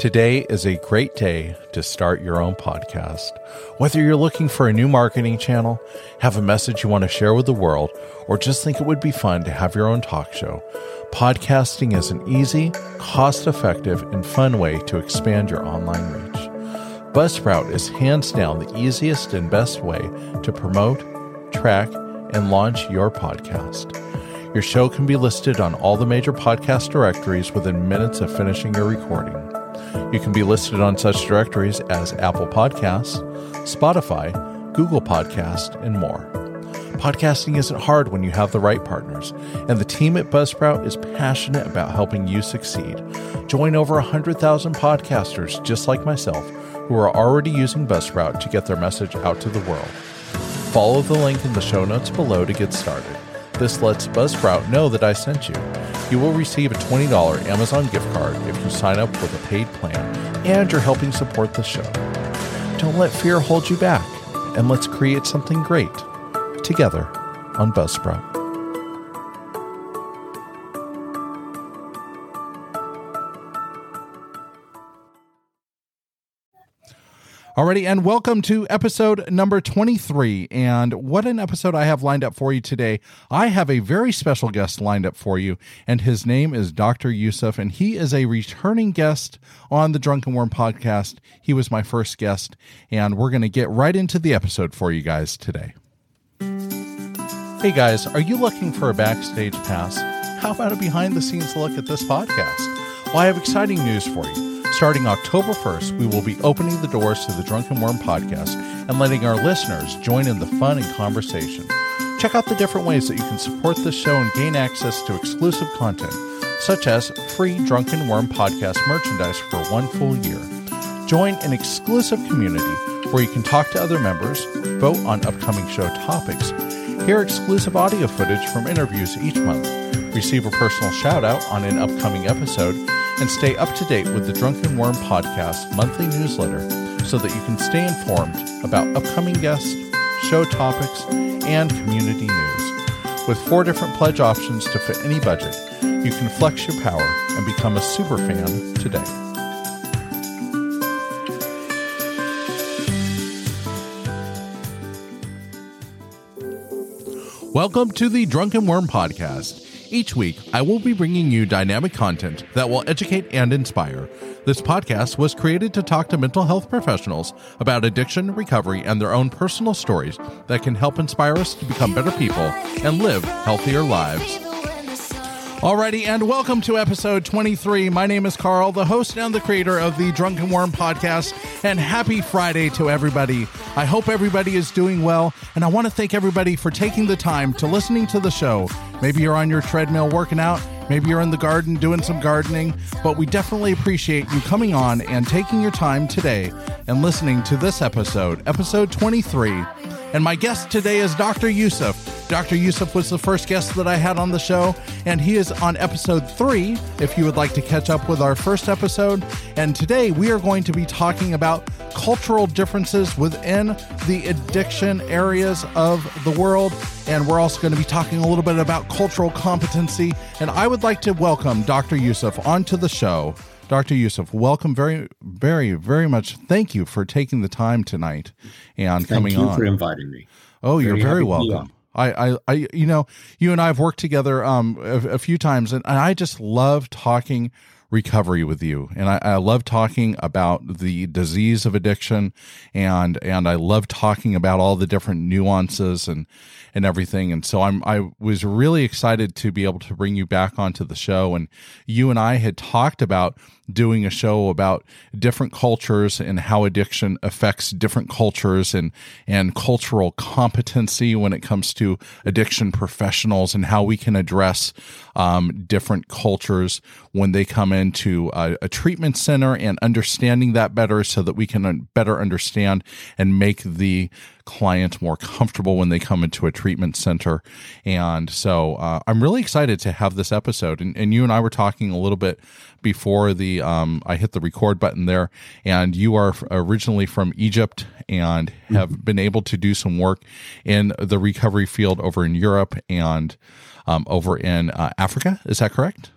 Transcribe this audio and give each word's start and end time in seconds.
Today 0.00 0.46
is 0.48 0.64
a 0.64 0.76
great 0.76 1.14
day 1.14 1.54
to 1.72 1.82
start 1.82 2.22
your 2.22 2.40
own 2.40 2.54
podcast. 2.54 3.32
Whether 3.76 4.00
you're 4.00 4.16
looking 4.16 4.48
for 4.48 4.66
a 4.66 4.72
new 4.72 4.88
marketing 4.88 5.36
channel, 5.36 5.78
have 6.20 6.38
a 6.38 6.42
message 6.42 6.82
you 6.82 6.88
want 6.88 7.02
to 7.02 7.08
share 7.08 7.34
with 7.34 7.44
the 7.44 7.52
world, 7.52 7.90
or 8.26 8.38
just 8.38 8.64
think 8.64 8.80
it 8.80 8.86
would 8.86 9.00
be 9.00 9.10
fun 9.10 9.44
to 9.44 9.50
have 9.50 9.74
your 9.74 9.86
own 9.86 10.00
talk 10.00 10.32
show, 10.32 10.62
podcasting 11.12 11.94
is 11.94 12.10
an 12.10 12.26
easy, 12.26 12.70
cost 12.96 13.46
effective, 13.46 14.00
and 14.14 14.24
fun 14.24 14.58
way 14.58 14.78
to 14.86 14.96
expand 14.96 15.50
your 15.50 15.66
online 15.66 16.10
reach. 16.14 16.48
Buzzsprout 17.12 17.70
is 17.70 17.90
hands 17.90 18.32
down 18.32 18.58
the 18.58 18.78
easiest 18.78 19.34
and 19.34 19.50
best 19.50 19.82
way 19.82 20.00
to 20.42 20.50
promote, 20.50 21.52
track, 21.52 21.92
and 22.32 22.50
launch 22.50 22.88
your 22.88 23.10
podcast. 23.10 23.94
Your 24.54 24.62
show 24.62 24.88
can 24.88 25.04
be 25.04 25.16
listed 25.16 25.60
on 25.60 25.74
all 25.74 25.98
the 25.98 26.06
major 26.06 26.32
podcast 26.32 26.88
directories 26.88 27.52
within 27.52 27.86
minutes 27.86 28.22
of 28.22 28.34
finishing 28.34 28.72
your 28.74 28.88
recording. 28.88 29.59
You 30.12 30.20
can 30.20 30.32
be 30.32 30.42
listed 30.42 30.80
on 30.80 30.98
such 30.98 31.26
directories 31.26 31.80
as 31.80 32.12
Apple 32.14 32.46
Podcasts, 32.46 33.20
Spotify, 33.64 34.32
Google 34.72 35.00
Podcast, 35.00 35.80
and 35.82 35.98
more. 35.98 36.28
Podcasting 36.98 37.56
isn't 37.56 37.80
hard 37.80 38.08
when 38.08 38.22
you 38.22 38.30
have 38.30 38.52
the 38.52 38.60
right 38.60 38.84
partners, 38.84 39.32
and 39.68 39.78
the 39.78 39.84
team 39.84 40.16
at 40.16 40.30
Buzzsprout 40.30 40.86
is 40.86 40.96
passionate 40.96 41.66
about 41.66 41.92
helping 41.92 42.28
you 42.28 42.42
succeed. 42.42 43.02
Join 43.46 43.74
over 43.74 43.94
100,000 43.94 44.74
podcasters 44.74 45.62
just 45.64 45.88
like 45.88 46.04
myself 46.04 46.48
who 46.88 46.96
are 46.96 47.14
already 47.16 47.50
using 47.50 47.86
Buzzsprout 47.86 48.40
to 48.40 48.48
get 48.48 48.66
their 48.66 48.76
message 48.76 49.14
out 49.16 49.40
to 49.40 49.48
the 49.48 49.60
world. 49.70 49.88
Follow 50.72 51.02
the 51.02 51.14
link 51.14 51.44
in 51.44 51.52
the 51.52 51.60
show 51.60 51.84
notes 51.84 52.10
below 52.10 52.44
to 52.44 52.52
get 52.52 52.72
started. 52.72 53.16
This 53.60 53.82
lets 53.82 54.06
Buzzsprout 54.06 54.66
know 54.70 54.88
that 54.88 55.04
I 55.04 55.12
sent 55.12 55.50
you. 55.50 55.54
You 56.10 56.18
will 56.18 56.32
receive 56.32 56.72
a 56.72 56.76
$20 56.76 57.44
Amazon 57.44 57.86
gift 57.88 58.10
card 58.14 58.34
if 58.48 58.58
you 58.64 58.70
sign 58.70 58.98
up 58.98 59.10
with 59.20 59.34
a 59.34 59.48
paid 59.48 59.66
plan 59.74 60.16
and 60.46 60.72
you're 60.72 60.80
helping 60.80 61.12
support 61.12 61.52
the 61.52 61.62
show. 61.62 61.82
Don't 62.78 62.96
let 62.96 63.12
fear 63.12 63.38
hold 63.38 63.68
you 63.68 63.76
back, 63.76 64.02
and 64.56 64.70
let's 64.70 64.86
create 64.86 65.26
something 65.26 65.62
great 65.62 65.92
together 66.64 67.06
on 67.58 67.70
Buzzsprout. 67.70 68.29
Alrighty, 77.60 77.84
and 77.84 78.06
welcome 78.06 78.40
to 78.40 78.66
episode 78.70 79.30
number 79.30 79.60
23. 79.60 80.48
And 80.50 80.94
what 80.94 81.26
an 81.26 81.38
episode 81.38 81.74
I 81.74 81.84
have 81.84 82.02
lined 82.02 82.24
up 82.24 82.34
for 82.34 82.54
you 82.54 82.62
today. 82.62 83.00
I 83.30 83.48
have 83.48 83.68
a 83.68 83.80
very 83.80 84.12
special 84.12 84.48
guest 84.48 84.80
lined 84.80 85.04
up 85.04 85.14
for 85.14 85.38
you, 85.38 85.58
and 85.86 86.00
his 86.00 86.24
name 86.24 86.54
is 86.54 86.72
Dr. 86.72 87.10
Youssef, 87.10 87.58
and 87.58 87.70
he 87.70 87.98
is 87.98 88.14
a 88.14 88.24
returning 88.24 88.92
guest 88.92 89.38
on 89.70 89.92
the 89.92 89.98
Drunken 89.98 90.32
Worm 90.32 90.48
podcast. 90.48 91.18
He 91.42 91.52
was 91.52 91.70
my 91.70 91.82
first 91.82 92.16
guest, 92.16 92.56
and 92.90 93.18
we're 93.18 93.28
going 93.28 93.42
to 93.42 93.48
get 93.50 93.68
right 93.68 93.94
into 93.94 94.18
the 94.18 94.32
episode 94.32 94.74
for 94.74 94.90
you 94.90 95.02
guys 95.02 95.36
today. 95.36 95.74
Hey 96.40 97.72
guys, 97.72 98.06
are 98.06 98.22
you 98.22 98.38
looking 98.38 98.72
for 98.72 98.88
a 98.88 98.94
backstage 98.94 99.52
pass? 99.52 99.98
How 100.40 100.52
about 100.52 100.72
a 100.72 100.76
behind 100.76 101.12
the 101.12 101.20
scenes 101.20 101.54
look 101.54 101.72
at 101.72 101.84
this 101.84 102.04
podcast? 102.04 103.06
Well, 103.08 103.18
I 103.18 103.26
have 103.26 103.36
exciting 103.36 103.84
news 103.84 104.06
for 104.06 104.24
you. 104.24 104.49
Starting 104.80 105.06
October 105.06 105.52
1st, 105.52 105.98
we 105.98 106.06
will 106.06 106.22
be 106.22 106.40
opening 106.40 106.80
the 106.80 106.88
doors 106.88 107.26
to 107.26 107.32
the 107.32 107.42
Drunken 107.42 107.82
Worm 107.82 107.96
podcast 107.96 108.54
and 108.88 108.98
letting 108.98 109.26
our 109.26 109.36
listeners 109.36 109.94
join 109.96 110.26
in 110.26 110.38
the 110.38 110.46
fun 110.46 110.78
and 110.78 110.94
conversation. 110.94 111.66
Check 112.18 112.34
out 112.34 112.46
the 112.46 112.54
different 112.54 112.86
ways 112.86 113.06
that 113.06 113.18
you 113.18 113.24
can 113.24 113.38
support 113.38 113.76
this 113.76 113.94
show 113.94 114.16
and 114.16 114.32
gain 114.32 114.56
access 114.56 115.02
to 115.02 115.14
exclusive 115.14 115.68
content, 115.74 116.14
such 116.60 116.86
as 116.86 117.10
free 117.36 117.62
Drunken 117.66 118.08
Worm 118.08 118.26
podcast 118.26 118.78
merchandise 118.88 119.38
for 119.50 119.58
one 119.70 119.86
full 119.86 120.16
year. 120.16 120.40
Join 121.06 121.34
an 121.42 121.52
exclusive 121.52 122.18
community 122.26 122.64
where 123.10 123.22
you 123.22 123.30
can 123.30 123.42
talk 123.42 123.68
to 123.72 123.82
other 123.82 123.98
members, 123.98 124.42
vote 124.80 124.96
on 125.00 125.26
upcoming 125.26 125.68
show 125.68 125.88
topics, 126.06 126.52
hear 127.04 127.20
exclusive 127.20 127.76
audio 127.76 128.06
footage 128.06 128.48
from 128.48 128.66
interviews 128.66 129.14
each 129.18 129.36
month, 129.36 129.68
receive 130.14 130.46
a 130.46 130.50
personal 130.50 130.90
shout 130.90 131.22
out 131.22 131.46
on 131.50 131.64
an 131.64 131.78
upcoming 131.78 132.26
episode, 132.28 132.74
and 133.20 133.30
stay 133.30 133.54
up 133.56 133.74
to 133.74 133.84
date 133.84 134.06
with 134.06 134.26
the 134.26 134.32
Drunken 134.32 134.78
Worm 134.78 134.94
Podcast 134.94 135.76
monthly 135.76 136.06
newsletter 136.06 136.60
so 137.04 137.18
that 137.18 137.34
you 137.34 137.40
can 137.44 137.58
stay 137.58 137.86
informed 137.86 138.34
about 138.64 138.96
upcoming 138.96 139.34
guests, 139.34 139.74
show 140.28 140.44
topics, 140.44 141.04
and 141.44 141.70
community 141.70 142.26
news. 142.26 143.28
With 143.28 143.38
four 143.46 143.62
different 143.62 143.94
pledge 143.94 144.20
options 144.20 144.64
to 144.70 144.78
fit 144.78 145.04
any 145.04 145.20
budget, 145.20 145.54
you 145.82 146.10
can 146.10 146.30
flex 146.30 146.66
your 146.66 146.80
power 146.82 147.02
and 147.02 147.44
become 147.44 147.76
a 147.76 147.82
super 147.82 148.16
fan 148.16 148.74
today. 148.74 149.04
Welcome 157.52 157.90
to 157.92 158.08
the 158.08 158.24
Drunken 158.26 158.66
Worm 158.66 158.86
Podcast. 158.86 159.69
Each 159.92 160.14
week, 160.14 160.36
I 160.52 160.62
will 160.62 160.78
be 160.78 160.92
bringing 160.92 161.32
you 161.32 161.46
dynamic 161.46 161.92
content 161.92 162.44
that 162.54 162.70
will 162.70 162.84
educate 162.86 163.26
and 163.32 163.52
inspire. 163.52 164.08
This 164.46 164.60
podcast 164.60 165.18
was 165.18 165.34
created 165.34 165.74
to 165.74 165.82
talk 165.82 166.08
to 166.10 166.18
mental 166.18 166.44
health 166.44 166.70
professionals 166.70 167.32
about 167.58 167.84
addiction, 167.84 168.32
recovery, 168.32 168.82
and 168.82 169.00
their 169.00 169.12
own 169.12 169.30
personal 169.30 169.74
stories 169.74 170.16
that 170.46 170.62
can 170.62 170.76
help 170.76 171.00
inspire 171.00 171.36
us 171.36 171.54
to 171.56 171.64
become 171.64 171.92
better 171.92 172.12
people 172.12 172.44
and 172.84 173.02
live 173.02 173.24
healthier 173.24 173.82
lives. 173.82 174.49
Alrighty, 175.60 176.06
and 176.06 176.26
welcome 176.26 176.62
to 176.62 176.78
episode 176.78 177.22
23. 177.26 177.90
My 177.90 178.06
name 178.06 178.24
is 178.24 178.34
Carl, 178.34 178.72
the 178.72 178.86
host 178.86 179.18
and 179.18 179.34
the 179.34 179.42
creator 179.42 179.78
of 179.78 179.94
the 179.98 180.10
Drunken 180.12 180.48
Worm 180.48 180.72
podcast, 180.72 181.34
and 181.66 181.78
happy 181.78 182.22
Friday 182.22 182.70
to 182.70 182.88
everybody. 182.88 183.46
I 183.76 183.84
hope 183.84 184.08
everybody 184.08 184.56
is 184.56 184.70
doing 184.70 185.02
well, 185.02 185.34
and 185.54 185.62
I 185.62 185.66
want 185.66 185.86
to 185.86 185.90
thank 185.90 186.14
everybody 186.14 186.56
for 186.56 186.70
taking 186.70 187.04
the 187.04 187.14
time 187.14 187.52
to 187.54 187.66
listening 187.66 188.06
to 188.06 188.20
the 188.20 188.30
show. 188.30 188.70
Maybe 189.02 189.20
you're 189.20 189.36
on 189.36 189.50
your 189.50 189.60
treadmill 189.60 190.08
working 190.08 190.40
out, 190.40 190.62
maybe 190.88 191.10
you're 191.10 191.20
in 191.20 191.30
the 191.30 191.36
garden 191.36 191.74
doing 191.74 192.00
some 192.00 192.20
gardening, 192.20 192.72
but 193.04 193.18
we 193.18 193.26
definitely 193.26 193.72
appreciate 193.72 194.32
you 194.32 194.40
coming 194.40 194.72
on 194.72 195.02
and 195.02 195.28
taking 195.28 195.60
your 195.60 195.72
time 195.72 196.08
today 196.08 196.50
and 196.86 197.02
listening 197.02 197.42
to 197.42 197.58
this 197.58 197.82
episode, 197.82 198.42
episode 198.48 198.90
23. 198.90 199.62
And 200.12 200.24
my 200.24 200.34
guest 200.34 200.72
today 200.72 200.98
is 200.98 201.14
Dr. 201.14 201.48
Youssef. 201.48 202.26
Dr. 202.28 202.56
Youssef 202.56 202.96
was 202.96 203.10
the 203.10 203.18
first 203.18 203.46
guest 203.46 203.76
that 203.76 203.86
I 203.86 203.94
had 203.94 204.18
on 204.18 204.30
the 204.30 204.40
show, 204.40 204.74
and 205.06 205.20
he 205.20 205.36
is 205.36 205.52
on 205.52 205.76
episode 205.76 206.28
three, 206.28 206.76
if 206.98 207.16
you 207.16 207.24
would 207.24 207.36
like 207.36 207.52
to 207.54 207.62
catch 207.62 207.90
up 207.90 208.08
with 208.08 208.20
our 208.20 208.34
first 208.34 208.68
episode. 208.68 209.24
And 209.56 209.74
today 209.74 210.10
we 210.10 210.32
are 210.32 210.40
going 210.40 210.64
to 210.64 210.72
be 210.72 210.84
talking 210.84 211.34
about 211.34 211.68
cultural 211.94 212.48
differences 212.48 213.16
within 213.16 213.68
the 214.08 214.24
addiction 214.26 215.00
areas 215.02 215.64
of 215.76 216.02
the 216.24 216.32
world. 216.32 216.72
And 217.06 217.28
we're 217.28 217.38
also 217.38 217.60
going 217.60 217.72
to 217.72 217.78
be 217.78 217.84
talking 217.84 218.18
a 218.18 218.26
little 218.26 218.42
bit 218.42 218.58
about 218.58 218.88
cultural 218.88 219.30
competency. 219.30 220.12
And 220.40 220.50
I 220.50 220.66
would 220.66 220.82
like 220.82 221.00
to 221.02 221.12
welcome 221.12 221.62
Dr. 221.62 221.94
Youssef 221.94 222.44
onto 222.44 222.76
the 222.76 222.88
show. 222.88 223.36
Dr. 223.68 223.94
Youssef, 223.94 224.34
welcome 224.34 224.74
very, 224.74 225.06
very, 225.40 225.72
very 225.72 226.08
much. 226.08 226.36
Thank 226.36 226.74
you 226.74 226.84
for 226.84 227.04
taking 227.04 227.40
the 227.40 227.48
time 227.48 227.84
tonight 227.84 228.32
and 228.76 228.86
coming 228.86 228.88
on. 228.88 229.00
Thank 229.00 229.08
coming 229.08 229.32
you 229.32 229.48
on. 229.50 229.56
for 229.56 229.64
inviting 229.64 230.10
me. 230.10 230.26
Oh, 230.62 230.78
you're 230.78 230.96
Very 230.96 231.02
very 231.02 231.20
to 231.20 231.24
be 231.24 231.50
welcome. 231.50 231.72
I, 231.94 232.12
I, 232.12 232.36
I, 232.46 232.68
you 232.72 232.86
know, 232.86 233.06
you 233.38 233.50
and 233.52 233.60
I 233.60 233.66
have 233.66 233.78
worked 233.78 233.98
together 233.98 234.44
um 234.44 234.78
a, 234.80 235.08
a 235.08 235.18
few 235.18 235.38
times, 235.38 235.72
and 235.72 235.84
I 235.84 236.14
just 236.14 236.38
love 236.40 236.88
talking 236.90 237.50
recovery 237.90 238.44
with 238.44 238.62
you, 238.62 238.88
and 238.94 239.08
I, 239.08 239.18
I 239.22 239.36
love 239.36 239.64
talking 239.64 240.14
about 240.20 240.78
the 240.78 241.08
disease 241.08 241.66
of 241.66 241.74
addiction, 241.74 242.32
and 242.72 243.18
and 243.22 243.48
I 243.48 243.54
love 243.54 243.88
talking 243.88 244.34
about 244.34 244.60
all 244.60 244.76
the 244.76 244.86
different 244.86 245.22
nuances 245.22 246.06
and 246.06 246.26
and 246.74 246.84
everything. 246.84 247.32
And 247.32 247.44
so 247.44 247.62
I'm 247.62 247.82
I 247.84 248.10
was 248.18 248.44
really 248.44 248.84
excited 248.84 249.34
to 249.36 249.50
be 249.50 249.64
able 249.64 249.80
to 249.80 249.94
bring 249.94 250.14
you 250.14 250.26
back 250.26 250.58
onto 250.58 250.84
the 250.84 250.94
show, 250.94 251.34
and 251.34 251.48
you 251.86 252.10
and 252.10 252.18
I 252.18 252.36
had 252.36 252.56
talked 252.56 253.02
about 253.02 253.38
doing 253.72 254.04
a 254.04 254.10
show 254.10 254.48
about 254.48 254.84
different 255.18 255.52
cultures 255.52 256.20
and 256.20 256.40
how 256.40 256.64
addiction 256.64 257.18
affects 257.22 257.70
different 257.70 258.08
cultures 258.10 258.74
and 258.74 258.92
and 259.26 259.54
cultural 259.54 260.12
competency 260.12 261.14
when 261.14 261.32
it 261.32 261.40
comes 261.40 261.72
to 261.74 261.98
addiction 262.24 262.72
professionals 262.72 263.54
and 263.54 263.66
how 263.66 263.82
we 263.82 263.96
can 263.96 264.16
address 264.16 264.72
um, 265.16 265.64
different 265.66 266.08
cultures 266.08 266.80
when 267.12 267.32
they 267.32 267.44
come 267.44 267.72
into 267.72 268.30
a, 268.34 268.56
a 268.62 268.68
treatment 268.68 269.16
center 269.16 269.56
and 269.56 269.78
understanding 269.82 270.52
that 270.52 270.74
better 270.74 271.02
so 271.02 271.22
that 271.22 271.34
we 271.34 271.46
can 271.46 271.88
better 271.94 272.20
understand 272.20 272.84
and 273.18 273.38
make 273.38 273.62
the 273.62 274.10
client 274.50 275.00
more 275.00 275.16
comfortable 275.16 275.76
when 275.76 275.90
they 275.90 275.98
come 275.98 276.24
into 276.24 276.46
a 276.46 276.52
treatment 276.52 276.96
center. 276.96 277.40
And 277.84 278.28
so 278.28 278.74
uh, 278.76 278.98
I'm 279.06 279.22
really 279.22 279.40
excited 279.40 279.78
to 279.80 279.92
have 279.92 280.16
this 280.16 280.32
episode. 280.32 280.80
And, 280.80 280.96
and 280.96 281.14
you 281.14 281.22
and 281.22 281.32
I 281.32 281.38
were 281.38 281.50
talking 281.50 281.90
a 281.90 281.98
little 281.98 282.16
bit 282.16 282.40
before 282.82 283.34
the 283.34 283.60
um, 283.62 284.02
I 284.06 284.16
hit 284.16 284.32
the 284.32 284.40
record 284.40 284.78
button 284.78 285.06
there. 285.06 285.30
And 285.64 285.94
you 285.94 286.14
are 286.14 286.34
originally 286.50 287.06
from 287.06 287.32
Egypt 287.36 287.86
and 288.08 288.52
have 288.68 289.04
been 289.04 289.18
able 289.18 289.42
to 289.42 289.56
do 289.56 289.74
some 289.74 289.98
work 289.98 290.22
in 290.64 290.92
the 290.98 291.18
recovery 291.18 291.66
field 291.66 292.00
over 292.00 292.24
in 292.24 292.34
Europe 292.34 292.76
and 292.88 293.36
um, 293.86 294.04
over 294.06 294.36
in 294.36 294.70
uh, 294.70 294.90
Africa. 294.98 295.40
Is 295.44 295.58
that 295.58 295.72
correct? 295.72 296.10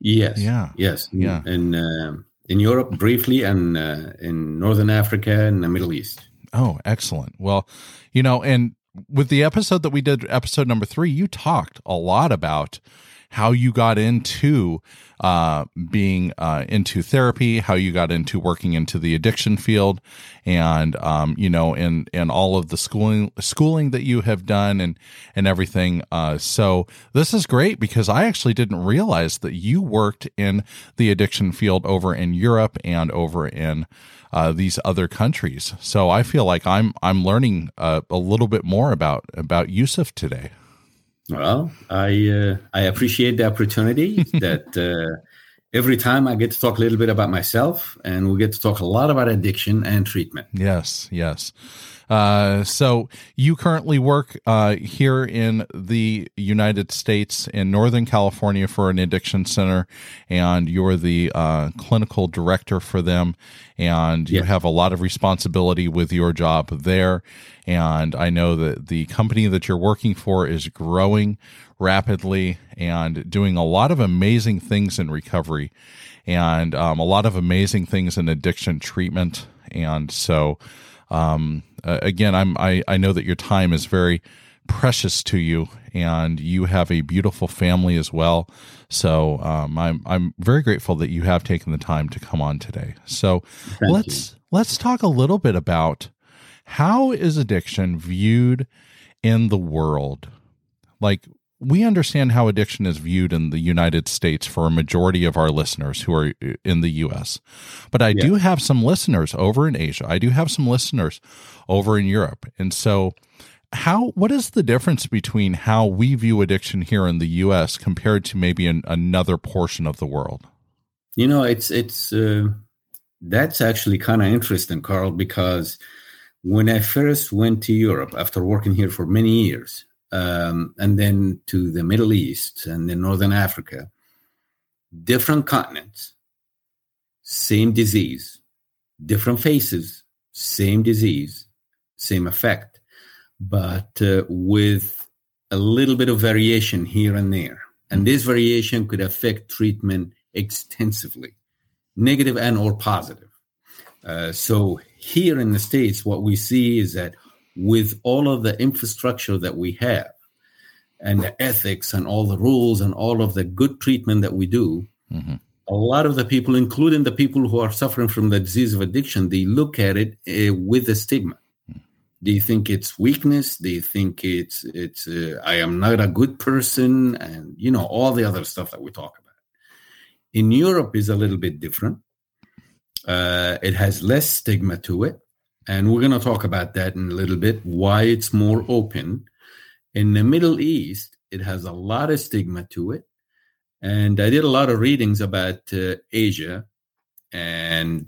Yes. 0.00 0.38
Yeah. 0.38 0.70
Yes. 0.76 1.08
Yeah. 1.12 1.42
And 1.46 1.74
um, 1.74 2.24
in 2.48 2.60
Europe 2.60 2.90
briefly 2.98 3.42
and 3.42 3.76
uh, 3.76 4.12
in 4.20 4.58
Northern 4.58 4.90
Africa 4.90 5.46
and 5.46 5.62
the 5.62 5.68
Middle 5.68 5.92
East. 5.92 6.28
Oh, 6.52 6.78
excellent. 6.84 7.34
Well, 7.38 7.66
you 8.12 8.22
know, 8.22 8.42
and 8.42 8.74
with 9.08 9.28
the 9.28 9.42
episode 9.42 9.82
that 9.82 9.90
we 9.90 10.00
did, 10.00 10.24
episode 10.28 10.68
number 10.68 10.86
three, 10.86 11.10
you 11.10 11.26
talked 11.26 11.80
a 11.84 11.94
lot 11.94 12.30
about 12.30 12.78
how 13.34 13.50
you 13.50 13.72
got 13.72 13.98
into 13.98 14.80
uh, 15.20 15.64
being 15.90 16.32
uh, 16.38 16.64
into 16.68 17.02
therapy, 17.02 17.58
how 17.58 17.74
you 17.74 17.90
got 17.90 18.12
into 18.12 18.38
working 18.38 18.74
into 18.74 18.96
the 18.96 19.14
addiction 19.14 19.56
field, 19.56 20.00
and 20.46 20.94
um, 20.96 21.34
you 21.36 21.50
know, 21.50 21.74
and 21.74 22.08
and 22.12 22.30
all 22.30 22.56
of 22.56 22.68
the 22.68 22.76
schooling 22.76 23.32
schooling 23.40 23.90
that 23.90 24.04
you 24.04 24.20
have 24.20 24.46
done 24.46 24.80
and 24.80 24.98
and 25.34 25.48
everything. 25.48 26.02
Uh, 26.12 26.38
so 26.38 26.86
this 27.12 27.34
is 27.34 27.46
great 27.46 27.80
because 27.80 28.08
I 28.08 28.24
actually 28.24 28.54
didn't 28.54 28.84
realize 28.84 29.38
that 29.38 29.54
you 29.54 29.82
worked 29.82 30.28
in 30.36 30.62
the 30.96 31.10
addiction 31.10 31.50
field 31.50 31.84
over 31.86 32.14
in 32.14 32.34
Europe 32.34 32.78
and 32.84 33.10
over 33.10 33.46
in. 33.46 33.86
Uh, 34.32 34.50
these 34.50 34.80
other 34.84 35.06
countries, 35.06 35.74
so 35.78 36.10
I 36.10 36.24
feel 36.24 36.44
like 36.44 36.66
I'm 36.66 36.92
I'm 37.00 37.24
learning 37.24 37.70
uh, 37.78 38.00
a 38.10 38.16
little 38.16 38.48
bit 38.48 38.64
more 38.64 38.90
about 38.90 39.24
about 39.32 39.68
Youssef 39.70 40.12
today. 40.12 40.50
Well, 41.30 41.70
I 41.88 42.28
uh, 42.28 42.56
I 42.72 42.82
appreciate 42.82 43.36
the 43.36 43.46
opportunity 43.46 44.22
that 44.40 44.76
uh, 44.76 45.20
every 45.72 45.96
time 45.96 46.28
I 46.28 46.34
get 46.34 46.52
to 46.52 46.60
talk 46.60 46.78
a 46.78 46.80
little 46.80 46.98
bit 46.98 47.08
about 47.08 47.30
myself, 47.30 47.96
and 48.04 48.30
we 48.30 48.38
get 48.38 48.52
to 48.52 48.60
talk 48.60 48.80
a 48.80 48.84
lot 48.84 49.10
about 49.10 49.28
addiction 49.28 49.84
and 49.86 50.06
treatment. 50.06 50.48
Yes, 50.52 51.08
yes. 51.10 51.52
Uh, 52.08 52.64
so 52.64 53.08
you 53.36 53.56
currently 53.56 53.98
work 53.98 54.38
uh, 54.46 54.76
here 54.76 55.24
in 55.24 55.66
the 55.74 56.28
United 56.36 56.92
States 56.92 57.48
in 57.48 57.70
Northern 57.70 58.06
California 58.06 58.68
for 58.68 58.90
an 58.90 58.98
addiction 58.98 59.44
center, 59.44 59.86
and 60.28 60.68
you're 60.68 60.96
the 60.96 61.32
uh, 61.34 61.70
clinical 61.78 62.26
director 62.28 62.80
for 62.80 63.00
them, 63.00 63.34
and 63.78 64.28
you 64.28 64.42
have 64.42 64.64
a 64.64 64.68
lot 64.68 64.92
of 64.92 65.00
responsibility 65.00 65.88
with 65.88 66.12
your 66.12 66.32
job 66.32 66.82
there. 66.82 67.22
And 67.66 68.14
I 68.14 68.30
know 68.30 68.56
that 68.56 68.88
the 68.88 69.06
company 69.06 69.46
that 69.46 69.68
you're 69.68 69.76
working 69.76 70.14
for 70.14 70.46
is 70.46 70.68
growing 70.68 71.38
rapidly 71.78 72.58
and 72.76 73.28
doing 73.28 73.56
a 73.56 73.64
lot 73.64 73.90
of 73.90 74.00
amazing 74.00 74.60
things 74.60 74.98
in 74.98 75.10
recovery 75.10 75.72
and 76.26 76.74
um, 76.74 76.98
a 76.98 77.04
lot 77.04 77.26
of 77.26 77.36
amazing 77.36 77.86
things 77.86 78.16
in 78.16 78.28
addiction 78.28 78.78
treatment. 78.78 79.46
And 79.70 80.10
so, 80.10 80.58
um, 81.14 81.62
uh, 81.84 82.00
again, 82.02 82.34
I'm 82.34 82.56
I, 82.58 82.82
I 82.88 82.96
know 82.96 83.12
that 83.12 83.24
your 83.24 83.36
time 83.36 83.72
is 83.72 83.86
very 83.86 84.20
precious 84.66 85.22
to 85.24 85.38
you, 85.38 85.68
and 85.92 86.40
you 86.40 86.64
have 86.64 86.90
a 86.90 87.02
beautiful 87.02 87.46
family 87.46 87.96
as 87.96 88.12
well. 88.12 88.48
So 88.88 89.38
um, 89.40 89.78
I'm 89.78 90.02
I'm 90.06 90.34
very 90.38 90.62
grateful 90.62 90.96
that 90.96 91.10
you 91.10 91.22
have 91.22 91.44
taken 91.44 91.72
the 91.72 91.78
time 91.78 92.08
to 92.10 92.20
come 92.20 92.40
on 92.40 92.58
today. 92.58 92.94
So 93.04 93.40
Thank 93.80 93.92
let's 93.92 94.32
you. 94.32 94.38
let's 94.50 94.76
talk 94.76 95.02
a 95.02 95.08
little 95.08 95.38
bit 95.38 95.54
about 95.54 96.08
how 96.64 97.12
is 97.12 97.36
addiction 97.36 97.98
viewed 97.98 98.66
in 99.22 99.48
the 99.48 99.58
world. 99.58 100.28
Like 101.00 101.28
we 101.64 101.84
understand 101.84 102.32
how 102.32 102.48
addiction 102.48 102.86
is 102.86 102.98
viewed 102.98 103.32
in 103.32 103.50
the 103.50 103.58
United 103.58 104.08
States 104.08 104.46
for 104.46 104.66
a 104.66 104.70
majority 104.70 105.24
of 105.24 105.36
our 105.36 105.50
listeners 105.50 106.02
who 106.02 106.14
are 106.14 106.32
in 106.64 106.80
the 106.80 106.90
US. 106.90 107.40
But 107.90 108.02
I 108.02 108.08
yeah. 108.08 108.22
do 108.22 108.34
have 108.34 108.60
some 108.60 108.82
listeners 108.84 109.34
over 109.34 109.66
in 109.66 109.76
Asia. 109.76 110.06
I 110.08 110.18
do 110.18 110.30
have 110.30 110.50
some 110.50 110.66
listeners 110.66 111.20
over 111.68 111.98
in 111.98 112.06
Europe. 112.06 112.46
And 112.58 112.72
so 112.72 113.12
how 113.72 114.10
what 114.10 114.30
is 114.30 114.50
the 114.50 114.62
difference 114.62 115.06
between 115.06 115.54
how 115.54 115.86
we 115.86 116.14
view 116.14 116.40
addiction 116.40 116.82
here 116.82 117.06
in 117.06 117.18
the 117.18 117.26
US 117.26 117.76
compared 117.76 118.24
to 118.26 118.36
maybe 118.36 118.66
in 118.66 118.82
another 118.86 119.36
portion 119.36 119.86
of 119.86 119.96
the 119.96 120.06
world? 120.06 120.46
You 121.16 121.28
know, 121.28 121.42
it's 121.42 121.70
it's 121.70 122.12
uh, 122.12 122.48
that's 123.20 123.60
actually 123.60 123.98
kind 123.98 124.22
of 124.22 124.28
interesting, 124.28 124.82
Carl, 124.82 125.10
because 125.10 125.78
when 126.42 126.68
I 126.68 126.80
first 126.80 127.32
went 127.32 127.62
to 127.64 127.72
Europe 127.72 128.14
after 128.16 128.44
working 128.44 128.74
here 128.74 128.90
for 128.90 129.06
many 129.06 129.44
years, 129.44 129.84
um, 130.12 130.74
and 130.78 130.98
then 130.98 131.40
to 131.46 131.70
the 131.70 131.82
Middle 131.82 132.12
East 132.12 132.66
and 132.66 132.88
then 132.88 133.00
Northern 133.00 133.32
Africa, 133.32 133.90
different 135.02 135.46
continents, 135.46 136.14
same 137.22 137.72
disease, 137.72 138.40
different 139.04 139.40
faces, 139.40 140.04
same 140.32 140.82
disease, 140.82 141.46
same 141.96 142.26
effect, 142.26 142.80
but 143.40 144.00
uh, 144.02 144.22
with 144.28 145.06
a 145.50 145.56
little 145.56 145.96
bit 145.96 146.08
of 146.08 146.18
variation 146.18 146.84
here 146.84 147.16
and 147.16 147.32
there. 147.32 147.60
And 147.90 148.06
this 148.06 148.24
variation 148.24 148.88
could 148.88 149.00
affect 149.00 149.50
treatment 149.50 150.12
extensively, 150.32 151.34
negative 151.96 152.36
and 152.36 152.58
or 152.58 152.76
positive. 152.76 153.28
Uh, 154.04 154.32
so 154.32 154.80
here 154.96 155.40
in 155.40 155.52
the 155.52 155.58
states, 155.58 156.04
what 156.04 156.22
we 156.22 156.36
see 156.36 156.78
is 156.78 156.92
that 156.94 157.14
with 157.56 158.00
all 158.02 158.28
of 158.28 158.42
the 158.42 158.60
infrastructure 158.60 159.38
that 159.38 159.56
we 159.56 159.72
have 159.72 160.12
and 161.00 161.22
the 161.22 161.42
ethics 161.42 161.92
and 161.92 162.06
all 162.06 162.26
the 162.26 162.38
rules 162.38 162.80
and 162.80 162.94
all 162.94 163.22
of 163.22 163.34
the 163.34 163.44
good 163.44 163.80
treatment 163.80 164.22
that 164.22 164.32
we 164.32 164.46
do, 164.46 164.86
mm-hmm. 165.12 165.34
a 165.68 165.74
lot 165.74 166.06
of 166.06 166.16
the 166.16 166.24
people, 166.24 166.56
including 166.56 167.04
the 167.04 167.12
people 167.12 167.48
who 167.48 167.58
are 167.60 167.70
suffering 167.70 168.08
from 168.08 168.30
the 168.30 168.40
disease 168.40 168.74
of 168.74 168.80
addiction, 168.80 169.28
they 169.28 169.44
look 169.44 169.78
at 169.78 169.96
it 169.96 170.16
uh, 170.28 170.54
with 170.54 170.88
a 170.88 170.94
stigma. 170.94 171.38
Mm. 171.70 171.80
They 172.22 172.38
think 172.38 172.70
it's 172.70 172.98
weakness. 172.98 173.56
They 173.58 173.80
think 173.80 174.24
it's 174.24 174.64
it's 174.64 175.06
uh, 175.06 175.40
I 175.44 175.54
am 175.54 175.78
not 175.78 176.00
a 176.00 176.08
good 176.08 176.38
person, 176.38 177.16
and 177.16 177.54
you 177.58 177.70
know 177.70 177.84
all 177.84 178.12
the 178.12 178.24
other 178.24 178.44
stuff 178.44 178.70
that 178.70 178.80
we 178.80 178.90
talk 178.90 179.18
about. 179.18 179.34
In 180.32 180.50
Europe, 180.50 180.96
is 180.96 181.10
a 181.10 181.16
little 181.16 181.36
bit 181.36 181.60
different. 181.60 181.98
Uh, 183.06 183.58
it 183.62 183.74
has 183.74 184.02
less 184.02 184.28
stigma 184.28 184.78
to 184.78 185.04
it. 185.04 185.20
And 185.66 185.92
we're 185.92 186.00
going 186.00 186.12
to 186.12 186.18
talk 186.18 186.44
about 186.44 186.74
that 186.74 186.94
in 186.94 187.10
a 187.10 187.14
little 187.14 187.36
bit, 187.36 187.64
why 187.64 188.02
it's 188.02 188.32
more 188.32 188.64
open. 188.68 189.24
In 189.94 190.12
the 190.12 190.24
Middle 190.24 190.60
East, 190.60 191.16
it 191.30 191.40
has 191.40 191.64
a 191.64 191.72
lot 191.72 192.10
of 192.10 192.20
stigma 192.20 192.64
to 192.70 192.92
it. 192.92 193.04
And 193.80 194.20
I 194.20 194.30
did 194.30 194.44
a 194.44 194.48
lot 194.48 194.70
of 194.70 194.80
readings 194.80 195.20
about 195.20 195.72
uh, 195.72 195.96
Asia. 196.12 196.64
And 197.32 198.06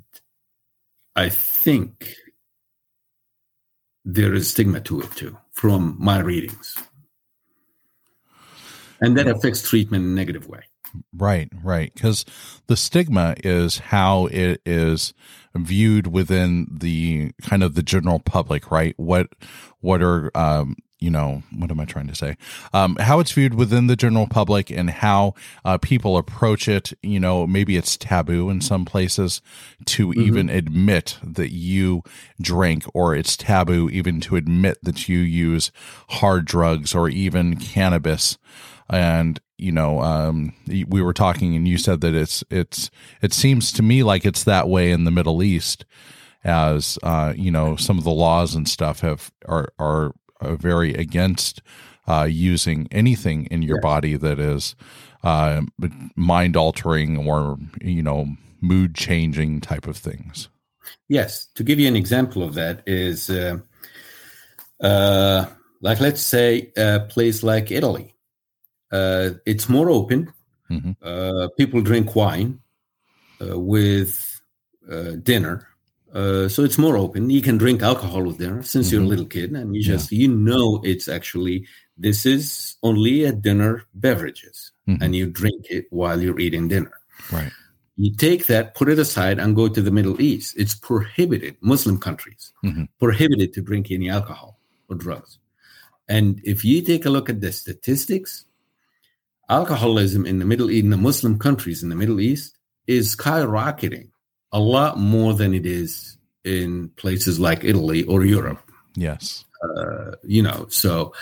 I 1.14 1.28
think 1.28 2.14
there 4.04 4.34
is 4.34 4.50
stigma 4.50 4.80
to 4.82 5.00
it 5.00 5.10
too, 5.12 5.36
from 5.52 5.96
my 5.98 6.20
readings. 6.20 6.78
And 9.00 9.16
that 9.18 9.28
affects 9.28 9.68
treatment 9.68 10.04
in 10.04 10.10
a 10.10 10.14
negative 10.14 10.48
way. 10.48 10.62
Right, 11.14 11.52
right. 11.62 11.92
Because 11.92 12.24
the 12.68 12.76
stigma 12.76 13.34
is 13.44 13.78
how 13.78 14.26
it 14.26 14.62
is 14.64 15.12
viewed 15.56 16.06
within 16.06 16.66
the 16.70 17.32
kind 17.42 17.62
of 17.62 17.74
the 17.74 17.82
general 17.82 18.18
public, 18.18 18.70
right? 18.70 18.94
What 18.96 19.28
what 19.80 20.02
are 20.02 20.30
um, 20.36 20.76
you 20.98 21.10
know 21.10 21.42
what 21.56 21.70
am 21.70 21.80
I 21.80 21.84
trying 21.84 22.06
to 22.08 22.14
say? 22.14 22.36
Um, 22.72 22.96
how 22.96 23.20
it's 23.20 23.32
viewed 23.32 23.54
within 23.54 23.86
the 23.86 23.96
general 23.96 24.26
public 24.26 24.70
and 24.70 24.90
how 24.90 25.34
uh, 25.64 25.78
people 25.78 26.16
approach 26.16 26.68
it. 26.68 26.92
You 27.02 27.20
know, 27.20 27.46
maybe 27.46 27.76
it's 27.76 27.96
taboo 27.96 28.50
in 28.50 28.60
some 28.60 28.84
places 28.84 29.42
to 29.86 30.08
mm-hmm. 30.08 30.20
even 30.20 30.48
admit 30.48 31.18
that 31.22 31.52
you 31.52 32.02
drink, 32.40 32.84
or 32.94 33.14
it's 33.14 33.36
taboo 33.36 33.90
even 33.90 34.20
to 34.22 34.36
admit 34.36 34.78
that 34.82 35.08
you 35.08 35.18
use 35.18 35.70
hard 36.08 36.46
drugs 36.46 36.94
or 36.94 37.08
even 37.08 37.56
cannabis 37.56 38.38
and 38.88 39.40
you 39.58 39.72
know 39.72 40.00
um, 40.00 40.52
we 40.66 41.02
were 41.02 41.12
talking 41.12 41.54
and 41.54 41.66
you 41.66 41.78
said 41.78 42.00
that 42.00 42.14
it's 42.14 42.44
it's 42.50 42.90
it 43.22 43.32
seems 43.32 43.72
to 43.72 43.82
me 43.82 44.02
like 44.02 44.24
it's 44.24 44.44
that 44.44 44.68
way 44.68 44.90
in 44.90 45.04
the 45.04 45.10
middle 45.10 45.42
east 45.42 45.84
as 46.44 46.98
uh, 47.02 47.32
you 47.36 47.50
know 47.50 47.76
some 47.76 47.98
of 47.98 48.04
the 48.04 48.10
laws 48.10 48.54
and 48.54 48.68
stuff 48.68 49.00
have 49.00 49.32
are 49.46 49.72
are, 49.78 50.12
very 50.42 50.92
against 50.92 51.62
uh, 52.06 52.26
using 52.30 52.86
anything 52.90 53.46
in 53.46 53.62
your 53.62 53.80
body 53.80 54.14
that 54.14 54.38
is 54.38 54.76
uh, 55.24 55.62
mind 56.14 56.56
altering 56.56 57.16
or 57.26 57.56
you 57.80 58.02
know 58.02 58.26
mood 58.60 58.94
changing 58.94 59.60
type 59.60 59.86
of 59.86 59.96
things. 59.96 60.48
Yes. 61.08 61.46
To 61.54 61.64
give 61.64 61.80
you 61.80 61.88
an 61.88 61.96
example 61.96 62.42
of 62.42 62.54
that 62.54 62.82
is 62.86 63.30
uh, 63.30 63.58
uh, 64.80 65.46
like 65.80 66.00
let's 66.00 66.20
say 66.20 66.72
a 66.76 67.00
place 67.00 67.42
like 67.42 67.70
italy 67.70 68.15
uh, 68.92 69.30
it's 69.44 69.68
more 69.68 69.90
open. 69.90 70.32
Mm-hmm. 70.70 70.92
Uh, 71.02 71.48
people 71.56 71.80
drink 71.80 72.16
wine 72.16 72.60
uh, 73.40 73.58
with 73.58 74.40
uh, 74.90 75.12
dinner, 75.22 75.68
uh, 76.12 76.48
so 76.48 76.64
it's 76.64 76.78
more 76.78 76.96
open. 76.96 77.30
You 77.30 77.42
can 77.42 77.58
drink 77.58 77.82
alcohol 77.82 78.22
with 78.22 78.38
dinner 78.38 78.62
since 78.62 78.86
mm-hmm. 78.86 78.94
you're 78.94 79.02
a 79.02 79.04
mm-hmm. 79.04 79.10
little 79.10 79.26
kid, 79.26 79.52
and 79.52 79.76
you 79.76 79.82
just 79.82 80.10
yeah. 80.10 80.20
you 80.20 80.28
know 80.28 80.80
it's 80.82 81.08
actually 81.08 81.66
this 81.98 82.26
is 82.26 82.76
only 82.82 83.24
a 83.24 83.32
dinner 83.32 83.84
beverages, 83.94 84.72
mm-hmm. 84.88 85.02
and 85.02 85.14
you 85.14 85.26
drink 85.26 85.66
it 85.70 85.86
while 85.90 86.20
you're 86.20 86.40
eating 86.40 86.68
dinner. 86.68 86.92
Right. 87.30 87.52
You 87.96 88.14
take 88.14 88.46
that, 88.46 88.74
put 88.74 88.88
it 88.88 88.98
aside, 88.98 89.38
and 89.38 89.54
go 89.54 89.68
to 89.68 89.82
the 89.82 89.90
Middle 89.90 90.20
East. 90.20 90.54
It's 90.58 90.74
prohibited, 90.74 91.56
Muslim 91.60 91.98
countries, 91.98 92.52
mm-hmm. 92.64 92.84
prohibited 92.98 93.52
to 93.54 93.62
drink 93.62 93.90
any 93.90 94.10
alcohol 94.10 94.58
or 94.88 94.96
drugs. 94.96 95.38
And 96.08 96.40
if 96.44 96.64
you 96.64 96.82
take 96.82 97.04
a 97.04 97.10
look 97.10 97.28
at 97.28 97.40
the 97.40 97.52
statistics, 97.52 98.45
alcoholism 99.48 100.26
in 100.26 100.38
the 100.38 100.44
Middle 100.44 100.70
East, 100.70 100.84
in 100.84 100.90
the 100.90 100.96
Muslim 100.96 101.38
countries 101.38 101.82
in 101.82 101.88
the 101.88 101.96
Middle 101.96 102.20
East, 102.20 102.56
is 102.86 103.14
skyrocketing 103.16 104.08
a 104.52 104.60
lot 104.60 104.98
more 104.98 105.34
than 105.34 105.54
it 105.54 105.66
is 105.66 106.16
in 106.44 106.88
places 106.96 107.38
like 107.40 107.64
Italy 107.64 108.04
or 108.04 108.24
Europe. 108.24 108.62
Yes. 108.94 109.44
Uh, 109.62 110.12
you 110.22 110.42
know, 110.42 110.66
so 110.68 111.12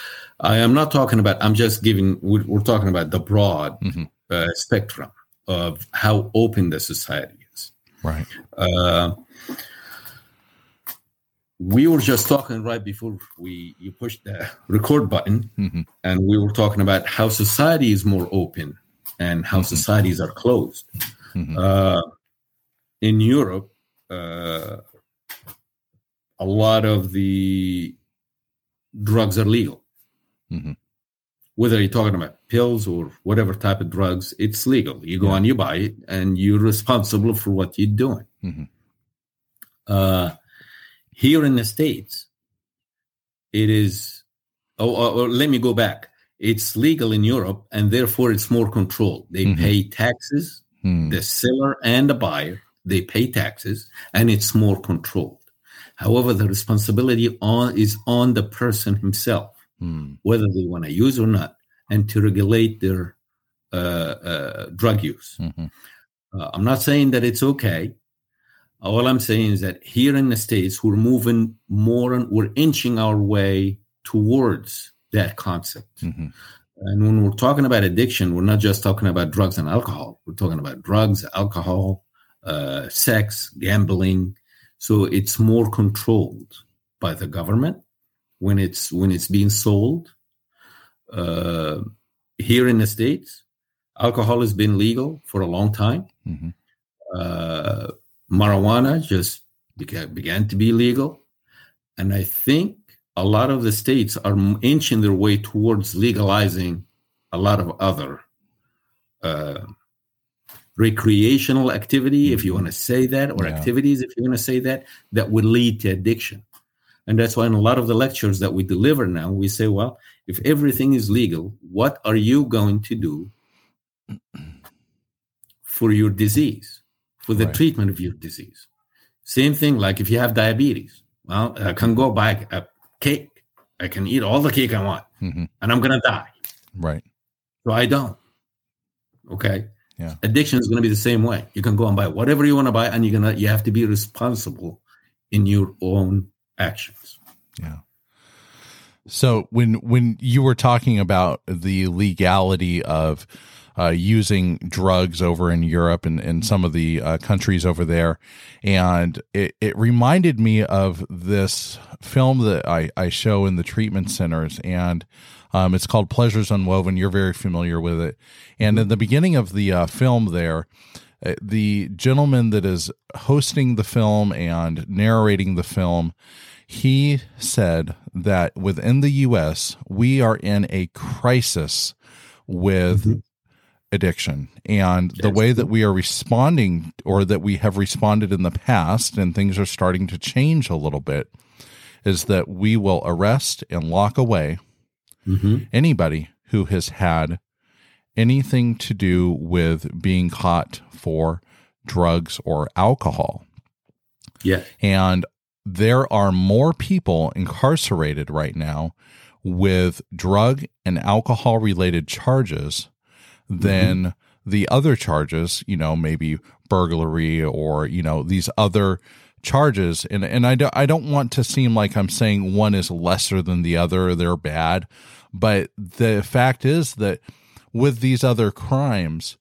I 0.41 0.59
am 0.59 0.75
not 0.75 0.91
talking 0.91 1.19
about, 1.19 1.43
I'm 1.43 1.55
just 1.55 1.83
giving, 1.83 2.19
we're, 2.21 2.45
we're 2.47 2.61
talking 2.61 2.89
about 2.89 3.11
the 3.11 3.21
broad 3.21 3.81
Mhm. 3.81 4.11
uh, 4.31 4.49
spectrum 4.55 5.11
of 5.47 5.87
how 5.93 6.31
open 6.35 6.71
the 6.71 6.81
society 6.81 7.39
is. 7.55 7.73
Right. 8.03 8.27
Uh, 8.57 9.15
we 11.61 11.87
were 11.87 12.01
just 12.01 12.27
talking 12.29 12.63
right 12.63 12.85
before 12.85 13.17
we 13.39 13.75
you 13.79 13.93
pushed 13.93 14.25
the 14.25 14.51
record 14.69 15.09
button, 15.09 15.51
hmm 15.57 15.83
and 16.03 16.21
we 16.27 16.37
were 16.39 16.51
talking 16.53 16.81
about 16.83 17.07
how 17.07 17.29
society 17.29 17.93
is 17.93 18.05
more 18.05 18.29
open 18.33 18.77
and 19.21 19.45
how 19.47 19.61
Mhm. 19.61 19.67
societies 19.67 20.21
are 20.21 20.33
closed. 20.33 20.85
hmm 21.33 21.57
Uh, 21.59 22.03
in 23.01 23.21
Europe, 23.21 23.71
uh, 24.11 24.79
a 26.41 26.45
lot 26.45 26.85
of 26.85 27.13
the 27.13 27.95
drugs 29.03 29.39
are 29.39 29.45
legal. 29.59 29.83
hmm 30.51 30.73
Whether 31.57 31.79
you're 31.81 31.89
talking 32.01 32.17
about 32.17 32.35
pills 32.49 32.89
or 32.89 33.13
whatever 33.23 33.55
type 33.55 33.81
of 33.81 33.89
drugs, 33.89 34.35
it's 34.41 34.67
legal. 34.67 34.97
You 35.07 35.21
go 35.21 35.29
Yeah. 35.29 35.35
on, 35.37 35.45
you 35.45 35.55
buy 35.55 35.77
it, 35.87 35.95
and 36.09 36.37
you're 36.37 36.59
responsible 36.59 37.35
for 37.35 37.51
what 37.53 37.79
you're 37.79 37.97
doing. 38.07 38.27
Mhm. 38.43 38.69
Uh, 39.87 40.31
here 41.15 41.45
in 41.45 41.57
the 41.57 41.65
States, 41.65 42.27
it 43.53 43.71
is, 43.71 44.25
oh, 44.79 44.95
oh, 44.97 45.21
oh, 45.21 45.25
let 45.27 45.49
me 45.49 45.59
go 45.59 45.75
back. 45.75 46.09
It's 46.39 46.77
legal 46.77 47.13
in 47.13 47.25
Europe, 47.25 47.67
and 47.73 47.91
therefore 47.91 48.33
it's 48.33 48.51
more 48.51 48.71
controlled. 48.71 49.27
They 49.31 49.47
Mhm. 49.47 49.57
pay 49.59 49.89
taxes 49.89 50.63
Hmm. 50.83 51.09
the 51.09 51.23
seller 51.23 51.77
and 51.83 52.11
the 52.11 52.15
buyer 52.15 52.61
they 52.85 53.01
pay 53.01 53.27
taxes 53.33 53.89
and 54.13 54.29
it's 54.29 54.55
more 54.55 54.79
controlled 54.79 55.41
however 55.95 56.35
the 56.35 56.47
responsibility 56.47 57.39
on 57.41 57.75
is 57.79 57.97
on 58.07 58.35
the 58.35 58.43
person 58.43 58.95
himself 58.97 59.57
Hmm. 59.79 60.17
whether 60.25 60.47
they 60.55 60.67
want 60.67 60.85
to 60.85 60.93
use 60.93 61.19
or 61.19 61.27
not 61.27 61.57
and 61.91 62.07
to 62.11 62.21
regulate 62.21 62.81
their 62.81 63.17
uh, 63.73 64.15
uh, 64.33 64.67
drug 64.77 65.03
use 65.03 65.39
Mhm. 65.41 65.71
uh, 66.35 66.51
i'm 66.53 66.65
not 66.65 66.83
saying 66.83 67.13
that 67.13 67.25
it's 67.25 67.43
okay 67.43 67.95
all 68.85 69.07
i'm 69.07 69.21
saying 69.21 69.53
is 69.53 69.61
that 69.61 69.83
here 69.83 70.15
in 70.17 70.29
the 70.29 70.37
states 70.37 70.83
we're 70.85 70.97
moving 70.97 71.55
more 71.69 72.15
and 72.15 72.29
we're 72.31 72.51
inching 72.57 72.99
our 72.99 73.17
way 73.17 73.79
towards 74.05 74.93
that 75.13 75.37
concept 75.37 76.03
Mhm. 76.03 76.33
and 76.77 77.03
when 77.07 77.23
we're 77.23 77.31
talking 77.47 77.65
about 77.65 77.85
addiction, 77.85 78.35
we're 78.35 78.43
not 78.53 78.59
just 78.59 78.83
talking 78.83 79.09
about 79.09 79.31
drugs 79.31 79.59
and 79.59 79.69
alcohol. 79.69 80.21
We're 80.27 80.35
talking 80.43 80.59
about 80.59 80.83
drugs, 80.83 81.25
alcohol, 81.35 82.05
uh, 82.43 82.89
sex, 82.89 83.49
gambling. 83.51 84.37
So 84.79 85.05
it's 85.05 85.39
more 85.39 85.71
controlled 85.71 86.53
by 87.01 87.15
the 87.15 87.29
government 87.29 87.77
when 88.41 88.59
it's 88.59 88.91
when 88.93 89.11
it's 89.13 89.29
being 89.29 89.51
sold. 89.51 90.13
Uh, 91.13 91.85
here 92.39 92.67
in 92.69 92.79
the 92.79 92.87
states, 92.87 93.45
alcohol 94.01 94.41
has 94.41 94.53
been 94.53 94.77
legal 94.77 95.23
for 95.25 95.41
a 95.43 95.47
long 95.57 95.73
time. 95.73 96.07
Mhm. 96.27 96.55
Uh, 97.17 97.87
marijuana 98.35 99.03
just 99.03 99.43
began, 99.77 100.13
began 100.13 100.49
to 100.49 100.57
be 100.57 100.73
legal, 100.73 101.23
and 101.99 102.13
I 102.13 102.25
think 102.25 102.77
a 103.17 103.25
lot 103.25 103.51
of 103.51 103.63
the 103.63 103.73
states 103.73 104.17
are 104.17 104.37
inching 104.63 105.01
their 105.01 105.13
way 105.13 105.37
towards 105.39 105.95
legalizing 105.95 106.85
a 107.33 107.39
lot 107.39 107.61
of 107.61 107.81
other 107.81 108.21
uh, 109.23 109.61
recreational 110.77 111.71
activity, 111.71 112.33
if 112.33 112.45
you 112.45 112.53
want 112.55 112.67
to 112.67 112.73
say 112.73 113.07
that, 113.07 113.31
or 113.31 113.47
Yeah. 113.47 113.55
activities, 113.55 114.03
if 114.03 114.11
you 114.17 114.25
want 114.25 114.35
to 114.37 114.43
say 114.43 114.59
that, 114.61 114.85
that 115.13 115.31
would 115.31 115.45
lead 115.45 115.81
to 115.81 115.91
addiction. 115.91 116.43
And 117.07 117.19
that's 117.19 117.37
why 117.37 117.47
in 117.47 117.55
a 117.55 117.61
lot 117.61 117.79
of 117.79 117.87
the 117.87 117.95
lectures 117.95 118.39
that 118.41 118.55
we 118.55 118.63
deliver 118.63 119.07
now, 119.07 119.31
we 119.31 119.49
say, 119.49 119.69
well, 119.69 119.99
if 120.27 120.41
everything 120.45 120.95
is 120.95 121.11
legal, 121.11 121.55
what 121.71 122.01
are 122.05 122.17
you 122.17 122.47
going 122.47 122.81
to 122.83 122.95
do 122.95 123.31
for 125.63 125.93
your 125.93 126.11
disease, 126.11 126.83
for 127.25 127.35
the 127.35 127.47
Right. 127.47 127.55
treatment 127.55 127.91
of 127.91 128.01
your 128.01 128.13
disease? 128.13 128.67
Same 129.25 129.55
thing, 129.55 129.79
like 129.79 130.01
if 130.01 130.11
you 130.11 130.19
have 130.19 130.35
diabetes, 130.35 131.03
well, 131.25 131.57
I 131.59 131.73
can 131.73 131.95
go 131.95 132.11
buy 132.11 132.47
a 132.51 132.65
cake. 133.01 133.31
I 133.81 133.89
can 133.89 134.07
eat 134.07 134.23
all 134.23 134.41
the 134.41 134.53
cake 134.53 134.73
I 134.73 134.83
want, 134.83 135.05
Mhm. 135.21 135.49
and 135.61 135.73
I'm 135.73 135.81
going 135.81 135.93
to 135.93 136.01
die. 136.01 136.29
Right. 136.75 137.03
So 137.67 137.73
I 137.73 137.87
don't. 137.87 138.17
Okay. 139.31 139.69
Yeah. 139.99 140.17
Addiction 140.23 140.59
is 140.59 140.69
going 140.69 140.77
to 140.77 140.83
be 140.83 140.89
the 140.89 140.97
same 140.97 141.23
way. 141.23 141.47
You 141.55 141.63
can 141.63 141.77
go 141.77 141.87
and 141.87 141.97
buy 141.97 142.09
whatever 142.09 142.45
you 142.45 142.55
want 142.57 142.69
to 142.69 142.73
buy, 142.73 142.89
and 142.89 143.05
you're 143.05 143.13
gonna 143.19 143.35
you 143.37 143.49
have 143.49 143.63
to 143.65 143.71
be 143.71 143.87
responsible 143.87 144.81
in 145.31 145.47
your 145.47 145.75
own 145.81 146.29
actions. 146.59 147.19
Yeah. 147.59 147.79
So 149.07 149.47
when 149.51 149.75
when 149.75 150.19
you 150.21 150.43
were 150.43 150.55
talking 150.55 150.99
about 150.99 151.43
the 151.47 151.89
legality 151.89 152.83
of 152.83 153.27
uh, 153.79 153.89
using 153.89 154.57
drugs 154.59 155.21
over 155.21 155.51
in 155.51 155.63
Europe 155.63 156.07
and, 156.07 156.21
and 156.21 156.45
some 156.45 156.65
of 156.65 156.73
the 156.73 157.01
uh, 157.03 157.19
countries 157.19 157.67
over 157.67 157.85
there, 157.85 158.19
and 158.63 159.23
it, 159.33 159.57
it 159.61 159.77
reminded 159.79 160.39
me 160.39 160.63
of 160.63 161.05
this 161.11 161.79
film 162.01 162.39
that 162.39 162.67
I, 162.69 162.91
I 162.97 163.09
show 163.09 163.47
in 163.47 163.57
the 163.57 163.63
treatment 163.63 164.11
centers, 164.11 164.61
and 164.63 165.05
um, 165.53 165.75
it's 165.75 165.87
called 165.87 166.11
Pleasures 166.11 166.51
Unwoven. 166.51 166.97
You're 166.97 167.11
very 167.11 167.33
familiar 167.33 167.81
with 167.81 168.01
it, 168.01 168.17
and 168.59 168.79
in 168.79 168.89
the 168.89 168.97
beginning 168.97 169.37
of 169.37 169.53
the 169.53 169.73
uh, 169.73 169.87
film 169.87 170.27
there. 170.33 170.67
uh, 171.25 171.35
The 171.43 171.89
gentleman 171.97 172.51
that 172.51 172.65
is 172.65 172.91
hosting 173.17 173.77
the 173.77 173.85
film 173.85 174.33
and 174.33 174.89
narrating 174.89 175.55
the 175.55 175.63
film, 175.63 176.13
he 176.67 177.21
said 177.39 177.95
that 178.15 178.57
within 178.57 179.01
the 179.01 179.11
US, 179.11 179.77
we 179.89 180.21
are 180.21 180.37
in 180.37 180.67
a 180.71 180.87
crisis 180.89 181.95
with 182.47 183.05
Mhm. 183.05 183.23
Addiction. 183.95 184.49
And 184.67 185.13
the 185.23 185.31
way 185.31 185.53
that 185.53 185.67
we 185.67 185.83
are 185.83 185.93
responding, 185.93 186.93
or 187.05 187.25
that 187.25 187.41
we 187.41 187.57
have 187.57 187.79
responded 187.79 188.33
in 188.33 188.43
the 188.43 188.51
past, 188.51 189.17
and 189.17 189.35
things 189.35 189.59
are 189.59 189.67
starting 189.67 190.07
to 190.09 190.19
change 190.19 190.69
a 190.69 190.77
little 190.77 191.01
bit, 191.01 191.31
is 192.05 192.25
that 192.25 192.49
we 192.49 192.77
will 192.77 193.03
arrest 193.07 193.65
and 193.71 193.85
lock 193.85 194.19
away 194.19 194.59
Mm-hmm. 195.27 195.65
anybody 195.73 196.29
who 196.49 196.67
has 196.67 196.91
had 196.91 197.39
anything 198.15 198.77
to 198.77 198.93
do 198.93 199.31
with 199.33 200.03
being 200.03 200.29
caught 200.29 200.83
for 200.91 201.41
drugs 201.87 202.39
or 202.45 202.69
alcohol. 202.77 203.47
Yeah. 204.43 204.65
And 204.83 205.25
there 205.65 206.13
are 206.13 206.31
more 206.31 206.75
people 206.75 207.33
incarcerated 207.35 208.29
right 208.29 208.55
now 208.55 208.95
with 209.43 210.03
drug 210.15 210.65
and 210.85 210.99
alcohol 210.99 211.59
related 211.59 212.07
charges 212.07 212.91
Mm-hmm. 213.51 213.61
than 213.61 214.15
the 214.47 214.67
other 214.71 214.97
charges, 214.97 215.63
you 215.67 215.77
know, 215.77 215.95
maybe 215.95 216.39
burglary 216.69 217.43
or, 217.45 217.87
you 217.87 218.03
know, 218.03 218.23
these 218.23 218.49
other 218.57 219.01
charges. 219.43 220.07
And, 220.07 220.25
and 220.25 220.47
I, 220.47 220.55
do, 220.55 220.71
I 220.73 220.87
don't 220.87 221.11
want 221.11 221.31
to 221.33 221.45
seem 221.45 221.75
like 221.75 221.95
I'm 221.95 222.09
saying 222.09 222.55
one 222.55 222.75
is 222.75 222.91
lesser 222.91 223.43
than 223.43 223.61
the 223.61 223.77
other, 223.77 224.15
they're 224.15 224.37
bad. 224.37 224.87
But 225.33 225.71
the 225.77 226.23
fact 226.23 226.65
is 226.65 226.95
that 226.95 227.21
with 227.73 228.01
these 228.01 228.25
other 228.25 228.51
crimes, 228.51 229.37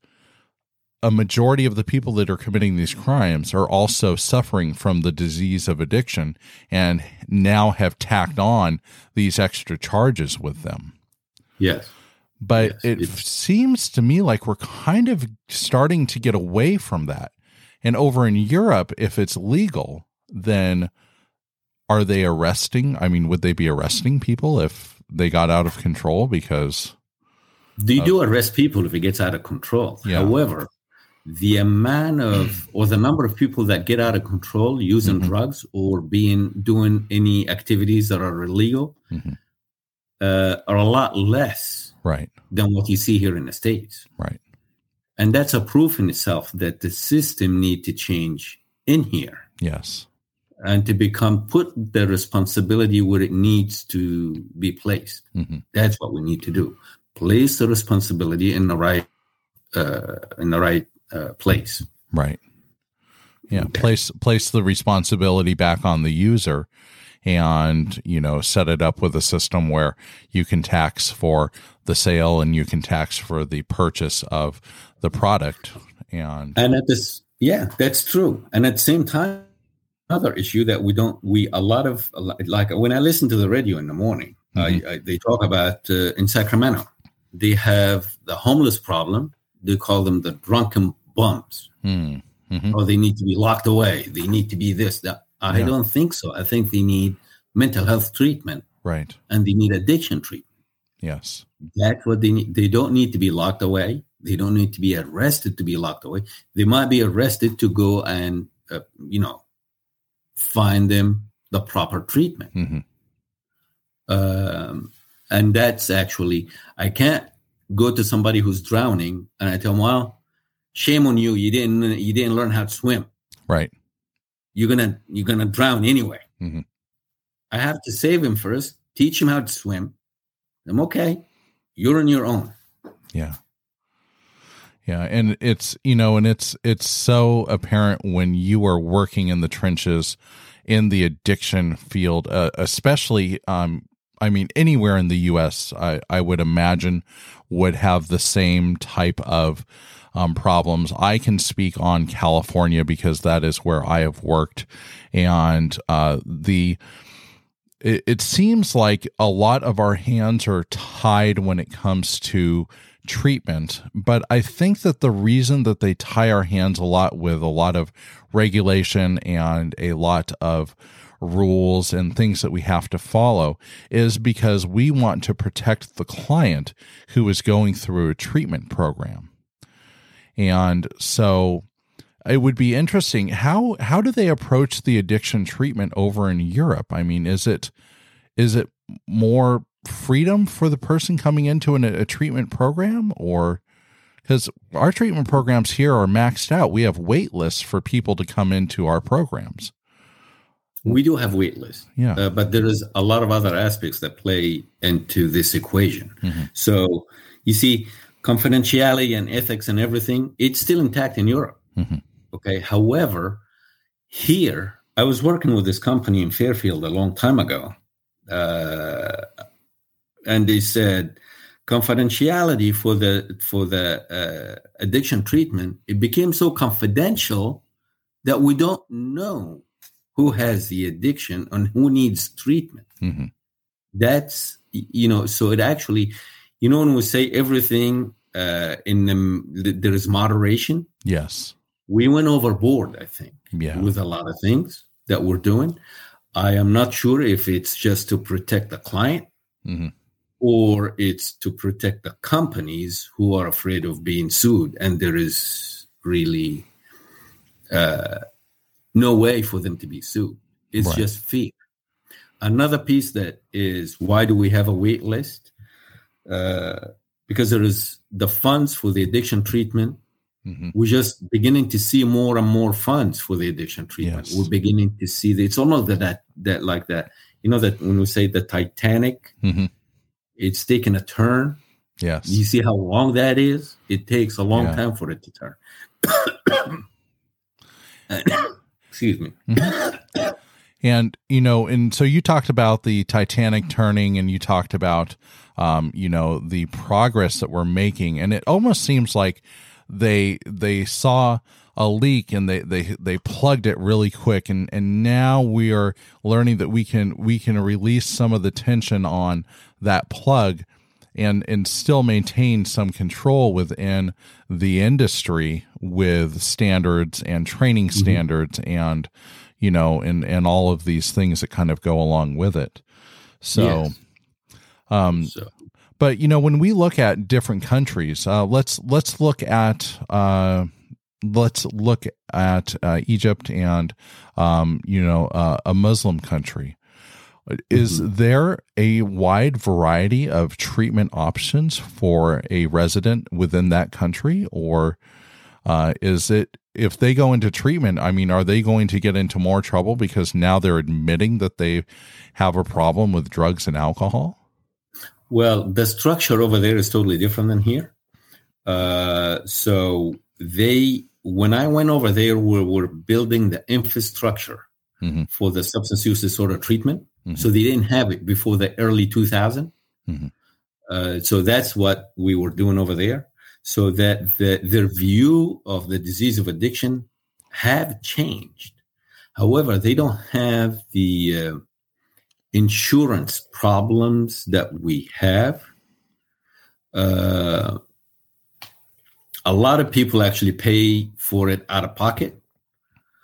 a 1.02 1.12
majority 1.12 1.66
of 1.66 1.76
the 1.76 1.84
people 1.84 2.14
that 2.14 2.30
are 2.30 2.38
committing 2.38 2.76
these 2.76 2.94
crimes 2.94 3.54
are 3.54 3.70
also 3.70 4.16
suffering 4.16 4.74
from 4.74 5.02
the 5.02 5.12
disease 5.12 5.68
of 5.68 5.80
addiction 5.80 6.38
and 6.72 7.04
now 7.28 7.72
have 7.72 8.00
tacked 8.00 8.40
on 8.40 8.82
these 9.14 9.40
extra 9.40 9.78
charges 9.78 10.40
with 10.40 10.64
them. 10.64 10.94
Yes. 11.58 11.90
But 12.48 12.72
Yes, 12.72 12.86
it 12.86 13.02
it's- 13.04 13.26
seems 13.26 13.90
to 13.90 14.02
me 14.02 14.22
like 14.22 14.46
we're 14.48 14.56
kind 14.56 15.08
of 15.08 15.28
starting 15.50 16.06
to 16.08 16.20
get 16.20 16.36
away 16.36 16.78
from 16.78 17.06
that. 17.06 17.32
And 17.84 17.96
over 17.96 18.28
in 18.28 18.36
Europe, 18.36 18.92
if 18.98 19.18
it's 19.20 19.38
legal, 19.38 20.08
then 20.30 20.90
are 21.90 22.04
they 22.04 22.24
arresting? 22.26 22.98
I 23.00 23.08
mean, 23.08 23.28
would 23.28 23.42
they 23.42 23.54
be 23.54 23.68
arresting 23.70 24.20
people 24.20 24.60
if 24.60 25.02
they 25.12 25.30
got 25.30 25.50
out 25.50 25.66
of 25.66 25.78
control? 25.78 26.28
Because, 26.28 26.96
They 27.78 28.00
do 28.00 28.22
arrest 28.22 28.54
people 28.56 28.86
if 28.86 28.94
it 28.94 29.00
gets 29.02 29.20
out 29.22 29.36
of 29.36 29.44
control. 29.44 30.00
Yeah. 30.06 30.20
However, 30.20 30.68
the 31.26 31.58
amount 31.58 32.22
of 32.22 32.68
or 32.74 32.86
the 32.88 32.98
number 32.98 33.26
of 33.26 33.36
people 33.36 33.64
that 33.66 33.86
get 33.86 34.00
out 34.00 34.16
of 34.16 34.24
control 34.24 34.82
using 34.82 35.20
Mhm. 35.22 35.28
drugs 35.28 35.66
or 35.72 36.02
being 36.02 36.52
doing 36.64 37.06
any 37.12 37.48
activities 37.50 38.10
that 38.10 38.22
are 38.22 38.44
illegal 38.44 38.96
Mhm. 39.12 39.38
uh, 40.22 40.58
are 40.68 40.78
a 40.78 40.84
lot 40.84 41.18
less 41.18 41.93
right, 42.04 42.30
than 42.52 42.74
what 42.74 42.90
you 42.90 42.98
see 42.98 43.18
here 43.18 43.36
in 43.38 43.46
the 43.46 43.54
states. 43.54 44.08
right, 44.18 44.40
and 45.18 45.34
that's 45.34 45.54
a 45.54 45.62
proof 45.62 46.00
in 46.00 46.10
itself 46.10 46.52
that 46.54 46.82
the 46.82 46.90
system 46.90 47.60
need 47.60 47.84
to 47.84 47.94
change 47.94 48.60
in 48.86 49.04
here. 49.04 49.40
Yes, 49.60 50.08
and 50.60 50.86
to 50.86 50.94
become 50.94 51.48
put 51.48 51.74
the 51.76 52.08
responsibility 52.08 53.02
where 53.02 53.22
it 53.22 53.32
needs 53.32 53.84
to 53.86 54.42
be 54.60 54.72
placed. 54.72 55.24
Hmm 55.34 55.60
that's 55.74 56.00
what 56.00 56.14
we 56.14 56.22
need 56.22 56.42
to 56.44 56.52
do. 56.52 56.78
Place 57.16 57.58
the 57.58 57.68
responsibility 57.68 58.54
in 58.54 58.68
the 58.68 58.78
right 58.78 59.06
uh, 59.76 60.16
in 60.38 60.50
the 60.50 60.60
right 60.60 60.88
uh, 61.12 61.34
place. 61.34 61.84
Right. 62.12 62.40
Yeah, 63.50 63.66
place 63.74 64.10
place 64.22 64.50
the 64.50 64.64
responsibility 64.64 65.54
back 65.54 65.86
on 65.86 66.04
the 66.04 66.12
user 66.12 66.68
and 67.26 68.02
you 68.04 68.20
know 68.20 68.42
set 68.42 68.68
it 68.68 68.82
up 68.82 69.02
with 69.02 69.16
a 69.16 69.22
system 69.22 69.70
where 69.70 69.96
you 70.32 70.46
can 70.46 70.64
tax 70.64 71.12
for 71.12 71.52
the 71.86 71.96
sale 71.96 72.42
and 72.42 72.56
you 72.56 72.66
can 72.66 72.82
tax 72.82 73.18
for 73.18 73.46
the 73.46 73.62
purchase 73.64 74.24
of 74.24 74.62
the 75.02 75.10
product 75.10 75.72
and 76.12 76.54
and 76.58 76.76
at 76.76 76.88
this 76.88 77.22
yeah 77.40 77.66
that's 77.78 78.04
true 78.04 78.46
and 78.54 78.66
at 78.66 78.74
the 78.74 78.80
same 78.80 79.04
time 79.04 79.44
another 80.10 80.34
issue 80.34 80.64
that 80.64 80.84
we 80.84 80.94
don't 80.94 81.22
we 81.24 81.48
a 81.54 81.62
lot 81.62 81.86
of 81.86 82.10
like 82.46 82.70
when 82.72 82.92
i 82.92 83.00
listen 83.00 83.28
to 83.28 83.36
the 83.36 83.50
radio 83.50 83.78
in 83.78 83.88
the 83.88 83.94
morning 83.94 84.36
mm-hmm. 84.56 84.88
I, 84.88 84.94
I, 84.94 84.98
they 85.00 85.18
talk 85.18 85.44
about 85.44 85.90
uh, 85.90 86.14
in 86.14 86.28
sacramento 86.28 86.88
they 87.34 87.56
have 87.56 88.18
the 88.26 88.36
homeless 88.36 88.78
problem 88.78 89.34
they 89.62 89.76
call 89.76 90.04
them 90.04 90.22
the 90.22 90.32
drunken 90.32 90.94
bums 91.16 91.70
mm. 91.84 92.22
mm-hmm. 92.52 92.76
or 92.76 92.86
they 92.86 92.98
need 92.98 93.18
to 93.18 93.26
be 93.26 93.36
locked 93.36 93.68
away 93.68 94.04
they 94.04 94.28
need 94.28 94.50
to 94.50 94.56
be 94.56 94.74
this 94.74 95.02
that 95.02 95.24
I 95.44 95.60
yeah. 95.60 95.66
don't 95.66 95.84
think 95.84 96.14
so. 96.14 96.34
I 96.34 96.44
think 96.44 96.72
they 96.72 96.82
need 96.82 97.18
mental 97.54 97.86
health 97.86 98.14
treatment. 98.14 98.64
Right. 98.84 99.14
And 99.30 99.46
they 99.46 99.54
need 99.54 99.74
addiction 99.74 100.22
treatment. 100.22 100.48
Yes. 101.04 101.46
That's 101.76 102.06
what 102.06 102.22
they 102.22 102.32
need. 102.32 102.56
They 102.56 102.68
don't 102.68 102.94
need 102.94 103.12
to 103.12 103.18
be 103.18 103.32
locked 103.32 103.62
away. 103.62 104.04
They 104.22 104.36
don't 104.36 104.54
need 104.54 104.74
to 104.74 104.82
be 104.82 104.96
arrested 104.96 105.58
to 105.58 105.64
be 105.64 105.76
locked 105.76 106.06
away. 106.06 106.24
They 106.56 106.64
might 106.64 106.90
be 106.90 107.02
arrested 107.02 107.60
to 107.60 107.70
go 107.70 108.04
and, 108.04 108.48
uh, 108.72 108.80
you 109.10 109.20
know, 109.20 109.44
find 110.38 110.90
them 110.90 111.30
the 111.52 111.60
proper 111.60 112.02
treatment. 112.02 112.54
Mm-hmm. 112.54 112.80
Um, 114.08 114.92
and 115.30 115.54
that's 115.54 115.90
actually, 115.90 116.48
I 116.78 116.90
can't 116.90 117.28
go 117.76 117.94
to 117.94 118.04
somebody 118.04 118.40
who's 118.40 118.62
drowning 118.62 119.28
and 119.40 119.50
I 119.50 119.58
tell 119.58 119.74
them, 119.74 119.82
well, 119.82 120.22
shame 120.72 121.06
on 121.06 121.18
you. 121.18 121.34
You 121.34 121.52
didn't, 121.52 122.00
you 122.00 122.14
didn't 122.14 122.36
learn 122.36 122.52
how 122.52 122.64
to 122.64 122.70
swim. 122.70 123.06
Right 123.48 123.72
you're 124.54 124.70
gonna 124.70 125.00
you're 125.10 125.26
gonna 125.26 125.46
drown 125.46 125.86
anyway. 125.86 126.20
Mm-hmm. 126.42 126.62
I 127.52 127.58
have 127.58 127.82
to 127.84 127.92
save 127.92 128.24
him 128.24 128.36
first, 128.36 128.78
teach 128.96 129.22
him 129.22 129.28
how 129.28 129.42
to 129.42 129.48
swim. 129.48 129.94
I'm 130.68 130.80
okay. 130.82 131.26
You're 131.76 132.00
on 132.00 132.08
your 132.08 132.26
own. 132.26 132.54
Yeah. 133.14 133.36
Yeah, 134.86 135.04
and 135.04 135.38
it's 135.40 135.78
you 135.86 135.96
know, 135.96 136.18
and 136.18 136.28
it's 136.28 136.58
it's 136.64 136.88
so 136.88 137.44
apparent 137.46 138.02
when 138.04 138.34
you 138.34 138.66
are 138.66 138.78
working 138.78 139.30
in 139.30 139.40
the 139.40 139.48
trenches 139.48 140.18
in 140.66 140.90
the 140.90 141.06
addiction 141.06 141.78
field, 141.78 142.28
uh, 142.28 142.52
especially 142.56 143.40
um, 143.48 143.88
I 144.24 144.30
mean, 144.30 144.48
anywhere 144.56 144.96
in 144.96 145.10
the 145.10 145.18
U.S., 145.18 145.74
I, 145.74 146.00
I 146.10 146.22
would 146.22 146.40
imagine 146.40 147.04
would 147.50 147.76
have 147.76 148.08
the 148.08 148.20
same 148.20 148.78
type 148.78 149.20
of 149.22 149.66
um, 150.14 150.34
problems. 150.34 150.94
I 150.98 151.18
can 151.18 151.40
speak 151.40 151.78
on 151.80 152.08
California 152.08 152.86
because 152.86 153.22
that 153.22 153.44
is 153.44 153.58
where 153.58 153.86
I 153.86 154.00
have 154.00 154.24
worked, 154.24 154.66
and 155.12 155.78
uh, 155.90 156.20
the 156.26 156.78
it, 157.84 158.04
it 158.08 158.22
seems 158.22 158.74
like 158.74 159.08
a 159.20 159.28
lot 159.28 159.62
of 159.62 159.80
our 159.80 159.96
hands 159.96 160.48
are 160.48 160.64
tied 160.66 161.40
when 161.40 161.60
it 161.60 161.72
comes 161.72 162.20
to 162.22 162.68
treatment. 163.06 163.84
But 163.94 164.24
I 164.30 164.40
think 164.42 164.80
that 164.80 165.02
the 165.02 165.12
reason 165.12 165.64
that 165.64 165.82
they 165.82 165.94
tie 165.94 166.32
our 166.32 166.44
hands 166.44 166.80
a 166.80 166.86
lot 166.86 167.18
with 167.18 167.44
a 167.44 167.48
lot 167.48 167.76
of 167.76 167.92
regulation 168.32 169.20
and 169.20 169.76
a 169.78 169.94
lot 169.94 170.32
of 170.40 170.76
rules 171.20 171.94
and 171.94 172.16
things 172.16 172.42
that 172.42 172.52
we 172.52 172.62
have 172.62 172.90
to 172.90 172.98
follow 172.98 173.58
is 173.92 174.18
because 174.18 174.66
we 174.66 174.90
want 174.90 175.24
to 175.26 175.36
protect 175.36 175.96
the 175.96 176.06
client 176.06 176.74
who 177.10 177.28
is 177.30 177.42
going 177.42 177.74
through 177.74 178.10
a 178.10 178.16
treatment 178.16 178.70
program. 178.70 179.30
And 180.38 180.88
so 181.00 181.64
it 182.26 182.38
would 182.38 182.56
be 182.56 182.76
interesting 182.76 183.30
how 183.30 183.76
how 183.80 184.02
do 184.02 184.12
they 184.12 184.28
approach 184.28 184.84
the 184.84 184.98
addiction 184.98 185.46
treatment 185.46 185.94
over 185.96 186.30
in 186.30 186.40
Europe? 186.40 186.88
I 186.92 187.04
mean, 187.04 187.26
is 187.28 187.48
it 187.48 187.72
is 188.38 188.56
it 188.56 188.70
more 189.08 189.66
freedom 189.88 190.46
for 190.46 190.70
the 190.70 190.78
person 190.78 191.18
coming 191.18 191.46
into 191.46 191.76
an, 191.76 191.84
a 191.84 192.06
treatment 192.06 192.50
program 192.50 193.12
or 193.18 193.62
because 194.22 194.50
our 194.74 194.92
treatment 194.92 195.28
programs 195.28 195.72
here 195.72 195.94
are 195.94 196.08
maxed 196.08 196.52
out. 196.52 196.72
We 196.72 196.84
have 196.84 196.98
wait 196.98 197.34
lists 197.34 197.62
for 197.62 197.82
people 197.82 198.16
to 198.16 198.26
come 198.26 198.54
into 198.54 198.88
our 198.88 199.02
programs. 199.02 199.74
We 200.86 201.04
do 201.04 201.16
have 201.16 201.34
wait 201.34 201.58
lists, 201.58 201.86
yeah, 201.96 202.14
uh, 202.16 202.30
but 202.30 202.52
there 202.52 202.66
is 202.66 202.84
a 202.94 203.02
lot 203.02 203.24
of 203.24 203.32
other 203.32 203.56
aspects 203.56 204.02
that 204.02 204.18
play 204.18 204.64
into 204.82 205.30
this 205.30 205.56
equation. 205.56 206.14
Mm-hmm. 206.22 206.44
So 206.54 207.08
you 207.46 207.54
see, 207.54 207.88
confidentiality 208.22 209.18
and 209.18 209.30
ethics 209.30 209.70
and 209.70 209.80
everything, 209.80 210.36
it's 210.40 210.60
still 210.60 210.82
intact 210.82 211.18
in 211.18 211.28
Europe. 211.28 211.60
Mm-hmm. 211.78 211.98
Okay. 212.34 212.60
However, 212.60 213.40
here, 214.08 214.80
I 214.98 215.04
was 215.04 215.24
working 215.24 215.56
with 215.56 215.66
this 215.66 215.80
company 215.80 216.22
in 216.22 216.32
Fairfield 216.32 216.84
a 216.84 216.90
long 216.90 217.16
time 217.16 217.40
ago. 217.40 217.76
Uh, 218.30 219.22
and 220.26 220.48
they 220.48 220.60
said 220.60 221.20
confidentiality 221.68 222.74
for 222.76 222.94
the 222.96 223.38
for 223.42 223.66
the 223.66 224.04
uh, 224.12 224.60
addiction 224.80 225.24
treatment 225.24 225.78
it 225.88 226.00
became 226.00 226.34
so 226.34 226.52
confidential 226.52 227.64
that 228.26 228.42
we 228.42 228.54
don't 228.54 228.84
know 228.90 229.62
who 230.16 230.32
has 230.32 230.68
the 230.68 230.86
addiction 230.86 231.48
and 231.52 231.70
who 231.70 231.90
needs 231.90 232.30
treatment 232.30 232.88
mm-hmm. 233.02 233.26
that's 233.94 234.58
you 234.72 235.08
know 235.08 235.26
so 235.26 235.52
it 235.52 235.62
actually 235.62 236.14
you 236.60 236.68
know 236.68 236.80
when 236.80 236.94
we 236.96 237.02
say 237.02 237.30
everything 237.32 238.14
uh, 238.36 238.76
in 238.86 239.06
the, 239.06 239.72
there 239.72 239.94
is 239.94 240.08
moderation 240.08 240.86
yes 241.06 241.56
we 241.88 242.08
went 242.08 242.28
overboard 242.28 242.98
i 243.02 243.06
think 243.06 243.34
yeah. 243.52 243.78
with 243.80 243.98
a 243.98 244.04
lot 244.04 244.28
of 244.28 244.36
things 244.42 244.86
that 245.08 245.24
we're 245.24 245.38
doing 245.38 245.78
i 246.36 246.54
am 246.54 246.72
not 246.72 246.94
sure 246.94 247.22
if 247.22 247.48
it's 247.48 247.76
just 247.76 248.10
to 248.10 248.18
protect 248.18 248.70
the 248.70 248.78
client 248.78 249.28
mm-hmm. 249.66 249.88
or 250.40 250.96
it's 250.98 251.34
to 251.34 251.52
protect 251.52 252.04
the 252.04 252.16
companies 252.22 253.10
who 253.16 253.36
are 253.36 253.48
afraid 253.48 253.86
of 253.86 254.04
being 254.04 254.30
sued 254.30 254.78
and 254.80 255.00
there 255.00 255.16
is 255.16 255.88
really 256.04 256.66
uh, 257.72 258.20
no 258.94 259.16
way 259.16 259.42
for 259.42 259.60
them 259.60 259.78
to 259.78 259.88
be 259.88 260.02
sued 260.02 260.38
it's 260.72 260.88
right. 260.88 260.98
just 260.98 261.20
fear 261.26 261.52
another 262.42 262.78
piece 262.78 263.12
that 263.12 263.42
is 263.52 264.00
why 264.00 264.26
do 264.26 264.36
we 264.36 264.50
have 264.50 264.68
a 264.68 264.74
wait 264.74 265.04
list 265.04 265.52
uh, 266.30 266.88
because 267.28 267.50
there 267.50 267.64
is 267.64 268.00
the 268.12 268.28
funds 268.28 268.74
for 268.74 268.92
the 268.92 269.04
addiction 269.04 269.44
treatment. 269.44 269.98
Mm-hmm. 270.46 270.72
We're 270.74 270.88
just 270.88 271.30
beginning 271.30 271.70
to 271.70 271.80
see 271.80 272.04
more 272.04 272.38
and 272.38 272.48
more 272.48 272.74
funds 272.74 273.20
for 273.20 273.38
the 273.38 273.48
addiction 273.48 273.88
treatment. 273.88 274.28
Yes. 274.30 274.38
We're 274.38 274.50
beginning 274.50 274.96
to 275.00 275.08
see 275.08 275.34
that 275.34 275.42
it's 275.42 275.58
almost 275.58 275.88
that, 275.88 276.00
that 276.00 276.24
that 276.38 276.64
like 276.64 276.88
that. 276.88 277.12
You 277.44 277.50
know 277.50 277.60
that 277.60 277.80
when 277.82 278.00
we 278.00 278.06
say 278.06 278.28
the 278.28 278.42
Titanic, 278.42 279.34
mm-hmm. 279.42 279.66
it's 280.36 280.66
taken 280.66 280.96
a 280.96 281.02
turn. 281.02 281.58
Yes. 282.00 282.28
You 282.28 282.44
see 282.44 282.62
how 282.62 282.74
long 282.74 283.14
that 283.14 283.38
is? 283.38 283.78
It 283.88 284.08
takes 284.08 284.38
a 284.38 284.44
long 284.44 284.66
yeah. 284.66 284.76
time 284.76 284.96
for 284.96 285.10
it 285.12 285.24
to 285.24 285.32
turn. 285.32 285.56
Excuse 288.90 289.20
me. 289.20 289.32
Mm-hmm. 289.48 290.30
And 290.86 291.18
you 291.30 291.40
know, 291.40 291.68
and 291.68 291.94
so 291.94 292.04
you 292.04 292.22
talked 292.22 292.50
about 292.50 292.84
the 292.84 293.06
Titanic 293.06 293.70
turning, 293.70 294.18
and 294.18 294.30
you 294.30 294.38
talked 294.38 294.74
about, 294.74 295.16
um, 295.58 295.92
you 295.96 296.10
know, 296.10 296.40
the 296.40 296.66
progress 296.68 297.40
that 297.40 297.50
we're 297.50 297.64
making, 297.64 298.20
and 298.20 298.34
it 298.34 298.44
almost 298.46 298.84
seems 298.84 299.16
like 299.16 299.42
they 300.00 300.40
they 300.46 300.86
saw 300.86 301.40
a 301.76 301.88
leak 301.88 302.32
and 302.32 302.50
they 302.50 302.60
they 302.60 302.96
they 303.00 303.18
plugged 303.18 303.66
it 303.66 303.78
really 303.78 304.12
quick, 304.12 304.50
and 304.50 304.70
and 304.72 305.04
now 305.04 305.42
we 305.42 305.72
are 305.72 305.96
learning 306.24 306.58
that 306.58 306.70
we 306.70 306.86
can 306.86 307.16
we 307.18 307.40
can 307.40 307.60
release 307.60 308.06
some 308.06 308.34
of 308.34 308.44
the 308.44 308.52
tension 308.52 309.06
on 309.06 309.46
that 309.82 310.10
plug 310.10 310.64
and 311.16 311.44
and 311.48 311.68
still 311.68 312.04
maintain 312.04 312.66
some 312.66 312.90
control 312.90 313.54
within 313.54 314.14
the 314.50 314.82
industry 314.82 315.66
with 315.80 316.42
standards 316.42 317.22
and 317.24 317.46
training 317.46 317.90
mm-hmm. 317.90 318.00
standards 318.00 318.60
and 318.66 319.10
you 319.64 319.72
know, 319.72 320.02
and 320.02 320.26
and 320.26 320.46
all 320.46 320.74
of 320.74 320.84
these 320.84 321.14
things 321.14 321.40
that 321.40 321.50
kind 321.50 321.72
of 321.72 321.80
go 321.80 321.98
along 321.98 322.36
with 322.36 322.58
it. 322.58 322.82
So, 323.40 323.84
yes. 323.84 324.00
um, 324.90 325.24
so. 325.24 325.48
But 326.00 326.20
you 326.20 326.28
know, 326.28 326.40
when 326.40 326.60
we 326.60 326.74
look 326.74 327.00
at 327.00 327.28
different 327.28 327.64
countries, 327.64 328.28
uh, 328.28 328.46
let's 328.46 328.80
let's 328.80 329.20
look 329.20 329.44
at 329.44 330.00
uh, 330.10 330.66
let's 331.24 331.66
look 331.68 332.06
at 332.34 332.76
uh, 332.84 333.02
Egypt 333.08 333.50
and 333.50 333.94
um, 334.38 334.82
you 334.86 335.04
know 335.04 335.28
uh, 335.28 335.58
a 335.66 335.74
Muslim 335.74 336.20
country. 336.20 336.78
Is 337.70 338.00
mm-hmm. 338.00 338.16
there 338.16 338.60
a 338.78 339.02
wide 339.02 339.58
variety 339.58 340.30
of 340.30 340.56
treatment 340.56 341.10
options 341.12 341.78
for 341.78 342.42
a 342.50 342.68
resident 342.68 343.28
within 343.34 343.68
that 343.70 343.92
country, 343.92 344.48
or 344.52 344.98
uh, 345.66 345.94
is 346.02 346.32
it 346.32 346.58
if 346.74 346.98
they 346.98 347.14
go 347.14 347.34
into 347.34 347.52
treatment, 347.52 348.00
I 348.00 348.12
mean, 348.12 348.32
are 348.32 348.44
they 348.44 348.62
going 348.62 348.88
to 348.88 349.00
get 349.00 349.16
into 349.16 349.40
more 349.40 349.62
trouble 349.62 349.96
because 349.96 350.34
now 350.34 350.58
they're 350.58 350.80
admitting 350.80 351.38
that 351.38 351.58
they 351.58 351.84
have 352.34 352.56
a 352.56 352.64
problem 352.64 353.12
with 353.12 353.30
drugs 353.30 353.68
and 353.68 353.78
alcohol? 353.78 354.43
Well, 355.34 355.64
the 355.80 355.88
structure 355.88 356.40
over 356.46 356.60
there 356.60 356.78
is 356.78 356.90
totally 356.92 357.18
different 357.18 357.50
than 357.50 357.62
here. 357.72 357.86
Uh, 358.68 359.40
so 359.46 360.14
they 360.40 361.06
when 361.24 361.54
I 361.54 361.66
went 361.68 361.90
over 361.90 362.12
there, 362.12 362.38
we 362.38 362.64
were 362.64 362.88
building 363.12 363.50
the 363.50 363.62
infrastructure 363.68 364.60
Mhm. 365.02 365.24
for 365.38 365.50
the 365.56 365.64
substance 365.64 366.06
use 366.06 366.22
disorder 366.22 366.58
treatment. 366.68 367.00
Mhm. 367.26 367.38
So 367.40 367.50
they 367.50 367.64
didn't 367.64 367.90
have 367.98 368.12
it 368.16 368.22
before 368.34 368.58
the 368.58 368.78
early 368.86 369.08
2000. 369.08 369.72
Mhm. 370.08 370.30
Uh, 370.94 371.20
so 371.30 371.42
that's 371.42 371.72
what 371.76 371.98
we 372.26 372.36
were 372.36 372.54
doing 372.62 372.78
over 372.78 372.94
there. 373.04 373.20
So 373.64 373.82
that 374.02 374.18
the, 374.40 374.60
their 374.74 374.88
view 375.04 375.62
of 375.66 375.82
the 375.92 375.98
disease 376.10 376.38
of 376.38 376.48
addiction 376.48 377.06
have 377.50 378.02
changed. 378.04 378.74
However, 379.42 379.74
they 379.80 379.96
don't 379.96 380.20
have 380.44 380.72
the 380.92 381.12
uh, 381.42 381.58
insurance 382.54 383.48
problems 383.52 384.46
that 384.46 384.80
we 384.80 385.10
have. 385.14 385.64
Uh, 386.94 387.80
a 389.46 389.54
lot 389.54 389.80
of 389.80 389.92
people 389.92 390.24
actually 390.24 390.52
pay 390.52 391.10
for 391.18 391.50
it 391.50 391.66
out 391.70 391.84
of 391.84 391.96
pocket 391.96 392.40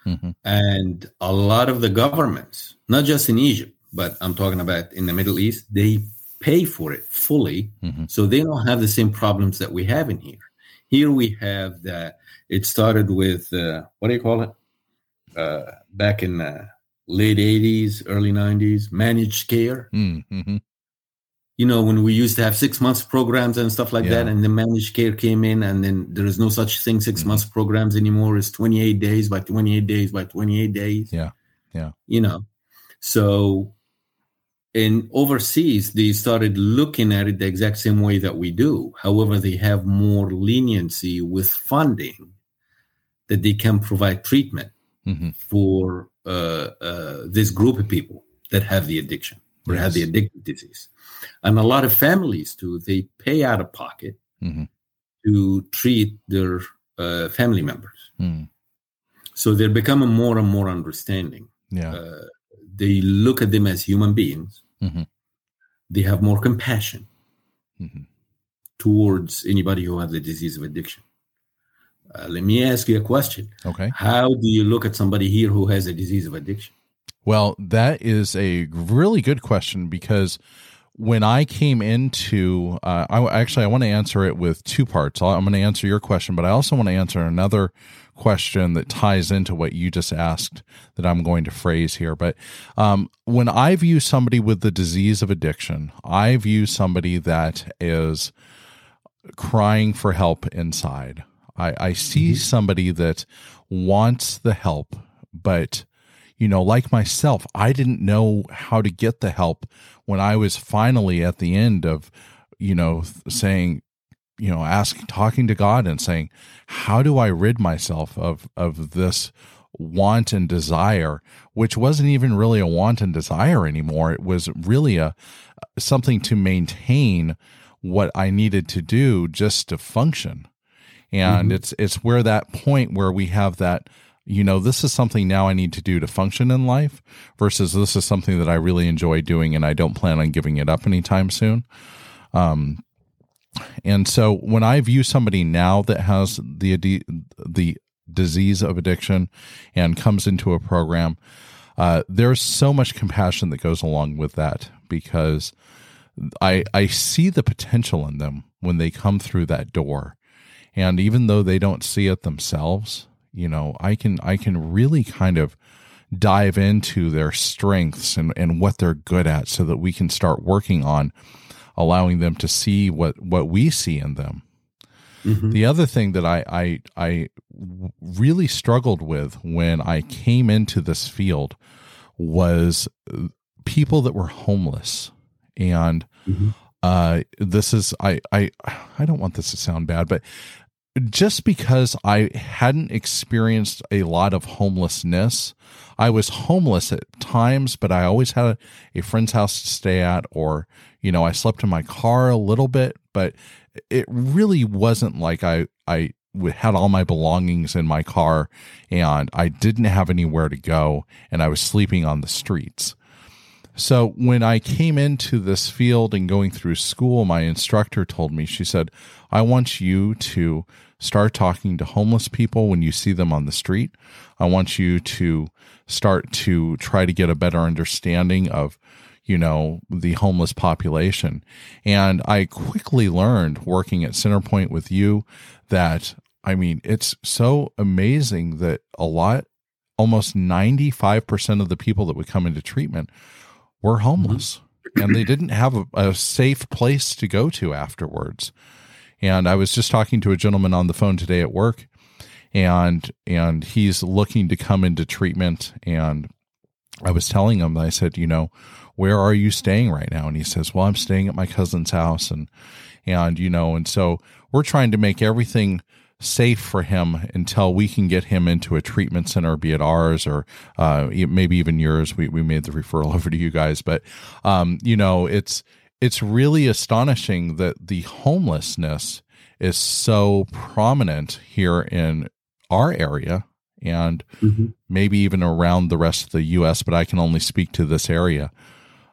Mhm. 0.05 0.35
and 0.43 1.09
a 1.21 1.31
lot 1.31 1.69
of 1.69 1.81
the 1.81 1.89
governments, 1.89 2.75
not 2.87 3.05
just 3.05 3.29
in 3.29 3.37
Egypt, 3.37 3.73
but 3.93 4.17
I'm 4.21 4.33
talking 4.33 4.59
about 4.59 4.91
in 4.93 5.05
the 5.05 5.13
Middle 5.13 5.39
East, 5.39 5.71
they 5.71 6.03
pay 6.39 6.65
for 6.65 6.91
it 6.93 7.03
fully. 7.05 7.71
Mhm. 7.83 8.09
So 8.09 8.25
they 8.25 8.41
don't 8.41 8.65
have 8.67 8.81
the 8.81 8.87
same 8.87 9.11
problems 9.11 9.59
that 9.59 9.71
we 9.71 9.85
have 9.85 10.09
in 10.09 10.19
here. 10.19 10.39
Here 10.87 11.11
we 11.11 11.37
have 11.39 11.83
that 11.83 12.19
it 12.49 12.65
started 12.65 13.09
with, 13.09 13.53
uh, 13.53 13.83
what 13.99 14.07
do 14.07 14.15
you 14.15 14.21
call 14.21 14.41
it? 14.41 14.51
Uh, 15.35 15.71
back 15.93 16.23
in 16.23 16.39
the 16.39 16.67
late 17.09 17.39
80s, 17.39 18.03
early 18.05 18.31
90s, 18.31 18.91
managed 18.91 19.49
care. 19.49 19.89
Mm, 19.93 20.23
mhm. 20.31 20.61
You 21.57 21.65
know, 21.65 21.83
when 21.83 22.03
we 22.03 22.13
used 22.13 22.37
to 22.37 22.43
have 22.43 22.55
six 22.55 22.79
months 22.79 23.01
programs 23.01 23.57
and 23.57 23.69
stuff 23.71 23.91
like 23.91 24.07
that, 24.07 24.27
and 24.29 24.41
the 24.43 24.47
managed 24.47 24.95
care 24.95 25.11
came 25.13 25.43
in, 25.43 25.61
and 25.63 25.83
then 25.83 26.07
there 26.13 26.25
is 26.25 26.39
no 26.39 26.47
such 26.49 26.81
thing 26.81 27.01
6 27.01 27.23
Mhm. 27.23 27.25
months 27.27 27.43
programs 27.45 27.95
anymore. 27.97 28.37
It's 28.37 28.51
28 28.51 28.99
days 28.99 29.27
by 29.27 29.41
28 29.41 29.85
days 29.87 30.11
by 30.13 30.23
28 30.23 30.71
days. 30.71 31.11
Yeah. 31.11 31.31
Yeah. 31.73 31.91
You 32.07 32.21
know, 32.21 32.45
so 33.01 33.73
in 34.73 35.09
overseas, 35.11 35.93
they 35.93 36.13
started 36.13 36.57
looking 36.57 37.11
at 37.11 37.27
it 37.27 37.39
the 37.39 37.47
exact 37.47 37.79
same 37.79 38.01
way 38.01 38.19
that 38.19 38.37
we 38.37 38.51
do. 38.51 38.93
However, 39.01 39.39
they 39.39 39.57
have 39.57 39.85
more 39.85 40.31
leniency 40.31 41.21
with 41.21 41.49
funding 41.49 42.33
that 43.27 43.41
they 43.41 43.53
can 43.53 43.79
provide 43.79 44.23
treatment 44.23 44.71
Mhm. 45.07 45.35
for 45.35 46.08
this 46.25 47.49
group 47.51 47.77
of 47.79 47.87
people 47.87 48.23
that 48.51 48.63
have 48.63 48.87
the 48.87 48.99
addiction 48.99 49.39
or 49.67 49.75
have 49.75 49.93
the 49.93 49.99
Yes. 50.01 50.09
addictive 50.09 50.43
disease. 50.43 50.89
And 51.43 51.59
a 51.59 51.63
lot 51.63 51.83
of 51.85 51.93
families 51.93 52.55
too, 52.55 52.79
they 52.79 53.03
pay 53.19 53.43
out 53.43 53.61
of 53.61 53.71
pocket 53.73 54.17
Mhm. 54.41 54.67
to 55.25 55.61
treat 55.71 56.17
their 56.27 56.61
uh, 56.97 57.29
family 57.29 57.61
members. 57.61 57.99
Mm. 58.19 58.49
So 59.33 59.53
they're 59.55 59.69
becoming 59.69 60.09
more 60.09 60.37
and 60.37 60.49
more 60.49 60.67
understanding. 60.69 61.47
Yeah. 61.69 61.93
Uh, 61.93 62.25
they 62.75 62.99
look 63.01 63.41
at 63.41 63.51
them 63.51 63.67
as 63.67 63.83
human 63.83 64.13
beings. 64.13 64.63
Mhm. 64.81 65.07
They 65.89 66.01
have 66.01 66.21
more 66.21 66.39
compassion 66.41 67.07
Mhm. 67.79 68.05
towards 68.79 69.45
anybody 69.45 69.85
who 69.85 69.99
has 69.99 70.11
the 70.11 70.19
disease 70.19 70.57
of 70.57 70.63
addiction. 70.63 71.03
Uh, 72.15 72.27
let 72.27 72.43
me 72.43 72.63
ask 72.63 72.87
you 72.87 72.97
a 72.97 73.01
question. 73.01 73.49
Okay. 73.65 73.91
How 73.95 74.29
do 74.29 74.47
you 74.47 74.63
look 74.63 74.85
at 74.85 74.95
somebody 74.95 75.29
here 75.29 75.49
who 75.49 75.67
has 75.67 75.85
a 75.85 75.93
disease 75.93 76.25
of 76.25 76.33
addiction? 76.33 76.73
Well, 77.25 77.55
that 77.59 78.01
is 78.01 78.35
a 78.35 78.67
really 78.71 79.21
good 79.21 79.41
question 79.41 79.87
because 79.87 80.39
when 80.93 81.23
I 81.23 81.45
came 81.45 81.81
into, 81.81 82.77
uh, 82.83 83.05
I 83.09 83.39
actually 83.39 83.63
I 83.63 83.67
want 83.67 83.83
to 83.83 83.89
answer 83.89 84.25
it 84.25 84.37
with 84.37 84.63
two 84.63 84.85
parts. 84.85 85.21
I'm 85.21 85.43
going 85.43 85.53
to 85.53 85.59
answer 85.59 85.87
your 85.87 85.99
question, 85.99 86.35
but 86.35 86.43
I 86.43 86.49
also 86.49 86.75
want 86.75 86.89
to 86.89 86.93
answer 86.93 87.21
another 87.21 87.71
question 88.15 88.73
that 88.73 88.89
ties 88.89 89.31
into 89.31 89.55
what 89.55 89.71
you 89.73 89.89
just 89.89 90.11
asked 90.11 90.61
that 90.95 91.05
I'm 91.05 91.23
going 91.23 91.45
to 91.45 91.51
phrase 91.51 91.95
here. 91.95 92.15
But 92.15 92.35
um, 92.77 93.09
when 93.23 93.47
I 93.47 93.75
view 93.77 93.99
somebody 93.99 94.39
with 94.41 94.59
the 94.59 94.71
disease 94.71 95.21
of 95.21 95.29
addiction, 95.29 95.91
I 96.03 96.35
view 96.35 96.65
somebody 96.65 97.17
that 97.17 97.71
is 97.79 98.33
crying 99.37 99.93
for 99.93 100.11
help 100.11 100.47
inside. 100.47 101.23
I, 101.59 101.73
I 101.77 101.93
see 101.93 102.31
mm-hmm. 102.31 102.37
somebody 102.37 102.91
that 102.91 103.25
wants 103.69 104.37
the 104.37 104.53
help, 104.53 104.95
but 105.33 105.85
you 106.37 106.47
know, 106.47 106.63
like 106.63 106.91
myself, 106.91 107.45
I 107.53 107.73
didn't 107.73 107.99
know 107.99 108.43
how 108.49 108.81
to 108.81 108.89
get 108.89 109.19
the 109.19 109.31
help 109.31 109.65
when 110.05 110.21
I 110.21 110.37
was 110.37 110.55
finally 110.55 111.23
at 111.23 111.37
the 111.37 111.53
end 111.55 111.85
of, 111.85 112.09
you 112.57 112.73
know, 112.73 113.03
saying, 113.27 113.81
you 114.37 114.49
know, 114.49 114.63
asking, 114.63 115.07
talking 115.07 115.47
to 115.47 115.55
God 115.55 115.85
and 115.85 115.99
saying, 115.99 116.29
how 116.67 117.03
do 117.03 117.17
I 117.17 117.27
rid 117.27 117.59
myself 117.59 118.17
of, 118.17 118.47
of 118.55 118.91
this 118.91 119.33
want 119.77 120.33
and 120.33 120.47
desire, 120.47 121.21
which 121.53 121.77
wasn't 121.77 122.09
even 122.09 122.35
really 122.35 122.59
a 122.59 122.67
want 122.67 123.01
and 123.01 123.13
desire 123.13 123.67
anymore. 123.67 124.11
It 124.11 124.21
was 124.21 124.49
really 124.55 124.97
a, 124.97 125.15
something 125.77 126.19
to 126.21 126.35
maintain 126.35 127.35
what 127.81 128.11
I 128.15 128.29
needed 128.29 128.67
to 128.69 128.81
do 128.81 129.27
just 129.27 129.69
to 129.69 129.77
function. 129.77 130.47
And 131.11 131.49
Mhm. 131.51 131.55
it's, 131.55 131.73
it's 131.79 132.03
where 132.03 132.21
that 132.23 132.51
point 132.53 132.93
where 132.93 133.11
we 133.11 133.27
have 133.27 133.57
that, 133.57 133.87
you 134.25 134.43
know, 134.43 134.59
this 134.59 134.83
is 134.83 134.91
something 134.93 135.27
now 135.27 135.47
I 135.47 135.53
need 135.53 135.73
to 135.73 135.81
do 135.81 135.99
to 135.99 136.05
function 136.07 136.51
in 136.51 136.65
life 136.67 137.01
versus 137.39 137.73
this 137.73 137.95
is 137.95 138.05
something 138.05 138.37
that 138.37 138.47
I 138.49 138.53
really 138.53 138.87
enjoy 138.87 139.21
doing 139.21 139.55
and 139.55 139.65
I 139.65 139.73
don't 139.73 139.95
plan 139.95 140.19
on 140.19 140.29
giving 140.29 140.57
it 140.57 140.69
up 140.69 140.85
anytime 140.85 141.29
soon. 141.31 141.63
Um, 142.33 142.83
and 143.83 144.07
so 144.07 144.35
when 144.35 144.61
I 144.61 144.79
view 144.81 145.01
somebody 145.01 145.43
now 145.43 145.81
that 145.83 146.01
has 146.01 146.39
the 146.43 146.73
adi- 146.73 147.01
the 147.43 147.77
disease 148.11 148.61
of 148.61 148.77
addiction 148.77 149.29
and 149.75 149.97
comes 149.97 150.27
into 150.27 150.53
a 150.53 150.59
program, 150.59 151.17
uh, 151.77 152.03
there's 152.07 152.41
so 152.41 152.71
much 152.71 152.93
compassion 152.93 153.49
that 153.49 153.61
goes 153.61 153.81
along 153.81 154.17
with 154.17 154.33
that 154.33 154.69
because 154.87 155.53
I 156.41 156.63
I 156.73 156.85
see 156.85 157.29
the 157.29 157.41
potential 157.43 158.07
in 158.07 158.19
them 158.19 158.43
when 158.59 158.77
they 158.77 158.91
come 158.91 159.17
through 159.19 159.47
that 159.47 159.71
door, 159.73 160.15
and 160.75 160.99
even 160.99 161.27
though 161.27 161.43
they 161.43 161.59
don't 161.59 161.83
see 161.83 162.07
it 162.07 162.23
themselves, 162.23 163.07
you 163.33 163.47
know, 163.47 163.75
I 163.79 163.95
can 163.95 164.19
I 164.23 164.37
can 164.37 164.71
really 164.71 165.03
kind 165.03 165.37
of 165.37 165.55
dive 166.17 166.57
into 166.57 167.09
their 167.11 167.31
strengths 167.31 168.17
and, 168.17 168.33
and 168.35 168.59
what 168.59 168.77
they're 168.79 168.95
good 168.95 169.27
at 169.27 169.47
so 169.47 169.63
that 169.65 169.77
we 169.77 169.93
can 169.93 170.09
start 170.09 170.41
working 170.41 170.83
on 170.83 171.11
allowing 171.77 172.19
them 172.19 172.35
to 172.35 172.47
see 172.47 172.89
what 172.89 173.21
what 173.21 173.47
we 173.47 173.69
see 173.69 173.99
in 173.99 174.15
them 174.15 174.41
Mhm. 175.25 175.51
the 175.51 175.65
other 175.65 175.85
thing 175.85 176.13
that 176.13 176.25
I, 176.25 176.43
I 176.47 176.79
I 176.95 177.27
really 178.01 178.47
struggled 178.47 179.01
with 179.01 179.37
when 179.43 179.81
I 179.81 180.01
came 180.01 180.49
into 180.49 180.79
this 180.81 181.07
field 181.09 181.55
was 182.17 182.87
people 183.65 184.01
that 184.03 184.15
were 184.15 184.27
homeless, 184.27 185.11
and 185.57 186.05
Mhm. 186.27 186.53
uh, 186.81 187.21
this 187.37 187.73
is 187.73 187.93
I 187.99 188.19
I 188.31 188.49
I 188.97 189.05
don't 189.05 189.19
want 189.19 189.33
this 189.33 189.51
to 189.51 189.57
sound 189.57 189.87
bad, 189.87 190.07
but 190.07 190.21
just 190.99 191.43
because 191.43 191.95
I 192.03 192.29
hadn't 192.35 192.91
experienced 192.91 193.81
a 193.91 194.03
lot 194.03 194.33
of 194.33 194.45
homelessness, 194.45 195.53
I 195.97 196.09
was 196.09 196.29
homeless 196.29 196.91
at 196.91 197.03
times, 197.19 197.75
but 197.75 197.91
I 197.91 198.03
always 198.03 198.31
had 198.31 198.45
a, 198.45 198.57
a 198.95 199.01
friend's 199.01 199.33
house 199.33 199.61
to 199.61 199.67
stay 199.67 200.01
at, 200.01 200.25
or 200.31 200.67
you 201.01 201.11
know, 201.11 201.25
I 201.25 201.31
slept 201.31 201.63
in 201.63 201.69
my 201.69 201.83
car 201.83 202.29
a 202.29 202.37
little 202.37 202.67
bit, 202.67 202.97
but 203.13 203.35
it 203.89 204.05
really 204.07 204.63
wasn't 204.63 205.19
like 205.19 205.43
I, 205.43 205.67
I 205.87 206.11
had 206.53 206.75
all 206.75 206.89
my 206.89 207.03
belongings 207.03 207.75
in 207.75 207.85
my 207.85 208.03
car 208.03 208.49
and 208.89 209.29
I 209.33 209.49
didn't 209.49 209.85
have 209.85 210.09
anywhere 210.09 210.49
to 210.49 210.57
go, 210.57 211.05
and 211.31 211.41
I 211.41 211.47
was 211.47 211.59
sleeping 211.59 212.05
on 212.05 212.21
the 212.21 212.27
streets. 212.27 212.95
So 213.75 214.09
when 214.17 214.43
I 214.43 214.59
came 214.59 214.97
into 214.97 215.39
this 215.39 215.69
field 215.69 216.13
and 216.13 216.27
going 216.27 216.51
through 216.51 216.75
school, 216.75 217.23
my 217.23 217.41
instructor 217.41 218.03
told 218.03 218.33
me, 218.33 218.45
she 218.45 218.65
said, 218.65 218.91
I 219.31 219.41
want 219.41 219.79
you 219.79 220.15
to 220.15 220.65
start 220.99 221.33
talking 221.33 221.77
to 221.77 221.85
homeless 221.85 222.27
people 222.27 222.67
when 222.67 222.81
you 222.81 222.91
see 222.91 223.13
them 223.13 223.31
on 223.31 223.45
the 223.45 223.51
street. 223.51 223.91
I 224.37 224.45
want 224.45 224.77
you 224.77 224.99
to 224.99 225.47
start 225.87 226.31
to 226.31 226.77
try 226.77 227.05
to 227.05 227.13
get 227.13 227.29
a 227.29 227.35
better 227.35 227.59
understanding 227.59 228.49
of, 228.49 228.77
you 229.23 229.37
know, 229.37 229.79
the 229.89 230.13
homeless 230.13 230.53
population. 230.53 231.43
And 231.85 232.21
I 232.25 232.45
quickly 232.45 233.09
learned 233.09 233.65
working 233.65 234.03
at 234.03 234.11
Centerpoint 234.11 234.69
with 234.69 234.91
you 234.91 235.23
that, 235.69 236.15
I 236.43 236.55
mean, 236.55 236.81
it's 236.83 237.15
so 237.23 237.73
amazing 237.77 238.57
that 238.57 238.81
a 238.97 239.05
lot, 239.05 239.45
almost 239.97 240.35
95% 240.35 241.61
of 241.61 241.69
the 241.69 241.77
people 241.77 242.05
that 242.07 242.15
would 242.15 242.27
come 242.27 242.45
into 242.45 242.61
treatment 242.61 243.09
were 243.81 243.99
homeless 243.99 244.59
mm-hmm. 244.85 245.01
and 245.01 245.15
they 245.15 245.23
didn't 245.23 245.49
have 245.49 245.75
a, 245.75 245.85
a 245.93 246.13
safe 246.13 246.69
place 246.69 247.15
to 247.15 247.27
go 247.27 247.49
to 247.51 247.73
afterwards. 247.73 248.51
And 249.21 249.47
I 249.47 249.55
was 249.55 249.71
just 249.73 249.91
talking 249.91 250.21
to 250.21 250.31
a 250.31 250.37
gentleman 250.37 250.73
on 250.73 250.87
the 250.87 250.93
phone 250.93 251.17
today 251.17 251.41
at 251.41 251.51
work 251.51 251.87
and 252.53 253.11
and 253.27 253.63
he's 253.63 254.01
looking 254.01 254.49
to 254.49 254.55
come 254.55 254.83
into 254.83 255.05
treatment 255.05 255.73
and 255.83 256.29
I 257.03 257.11
was 257.11 257.29
telling 257.29 257.59
him 257.59 257.77
I 257.77 257.89
said, 257.89 258.17
you 258.17 258.27
know, 258.27 258.49
where 258.95 259.17
are 259.17 259.33
you 259.33 259.51
staying 259.51 259.91
right 259.91 260.09
now? 260.11 260.27
And 260.27 260.35
he 260.35 260.43
says, 260.43 260.73
well, 260.73 260.85
I'm 260.85 260.95
staying 260.95 261.27
at 261.27 261.35
my 261.35 261.45
cousin's 261.45 261.91
house 261.91 262.31
and 262.31 262.49
and 263.05 263.39
you 263.39 263.49
know, 263.49 263.75
and 263.75 263.87
so 263.87 264.19
we're 264.51 264.63
trying 264.63 264.91
to 264.91 264.97
make 264.97 265.21
everything 265.21 265.81
safe 266.21 266.59
for 266.59 266.83
him 266.83 267.29
until 267.33 267.73
we 267.73 267.87
can 267.87 268.09
get 268.09 268.25
him 268.25 268.47
into 268.47 268.75
a 268.75 268.81
treatment 268.81 269.29
center, 269.29 269.55
be 269.55 269.71
it 269.71 269.81
ours 269.81 270.27
or 270.27 270.45
uh, 270.77 271.07
maybe 271.11 271.55
even 271.55 271.79
yours. 271.79 272.17
We, 272.17 272.27
we 272.27 272.43
made 272.43 272.65
the 272.65 272.71
referral 272.71 273.15
over 273.15 273.29
to 273.29 273.37
you 273.37 273.49
guys, 273.49 273.81
but 273.81 274.01
um, 274.43 274.79
you 274.83 274.97
know, 274.97 275.27
it's 275.27 275.63
it's 276.01 276.23
really 276.23 276.67
astonishing 276.67 277.57
that 277.57 277.87
the 277.87 278.01
homelessness 278.01 279.21
is 279.59 279.77
so 279.77 280.45
prominent 280.51 281.39
here 281.47 281.81
in 281.81 282.29
our 282.69 282.93
area 282.93 283.45
and 283.81 284.23
mm-hmm. 284.41 284.67
maybe 284.87 285.17
even 285.19 285.43
around 285.43 285.87
the 285.87 285.97
rest 285.97 286.25
of 286.25 286.31
the 286.31 286.43
U.S. 286.43 286.83
But 286.83 286.93
I 286.93 287.05
can 287.05 287.19
only 287.19 287.39
speak 287.39 287.71
to 287.73 287.85
this 287.85 288.09
area. 288.09 288.51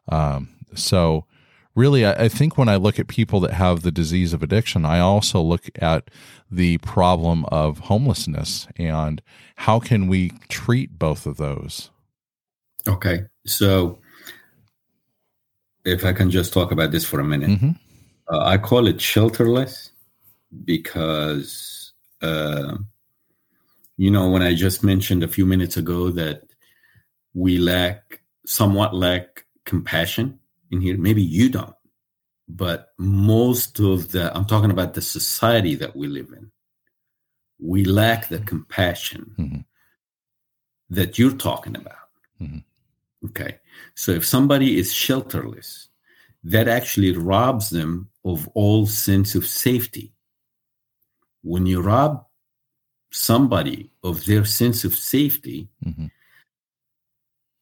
Um, 0.08 0.48
so 0.74 1.26
really, 1.74 2.04
I, 2.04 2.24
I, 2.24 2.28
think 2.28 2.56
when 2.56 2.68
I 2.68 2.76
look 2.76 2.98
at 2.98 3.08
people 3.08 3.40
that 3.40 3.52
have 3.52 3.82
the 3.82 3.90
disease 3.90 4.32
of 4.32 4.42
addiction, 4.42 4.84
I 4.84 5.00
also 5.00 5.40
look 5.40 5.68
at 5.76 6.10
the 6.50 6.78
problem 6.78 7.44
of 7.46 7.80
homelessness 7.80 8.68
and 8.76 9.22
how 9.56 9.80
can 9.80 10.06
we 10.06 10.30
treat 10.48 10.98
both 10.98 11.26
of 11.26 11.36
those. 11.36 11.90
Okay, 12.86 13.24
so 13.44 13.98
if 15.86 16.04
I 16.04 16.12
can 16.12 16.30
just 16.30 16.52
talk 16.52 16.70
about 16.72 16.90
this 16.90 17.04
for 17.04 17.20
a 17.20 17.24
minute, 17.24 17.50
mm-hmm. 17.50 17.70
uh, 18.28 18.44
I 18.44 18.58
call 18.58 18.86
it 18.86 18.98
shelterless 18.98 19.90
because. 20.64 21.92
Uh, 22.20 22.76
you 23.96 24.10
know, 24.10 24.28
when 24.28 24.42
I 24.42 24.54
just 24.54 24.82
mentioned 24.82 25.22
a 25.22 25.28
few 25.28 25.46
minutes 25.46 25.76
ago 25.76 26.10
that 26.10 26.42
we 27.34 27.58
lack, 27.58 28.20
somewhat 28.44 28.94
lack 28.94 29.46
compassion 29.64 30.38
in 30.70 30.80
here, 30.80 30.98
maybe 30.98 31.22
you 31.22 31.48
don't, 31.48 31.74
but 32.48 32.92
most 32.98 33.80
of 33.80 34.12
the, 34.12 34.34
I'm 34.36 34.44
talking 34.44 34.70
about 34.70 34.94
the 34.94 35.00
society 35.00 35.74
that 35.76 35.96
we 35.96 36.08
live 36.08 36.32
in, 36.36 36.50
we 37.58 37.84
lack 37.84 38.28
the 38.28 38.40
compassion 38.40 39.34
mm-hmm. 39.38 39.60
that 40.90 41.18
you're 41.18 41.32
talking 41.32 41.76
about. 41.76 42.08
Mm-hmm. 42.40 42.58
Okay. 43.26 43.58
So 43.94 44.12
if 44.12 44.24
somebody 44.24 44.78
is 44.78 44.92
shelterless, 44.92 45.88
that 46.44 46.68
actually 46.68 47.16
robs 47.16 47.70
them 47.70 48.08
of 48.24 48.48
all 48.54 48.86
sense 48.86 49.34
of 49.34 49.46
safety. 49.46 50.12
When 51.42 51.66
you 51.66 51.80
rob 51.80 52.26
somebody 53.16 53.90
of 54.02 54.24
their 54.26 54.44
sense 54.44 54.84
of 54.84 54.94
safety 54.94 55.68
mm-hmm. 55.84 56.06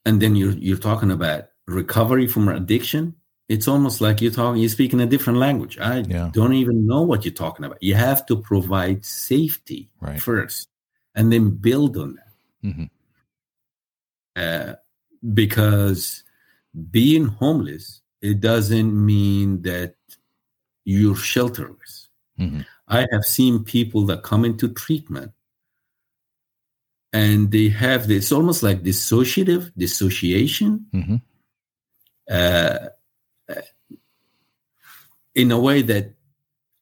and 0.05 0.20
then 0.20 0.35
you're 0.35 0.53
you're 0.53 0.77
talking 0.77 1.11
about 1.11 1.44
recovery 1.66 2.27
from 2.27 2.48
addiction 2.48 3.14
it's 3.48 3.68
almost 3.68 4.00
like 4.00 4.20
you're 4.20 4.33
talking 4.33 4.61
you're 4.61 4.68
speaking 4.68 5.00
a 5.00 5.07
different 5.07 5.38
language 5.38 5.79
i 5.79 5.98
yeah. 5.98 6.31
don't 6.33 6.55
even 6.55 6.87
know 6.87 7.03
what 7.03 7.24
you're 7.24 7.35
talking 7.35 7.64
about 7.64 7.83
you 7.83 7.94
have 7.94 8.27
to 8.27 8.37
provide 8.37 9.05
safety 9.05 9.90
right. 10.00 10.20
first 10.20 10.68
and 11.14 11.33
then 11.33 11.50
build 11.50 11.96
on 11.96 12.16
that 12.16 12.33
mm-hmm. 12.64 12.85
uh, 14.37 14.74
because 15.32 16.22
being 16.90 17.26
homeless 17.26 18.02
it 18.20 18.40
doesn't 18.40 18.92
mean 19.04 19.62
that 19.62 19.94
you're 20.84 21.14
shelterless. 21.14 22.08
Mm-hmm. 22.38 22.62
i 22.88 23.06
have 23.12 23.24
seen 23.24 23.62
people 23.62 24.06
that 24.06 24.24
come 24.24 24.44
into 24.44 24.68
treatment 24.68 25.30
and 27.12 27.52
they 27.52 27.68
have 27.68 28.08
this 28.08 28.32
almost 28.32 28.64
like 28.64 28.82
dissociative 28.82 29.70
dissociation. 29.78 30.84
Mm-hmm. 30.92 31.16
uh, 32.28 32.88
in 35.37 35.52
a 35.52 35.58
way 35.58 35.82
that 35.82 36.12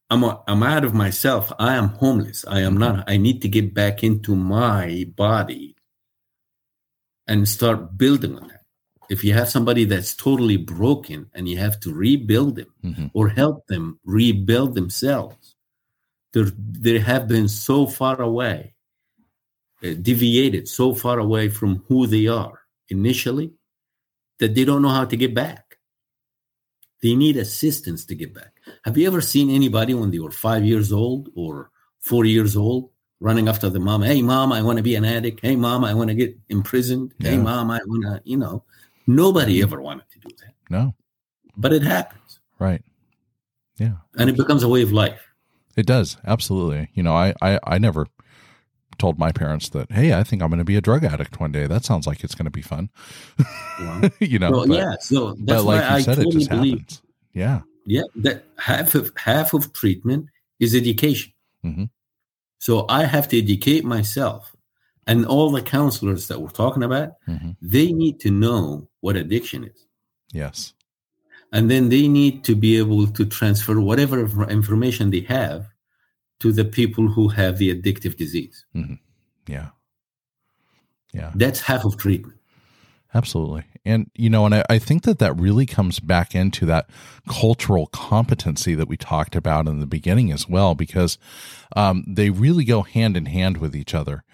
I'm, 0.09 0.25
a, 0.25 0.43
I'm 0.47 0.63
out 0.63 0.85
of 0.85 0.95
myself. 0.95 1.53
I 1.59 1.75
am 1.75 1.89
homeless. 1.89 2.45
I 2.47 2.61
am 2.61 2.77
not 2.77 3.05
i 3.09 3.17
need 3.17 3.43
to 3.43 3.49
get 3.49 3.75
back 3.75 4.03
into 4.03 4.35
my 4.35 5.07
body 5.17 5.72
and 7.33 7.49
start 7.49 7.97
building 7.97 8.37
on 8.39 8.49
that 8.49 8.65
if 9.09 9.25
you 9.25 9.33
have 9.33 9.49
somebody 9.49 9.85
that's 9.85 10.15
totally 10.15 10.57
broken 10.57 11.21
and 11.35 11.49
you 11.49 11.57
have 11.57 11.79
to 11.81 11.93
rebuild 11.93 12.57
them 12.57 12.73
mm-hmm. 12.85 13.07
or 13.15 13.29
help 13.29 13.67
them 13.67 13.99
rebuild 14.05 14.75
themselves 14.75 15.57
they 16.33 16.99
have 16.99 17.27
been 17.29 17.49
so 17.49 17.87
far 17.87 18.21
away 18.21 18.75
uh, 19.85 19.95
deviated 20.01 20.69
so 20.69 20.95
far 20.95 21.19
away 21.19 21.49
from 21.49 21.83
who 21.89 22.07
they 22.07 22.29
are 22.29 22.61
initially 22.89 23.53
that 24.39 24.55
they 24.55 24.65
don't 24.65 24.83
know 24.83 24.97
how 25.01 25.05
to 25.05 25.17
get 25.17 25.35
back. 25.35 25.79
They 27.03 27.17
need 27.17 27.37
assistance 27.37 28.05
to 28.07 28.15
get 28.15 28.33
back. 28.33 28.53
Have 28.85 28.97
you 28.97 29.09
ever 29.09 29.21
seen 29.21 29.51
anybody 29.51 29.93
when 29.95 30.13
they 30.13 30.21
were 30.21 30.31
five 30.31 30.65
years 30.65 30.93
old 30.93 31.31
or 31.35 31.73
four 31.99 32.25
years 32.25 32.57
old 32.57 32.92
running 33.23 33.49
after 33.49 33.71
the 33.71 33.81
mom? 33.81 34.03
Hey, 34.03 34.21
mom, 34.21 34.53
I 34.53 34.63
want 34.63 34.77
to 34.79 34.83
be 34.83 34.95
an 34.95 35.05
addict. 35.05 35.41
Hey, 35.41 35.57
mom, 35.57 35.85
I 35.85 35.95
want 35.95 36.09
to 36.09 36.15
get 36.15 36.37
imprisoned. 36.49 37.15
Yeah. 37.19 37.31
Hey, 37.31 37.37
mom, 37.39 37.71
I 37.71 37.81
want 37.87 38.03
to, 38.05 38.21
you 38.25 38.37
know, 38.37 38.65
nobody 39.07 39.63
ever 39.63 39.81
wanted 39.81 40.05
to 40.13 40.19
do 40.19 40.35
that. 40.41 40.55
No. 40.69 40.95
But 41.57 41.73
it 41.73 41.83
happens. 41.83 42.41
Right. 42.59 42.83
Yeah. 43.79 43.95
And 44.17 44.29
it 44.29 44.37
becomes 44.37 44.63
a 44.63 44.69
way 44.69 44.83
of 44.83 44.93
life. 44.93 45.21
It 45.77 45.87
does. 45.87 46.19
Absolutely. 46.27 46.91
You 46.95 47.03
know, 47.03 47.15
I, 47.15 47.35
I, 47.41 47.59
I 47.65 47.79
never 47.79 48.07
told 48.99 49.19
my 49.19 49.33
parents 49.33 49.69
that, 49.71 49.91
hey, 49.91 50.13
I 50.13 50.23
think 50.23 50.43
I'm 50.43 50.51
going 50.51 50.59
to 50.59 50.65
be 50.65 50.77
a 50.77 50.81
drug 50.81 51.05
addict 51.05 51.41
one 51.41 51.53
day. 51.53 51.67
That 51.67 51.85
sounds 51.85 52.07
like 52.07 52.23
it's 52.23 52.35
going 52.35 52.45
to 52.45 52.51
be 52.51 52.63
fun. 52.63 52.91
you 54.21 54.39
know, 54.39 54.51
well, 54.51 54.67
but, 54.67 54.77
yeah. 54.77 54.95
So 55.01 55.35
that's 55.41 55.63
why 55.63 55.83
I 55.83 56.01
said, 56.03 56.17
totally 56.17 56.47
believe, 56.47 56.79
happens. 56.79 57.03
Yeah, 57.33 57.61
yeah. 57.87 58.03
That 58.17 58.45
half 58.59 58.95
of 58.95 59.13
half 59.17 59.55
of 59.55 59.73
treatment 59.73 60.27
is 60.61 60.75
education. 60.75 61.33
Mm-hmm. 61.65 61.85
So 62.63 62.87
I 62.89 63.07
have 63.07 63.27
to 63.31 63.39
educate 63.39 63.85
myself, 63.85 64.55
and 65.09 65.27
all 65.27 65.51
the 65.51 65.63
counselors 65.63 66.29
that 66.29 66.41
we're 66.41 66.51
talking 66.51 66.85
about, 66.85 67.15
mm-hmm. 67.27 67.51
they 67.61 67.91
need 67.91 68.21
to 68.21 68.31
know 68.31 68.87
what 69.01 69.17
addiction 69.17 69.65
is. 69.65 69.87
Yes. 70.33 70.73
And 71.51 71.69
then 71.69 71.89
they 71.89 72.07
need 72.07 72.45
to 72.45 72.55
be 72.55 72.79
able 72.79 73.09
to 73.09 73.25
transfer 73.27 73.81
whatever 73.81 74.49
information 74.49 75.11
they 75.11 75.23
have 75.23 75.67
to 76.39 76.53
the 76.53 76.65
people 76.65 77.09
who 77.09 77.27
have 77.27 77.59
the 77.59 77.75
addictive 77.75 78.17
disease. 78.17 78.65
Mm-hmm. 78.77 78.95
Yeah. 79.49 79.71
Yeah. 81.13 81.33
That's 81.35 81.59
half 81.59 81.85
of 81.85 81.97
treatment. 81.97 82.39
Absolutely. 83.15 83.65
And, 83.85 84.11
you 84.15 84.31
know, 84.31 84.47
and 84.47 84.55
I, 84.55 84.65
I, 84.71 84.79
think 84.79 85.03
that 85.03 85.19
that 85.19 85.39
really 85.39 85.67
comes 85.67 86.01
back 86.01 86.35
into 86.35 86.65
that 86.67 86.89
cultural 87.29 87.87
competency 87.89 88.75
that 88.75 88.89
we 88.89 88.97
talked 88.97 89.37
about 89.37 89.69
in 89.69 89.81
the 89.81 89.87
beginning 89.87 90.33
as 90.33 90.49
well, 90.49 90.75
because 90.75 91.19
um, 91.77 92.05
they 92.07 92.31
really 92.31 92.65
go 92.65 92.83
hand 92.83 93.17
in 93.17 93.27
hand 93.27 93.59
with 93.59 93.77
each 93.77 93.95
other. 93.95 94.25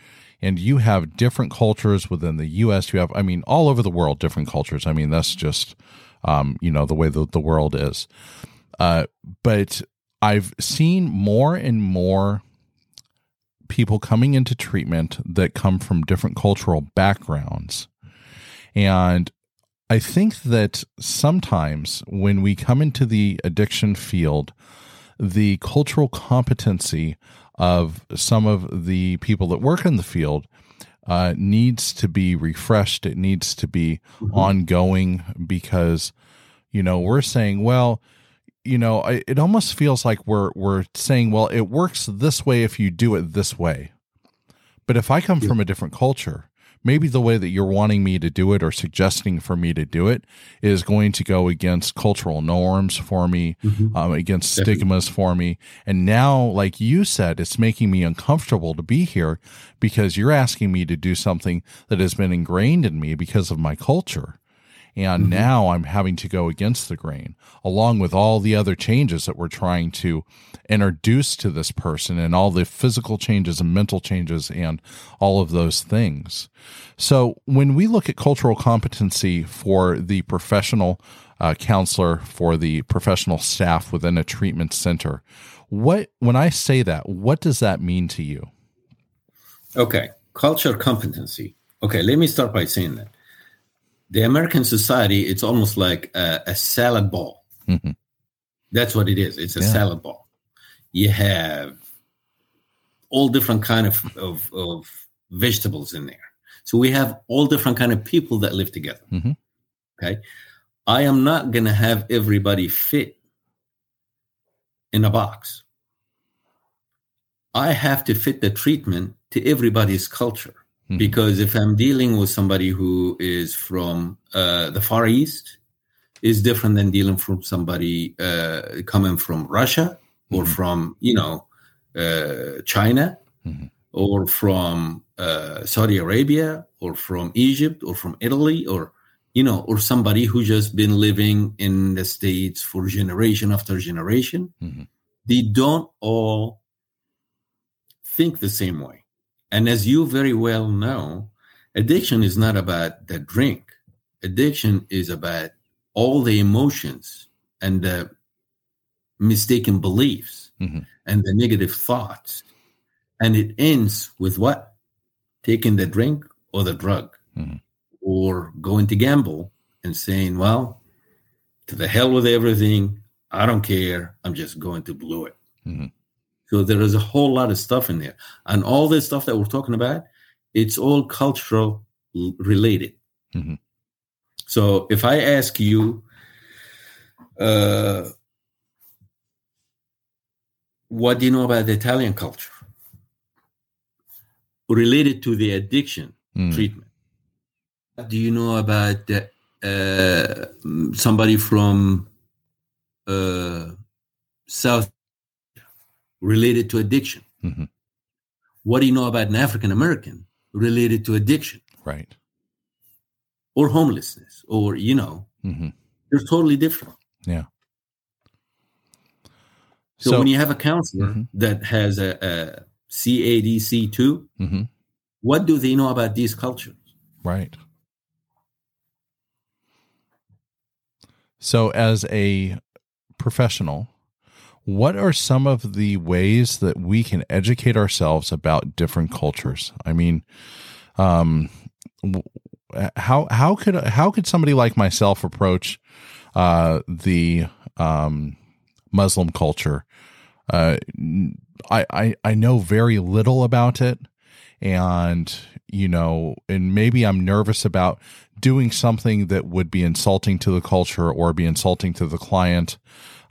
And 0.40 0.60
you 0.60 0.78
have 0.78 1.16
different 1.16 1.50
cultures 1.50 2.08
within 2.08 2.36
the 2.36 2.46
U.S. 2.46 2.92
You 2.92 3.00
have, 3.00 3.10
I 3.14 3.22
mean, 3.22 3.42
all 3.48 3.68
over 3.68 3.82
the 3.82 3.90
world, 3.90 4.20
different 4.20 4.48
cultures. 4.48 4.86
I 4.86 4.92
mean, 4.92 5.10
that's 5.10 5.34
just, 5.34 5.74
um, 6.22 6.56
you 6.60 6.70
know, 6.70 6.86
the 6.86 6.94
way 6.94 7.08
the, 7.08 7.26
the 7.26 7.40
world 7.40 7.74
is. 7.74 8.06
Uh, 8.78 9.06
but 9.42 9.82
I've 10.22 10.54
seen 10.60 11.04
more 11.04 11.56
and 11.56 11.82
more 11.82 12.42
people 13.66 13.98
coming 13.98 14.34
into 14.34 14.54
treatment 14.54 15.18
that 15.24 15.54
come 15.54 15.78
from 15.78 16.02
different 16.02 16.36
cultural 16.36 16.82
backgrounds. 16.94 17.88
And 18.74 19.30
I 19.90 19.98
think 19.98 20.42
that 20.42 20.84
sometimes 21.00 22.02
when 22.06 22.42
we 22.42 22.54
come 22.54 22.82
into 22.82 23.06
the 23.06 23.40
addiction 23.42 23.94
field, 23.94 24.52
the 25.18 25.56
cultural 25.58 26.08
competency 26.08 27.16
of 27.56 28.04
some 28.14 28.46
of 28.46 28.86
the 28.86 29.16
people 29.18 29.48
that 29.48 29.60
work 29.60 29.84
in 29.84 29.96
the 29.96 30.02
field 30.02 30.46
uh, 31.06 31.34
needs 31.36 31.92
to 31.94 32.06
be 32.06 32.36
refreshed. 32.36 33.06
It 33.06 33.16
needs 33.16 33.54
to 33.56 33.66
be 33.66 34.00
mm-hmm. 34.20 34.34
ongoing 34.34 35.24
because, 35.46 36.12
you 36.70 36.82
know, 36.82 37.00
we're 37.00 37.22
saying, 37.22 37.64
well, 37.64 38.00
you 38.64 38.76
know, 38.76 39.00
I, 39.00 39.22
it 39.26 39.38
almost 39.38 39.74
feels 39.74 40.04
like 40.04 40.26
we're 40.26 40.50
we're 40.54 40.84
saying, 40.94 41.30
well, 41.30 41.46
it 41.46 41.62
works 41.62 42.06
this 42.06 42.44
way 42.44 42.62
if 42.62 42.78
you 42.78 42.90
do 42.90 43.14
it 43.14 43.32
this 43.32 43.58
way. 43.58 43.92
But 44.86 44.96
if 44.96 45.10
I 45.10 45.20
come 45.20 45.40
yeah. 45.40 45.48
from 45.48 45.60
a 45.60 45.64
different 45.64 45.94
culture, 45.94 46.50
maybe 46.82 47.08
the 47.08 47.20
way 47.20 47.36
that 47.36 47.48
you're 47.48 47.64
wanting 47.64 48.02
me 48.04 48.18
to 48.18 48.30
do 48.30 48.52
it 48.52 48.62
or 48.62 48.70
suggesting 48.70 49.40
for 49.40 49.56
me 49.56 49.74
to 49.74 49.84
do 49.84 50.08
it 50.08 50.24
is 50.62 50.82
going 50.82 51.12
to 51.12 51.24
go 51.24 51.48
against 51.48 51.94
cultural 51.94 52.42
norms 52.42 52.96
for 52.96 53.28
me, 53.28 53.56
mm-hmm. 53.64 53.96
um, 53.96 54.12
against 54.12 54.54
Definitely. 54.56 54.74
stigmas 54.74 55.08
for 55.08 55.34
me. 55.34 55.58
And 55.86 56.04
now, 56.04 56.42
like 56.42 56.80
you 56.80 57.04
said, 57.04 57.40
it's 57.40 57.58
making 57.58 57.90
me 57.90 58.02
uncomfortable 58.02 58.74
to 58.74 58.82
be 58.82 59.04
here 59.04 59.38
because 59.80 60.16
you're 60.16 60.32
asking 60.32 60.72
me 60.72 60.84
to 60.86 60.96
do 60.96 61.14
something 61.14 61.62
that 61.88 62.00
has 62.00 62.14
been 62.14 62.32
ingrained 62.32 62.86
in 62.86 63.00
me 63.00 63.14
because 63.14 63.50
of 63.50 63.58
my 63.58 63.74
culture. 63.74 64.37
And 64.98 65.24
mm-hmm. 65.24 65.30
now 65.30 65.68
I'm 65.68 65.84
having 65.84 66.16
to 66.16 66.28
go 66.28 66.48
against 66.48 66.88
the 66.88 66.96
grain, 66.96 67.36
along 67.62 68.00
with 68.00 68.12
all 68.12 68.40
the 68.40 68.56
other 68.56 68.74
changes 68.74 69.26
that 69.26 69.36
we're 69.36 69.48
trying 69.48 69.92
to 69.92 70.24
introduce 70.68 71.36
to 71.36 71.50
this 71.50 71.70
person 71.70 72.18
and 72.18 72.34
all 72.34 72.50
the 72.50 72.64
physical 72.64 73.16
changes 73.16 73.60
and 73.60 73.72
mental 73.72 74.00
changes 74.00 74.50
and 74.50 74.82
all 75.20 75.40
of 75.40 75.50
those 75.50 75.82
things. 75.82 76.48
So 76.96 77.40
when 77.44 77.74
we 77.74 77.86
look 77.86 78.08
at 78.08 78.16
cultural 78.16 78.56
competency 78.56 79.44
for 79.44 79.98
the 79.98 80.22
professional 80.22 81.00
uh, 81.40 81.54
counselor, 81.54 82.18
for 82.18 82.56
the 82.56 82.82
professional 82.82 83.38
staff 83.38 83.92
within 83.92 84.18
a 84.18 84.24
treatment 84.24 84.72
center, 84.74 85.22
What 85.68 86.10
when 86.18 86.34
I 86.34 86.50
say 86.50 86.82
that, 86.82 87.08
what 87.08 87.40
does 87.40 87.60
that 87.60 87.80
mean 87.80 88.08
to 88.08 88.22
you? 88.22 88.50
Okay, 89.76 90.08
culture 90.32 90.74
competency. 90.74 91.54
Okay, 91.82 92.02
let 92.02 92.18
me 92.18 92.26
start 92.26 92.52
by 92.52 92.64
saying 92.64 92.96
that 92.96 93.08
the 94.10 94.22
American 94.22 94.64
society 94.64 95.26
it's 95.26 95.42
almost 95.42 95.76
like 95.76 96.10
a, 96.14 96.42
a 96.46 96.54
salad 96.54 97.10
ball. 97.10 97.44
Mm-hmm. 97.68 97.90
That's 98.72 98.94
what 98.94 99.08
it 99.08 99.18
is. 99.18 99.38
It's 99.38 99.56
a 99.56 99.60
yeah. 99.60 99.72
salad 99.72 100.02
ball. 100.02 100.28
You 100.92 101.10
have 101.10 101.76
all 103.10 103.28
different 103.28 103.62
kind 103.62 103.86
of, 103.86 104.16
of, 104.16 104.52
of 104.52 105.06
vegetables 105.30 105.94
in 105.94 106.06
there. 106.06 106.16
So 106.64 106.76
we 106.76 106.90
have 106.90 107.20
all 107.28 107.46
different 107.46 107.78
kind 107.78 107.92
of 107.92 108.04
people 108.04 108.38
that 108.40 108.54
live 108.54 108.72
together. 108.72 109.00
Mm-hmm. 109.10 109.32
Okay. 110.02 110.20
I 110.86 111.02
am 111.02 111.24
not 111.24 111.50
going 111.50 111.64
to 111.64 111.72
have 111.72 112.06
everybody 112.10 112.68
fit 112.68 113.18
in 114.92 115.04
a 115.04 115.10
box. 115.10 115.62
I 117.54 117.72
have 117.72 118.04
to 118.04 118.14
fit 118.14 118.40
the 118.40 118.50
treatment 118.50 119.14
to 119.30 119.44
everybody's 119.46 120.08
culture. 120.08 120.54
Mm-hmm. 120.88 120.98
Because 120.98 121.38
if 121.38 121.54
I'm 121.54 121.76
dealing 121.76 122.16
with 122.16 122.30
somebody 122.30 122.70
who 122.70 123.16
is 123.20 123.54
from 123.54 124.16
uh, 124.32 124.70
the 124.70 124.80
Far 124.80 125.06
East, 125.06 125.58
is 126.22 126.42
different 126.42 126.74
than 126.74 126.90
dealing 126.90 127.16
from 127.16 127.42
somebody 127.42 128.14
uh, 128.18 128.82
coming 128.86 129.16
from 129.16 129.46
Russia 129.46 129.98
or 130.30 130.42
mm-hmm. 130.42 130.52
from 130.52 130.96
you 131.00 131.14
know 131.14 131.46
uh, 131.96 132.62
China 132.64 133.18
mm-hmm. 133.46 133.66
or 133.92 134.26
from 134.26 135.02
uh, 135.18 135.64
Saudi 135.64 135.98
Arabia 135.98 136.66
or 136.80 136.94
from 136.94 137.32
Egypt 137.34 137.82
or 137.84 137.94
from 137.94 138.16
Italy 138.20 138.66
or 138.66 138.92
you 139.34 139.42
know 139.42 139.60
or 139.68 139.78
somebody 139.78 140.24
who 140.24 140.44
just 140.44 140.74
been 140.74 140.98
living 140.98 141.54
in 141.58 141.94
the 141.94 142.04
states 142.04 142.62
for 142.62 142.86
generation 142.86 143.52
after 143.52 143.78
generation. 143.78 144.52
Mm-hmm. 144.62 144.82
They 145.26 145.42
don't 145.42 145.90
all 146.00 146.60
think 148.04 148.40
the 148.40 148.48
same 148.48 148.80
way, 148.80 148.97
and 149.50 149.68
as 149.68 149.86
you 149.86 150.06
very 150.06 150.34
well 150.34 150.68
know, 150.68 151.30
addiction 151.74 152.22
is 152.22 152.36
not 152.36 152.56
about 152.56 153.06
the 153.06 153.18
drink. 153.18 153.72
Addiction 154.22 154.86
is 154.90 155.08
about 155.08 155.50
all 155.94 156.22
the 156.22 156.40
emotions 156.40 157.28
and 157.62 157.82
the 157.82 158.10
mistaken 159.18 159.80
beliefs 159.80 160.50
mm-hmm. 160.60 160.80
and 161.06 161.24
the 161.24 161.34
negative 161.34 161.74
thoughts. 161.74 162.42
And 163.20 163.34
it 163.34 163.54
ends 163.58 164.10
with 164.18 164.38
what? 164.38 164.74
Taking 165.42 165.76
the 165.76 165.86
drink 165.86 166.24
or 166.52 166.62
the 166.62 166.74
drug 166.74 167.16
mm-hmm. 167.36 167.56
or 168.00 168.52
going 168.60 168.86
to 168.88 168.96
gamble 168.96 169.52
and 169.82 169.96
saying, 169.96 170.38
well, 170.38 170.82
to 171.68 171.76
the 171.76 171.88
hell 171.88 172.10
with 172.10 172.26
everything. 172.26 173.02
I 173.30 173.44
don't 173.44 173.62
care. 173.62 174.16
I'm 174.24 174.34
just 174.34 174.58
going 174.58 174.82
to 174.84 174.94
blow 174.94 175.26
it. 175.26 175.36
Mm-hmm. 175.66 175.86
So 176.50 176.62
there 176.62 176.80
is 176.80 176.94
a 176.94 176.98
whole 176.98 177.34
lot 177.34 177.50
of 177.50 177.58
stuff 177.58 177.90
in 177.90 177.98
there. 177.98 178.16
And 178.46 178.64
all 178.64 178.88
this 178.88 179.06
stuff 179.06 179.26
that 179.26 179.36
we're 179.36 179.44
talking 179.44 179.74
about, 179.74 180.04
it's 180.54 180.78
all 180.78 181.04
cultural 181.04 181.84
related. 182.14 182.94
Mm-hmm. 183.34 183.54
So 184.46 184.86
if 184.90 185.04
I 185.04 185.20
ask 185.20 185.60
you, 185.60 186.02
uh, 187.38 188.08
what 190.88 191.18
do 191.18 191.26
you 191.26 191.30
know 191.30 191.44
about 191.44 191.66
the 191.66 191.72
Italian 191.72 192.14
culture 192.14 192.50
related 194.70 195.22
to 195.24 195.36
the 195.36 195.52
addiction 195.52 196.14
mm. 196.34 196.54
treatment? 196.54 196.88
Do 198.08 198.16
you 198.16 198.30
know 198.30 198.56
about 198.56 199.06
the, 199.06 199.28
uh, 199.62 200.46
somebody 200.94 201.36
from 201.36 202.08
uh, 203.06 203.72
South 204.46 204.90
related 206.20 206.70
to 206.70 206.78
addiction? 206.78 207.24
Mm-hmm. 207.44 207.64
What 208.64 208.80
do 208.80 208.86
you 208.86 208.92
know 208.92 209.06
about 209.06 209.28
an 209.28 209.36
African 209.36 209.72
American 209.72 210.26
related 210.52 211.04
to 211.06 211.14
addiction? 211.14 211.60
Right. 211.84 212.14
Or 213.54 213.68
homelessness, 213.68 214.44
or, 214.48 214.76
you 214.76 214.94
know, 214.94 215.26
mm-hmm. 215.44 215.68
they're 216.10 216.20
totally 216.20 216.56
different. 216.56 216.94
Yeah. 217.24 217.44
So, 219.98 220.10
so 220.10 220.18
when 220.18 220.28
you 220.28 220.36
have 220.36 220.50
a 220.50 220.54
counselor 220.54 221.08
mm-hmm. 221.08 221.22
that 221.34 221.64
has 221.64 221.98
a, 221.98 222.18
a 222.22 222.64
CADC 222.90 223.92
2, 223.92 224.28
mm-hmm. 224.40 224.62
what 225.22 225.46
do 225.46 225.58
they 225.58 225.74
know 225.74 225.88
about 225.88 226.14
these 226.14 226.34
cultures? 226.34 226.76
Right. 227.24 227.56
So, 231.40 231.70
as 231.70 232.04
a 232.10 232.58
professional, 233.16 233.88
what 234.68 234.96
are 234.96 235.12
some 235.12 235.46
of 235.46 235.74
the 235.74 235.96
ways 235.96 236.58
that 236.58 236.78
we 236.78 237.02
can 237.02 237.24
educate 237.30 237.76
ourselves 237.76 238.30
about 238.30 238.76
different 238.76 239.10
cultures? 239.10 239.72
I 239.86 239.92
mean, 239.94 240.24
um, 240.96 241.48
how 242.96 243.26
how 243.30 243.54
could 243.54 243.74
how 243.74 244.10
could 244.10 244.26
somebody 244.26 244.52
like 244.52 244.76
myself 244.76 245.24
approach 245.24 245.80
uh, 246.34 246.80
the 246.86 247.46
um, 247.78 248.36
Muslim 248.92 249.30
culture 249.30 249.84
uh, 250.52 250.76
I, 251.70 251.86
I 251.90 252.14
I 252.24 252.34
know 252.34 252.58
very 252.58 252.98
little 252.98 253.44
about 253.44 253.80
it, 253.80 253.98
and 254.60 255.34
you 255.70 255.88
know, 255.88 256.36
and 256.48 256.74
maybe 256.74 257.04
I'm 257.04 257.24
nervous 257.24 257.64
about 257.64 258.00
doing 258.40 258.70
something 258.70 259.26
that 259.26 259.46
would 259.46 259.70
be 259.70 259.82
insulting 259.82 260.38
to 260.38 260.50
the 260.50 260.60
culture 260.60 261.10
or 261.10 261.32
be 261.32 261.44
insulting 261.44 261.92
to 261.94 262.06
the 262.06 262.18
client. 262.18 262.78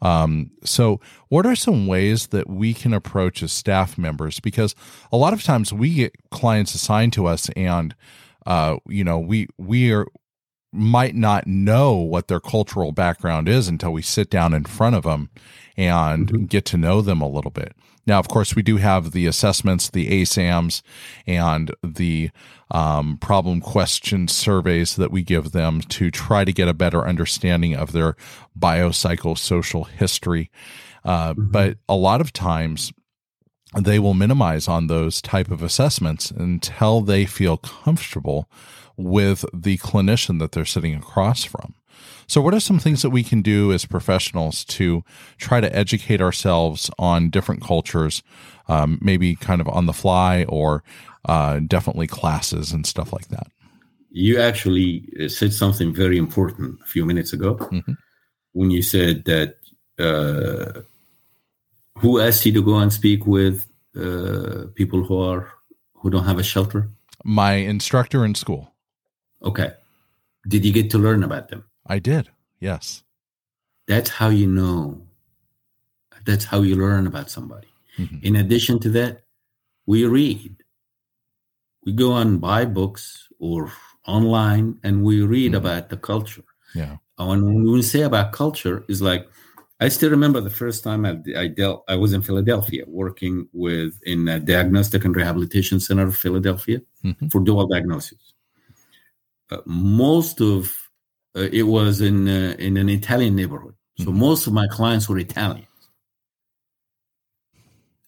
Um, 0.02 0.52
so, 0.64 1.00
what 1.30 1.46
are 1.46 1.56
some 1.56 1.88
ways 1.88 2.28
that 2.28 2.50
we 2.50 2.74
can 2.74 2.94
approach 2.94 3.42
as 3.42 3.52
staff 3.52 3.98
members? 3.98 4.40
Because 4.40 4.76
a 5.12 5.18
lot 5.18 5.34
of 5.34 5.44
times 5.44 5.74
we 5.74 5.94
get 5.94 6.16
clients 6.30 6.76
assigned 6.76 7.14
to 7.14 7.26
us, 7.26 7.50
and 7.56 7.96
uh, 8.46 8.78
you 8.88 9.04
know, 9.04 9.20
we 9.20 9.48
we 9.58 9.92
are 9.92 10.06
might 10.74 11.16
not 11.16 11.48
know 11.48 11.94
what 11.94 12.28
their 12.28 12.40
cultural 12.40 12.92
background 12.92 13.50
is 13.50 13.68
until 13.68 13.92
we 13.92 14.02
sit 14.02 14.30
down 14.30 14.54
in 14.54 14.66
front 14.66 14.96
of 14.96 15.04
them 15.04 15.30
and 15.76 16.28
mm-hmm. 16.28 16.46
get 16.46 16.66
to 16.66 16.78
know 16.78 17.02
them 17.02 17.22
a 17.22 17.28
little 17.28 17.52
bit. 17.52 17.76
Now, 18.08 18.20
of 18.20 18.30
course, 18.30 18.56
we 18.56 18.63
do 18.63 18.78
have 18.78 19.12
the 19.12 19.28
assessments, 19.28 19.89
the 19.89 20.10
ASAMs, 20.10 20.82
and 21.28 21.76
the 21.84 22.32
um, 22.72 23.17
problem 23.17 23.60
question 23.60 24.30
surveys 24.30 24.96
that 24.96 25.12
we 25.12 25.24
give 25.24 25.52
them 25.52 25.82
to 25.82 26.10
try 26.10 26.46
to 26.46 26.54
get 26.54 26.70
a 26.70 26.74
better 26.74 27.06
understanding 27.06 27.76
of 27.76 27.91
their 27.91 28.15
biopsychosocial 28.58 29.88
history. 29.89 30.50
Uh, 31.04 31.34
mm-hmm. 31.34 31.52
But 31.52 31.78
a 31.89 31.96
lot 31.96 32.22
of 32.22 32.32
times, 32.32 32.93
they 33.76 34.00
will 34.00 34.13
minimize 34.13 34.70
on 34.70 34.88
those 34.88 35.22
type 35.22 35.52
of 35.52 35.62
assessments 35.62 36.32
until 36.32 37.02
they 37.02 37.26
feel 37.26 37.58
comfortable 37.58 38.50
with 38.96 39.43
the 39.54 39.78
clinician 39.80 40.39
that 40.39 40.54
they're 40.54 40.65
sitting 40.65 40.96
across 40.96 41.43
from. 41.43 41.76
So, 42.28 42.42
what 42.42 42.54
are 42.54 42.60
some 42.60 42.80
things 42.80 43.02
that 43.02 43.10
we 43.10 43.24
can 43.24 43.42
do 43.42 43.72
as 43.72 43.86
professionals 43.86 44.66
to 44.66 45.04
try 45.38 45.62
to 45.62 45.74
educate 45.74 46.22
ourselves 46.22 46.92
on 47.00 47.30
different 47.30 47.63
cultures, 47.63 48.22
um, 48.68 49.00
maybe 49.02 49.36
kind 49.36 49.62
of 49.62 49.68
on 49.70 49.86
the 49.86 49.94
fly 49.94 50.44
or 50.50 50.84
uh, 51.26 51.60
definitely 51.66 52.08
classes 52.08 52.74
and 52.74 52.86
stuff 52.86 53.13
like 53.13 53.30
that? 53.30 53.48
You 54.12 54.42
actually 54.42 55.08
uh, 55.22 55.30
said 55.30 55.54
something 55.54 55.94
very 55.94 56.18
important 56.18 56.80
a 56.84 56.88
few 56.88 57.06
minutes 57.06 57.32
ago 57.32 57.56
mm-hmm. 57.56 57.94
when 58.52 58.72
you 58.72 58.82
said 58.82 59.24
that 59.26 59.56
uh, 59.98 60.82
who 61.98 62.20
asked 62.20 62.46
you 62.46 62.52
to 62.54 62.62
go 62.62 62.78
and 62.78 62.92
speak 62.92 63.26
with 63.26 63.68
uh, 63.96 64.68
people 64.76 65.04
who 65.04 65.18
are 65.20 65.50
who 65.94 66.10
don't 66.10 66.26
have 66.26 66.40
a 66.40 66.44
shelter? 66.44 66.90
My 67.24 67.54
instructor 67.54 68.26
in 68.26 68.36
school. 68.36 68.74
Okay. 69.44 69.72
Did 70.48 70.66
you 70.66 70.72
get 70.72 70.90
to 70.92 70.98
learn 70.98 71.24
about 71.24 71.50
them? 71.50 71.63
I 71.88 72.00
did. 72.00 72.30
Yes. 72.60 73.04
That's 73.88 74.10
how 74.10 74.30
you 74.30 74.47
know. 74.47 75.02
That's 76.26 76.45
how 76.45 76.62
you 76.62 76.76
learn 76.76 77.08
about 77.08 77.31
somebody. 77.31 77.67
Mm-hmm. 77.98 78.17
In 78.21 78.35
addition 78.35 78.79
to 78.79 78.90
that, 78.90 79.23
we 79.85 80.06
read. 80.06 80.56
We 81.85 81.94
go 81.94 82.17
and 82.17 82.42
buy 82.42 82.65
books 82.65 83.29
or 83.40 83.71
online 84.06 84.79
and 84.83 85.04
we 85.04 85.21
read 85.21 85.54
mm-hmm. 85.54 85.65
about 85.65 85.90
the 85.90 85.98
culture. 85.98 86.44
Yeah. 86.75 86.98
And 87.17 87.46
when 87.46 87.71
we 87.71 87.81
say 87.81 88.02
about 88.02 88.33
culture, 88.33 88.83
is 88.88 89.02
like 89.02 89.27
I 89.79 89.90
still 89.90 90.10
remember 90.10 90.42
the 90.42 90.50
first 90.50 90.83
time 90.83 91.06
I, 91.06 91.19
I, 91.38 91.48
dealt. 91.48 91.83
I 91.88 91.96
was 91.96 92.13
in 92.13 92.21
Philadelphia 92.21 92.83
working 92.88 93.48
with 93.54 94.00
in 94.04 94.27
a 94.27 94.40
diagnostic 94.40 95.06
and 95.06 95.15
rehabilitation 95.15 95.79
center 95.79 96.08
of 96.08 96.17
Philadelphia 96.17 96.81
mm-hmm. 97.04 97.27
for 97.27 97.42
dual 97.42 97.67
diagnosis. 97.67 98.33
Uh, 99.50 99.60
most 99.65 100.42
of 100.42 100.87
uh, 101.38 101.50
it 101.52 101.63
was 101.63 102.02
in 102.02 102.27
uh, 102.27 102.56
in 102.58 102.77
an 102.77 102.90
Italian 102.90 103.35
neighborhood. 103.35 103.75
So 104.00 104.06
mm-hmm. 104.06 104.19
most 104.19 104.48
of 104.48 104.54
my 104.54 104.67
clients 104.67 105.08
were 105.08 105.17
Italians. 105.17 105.67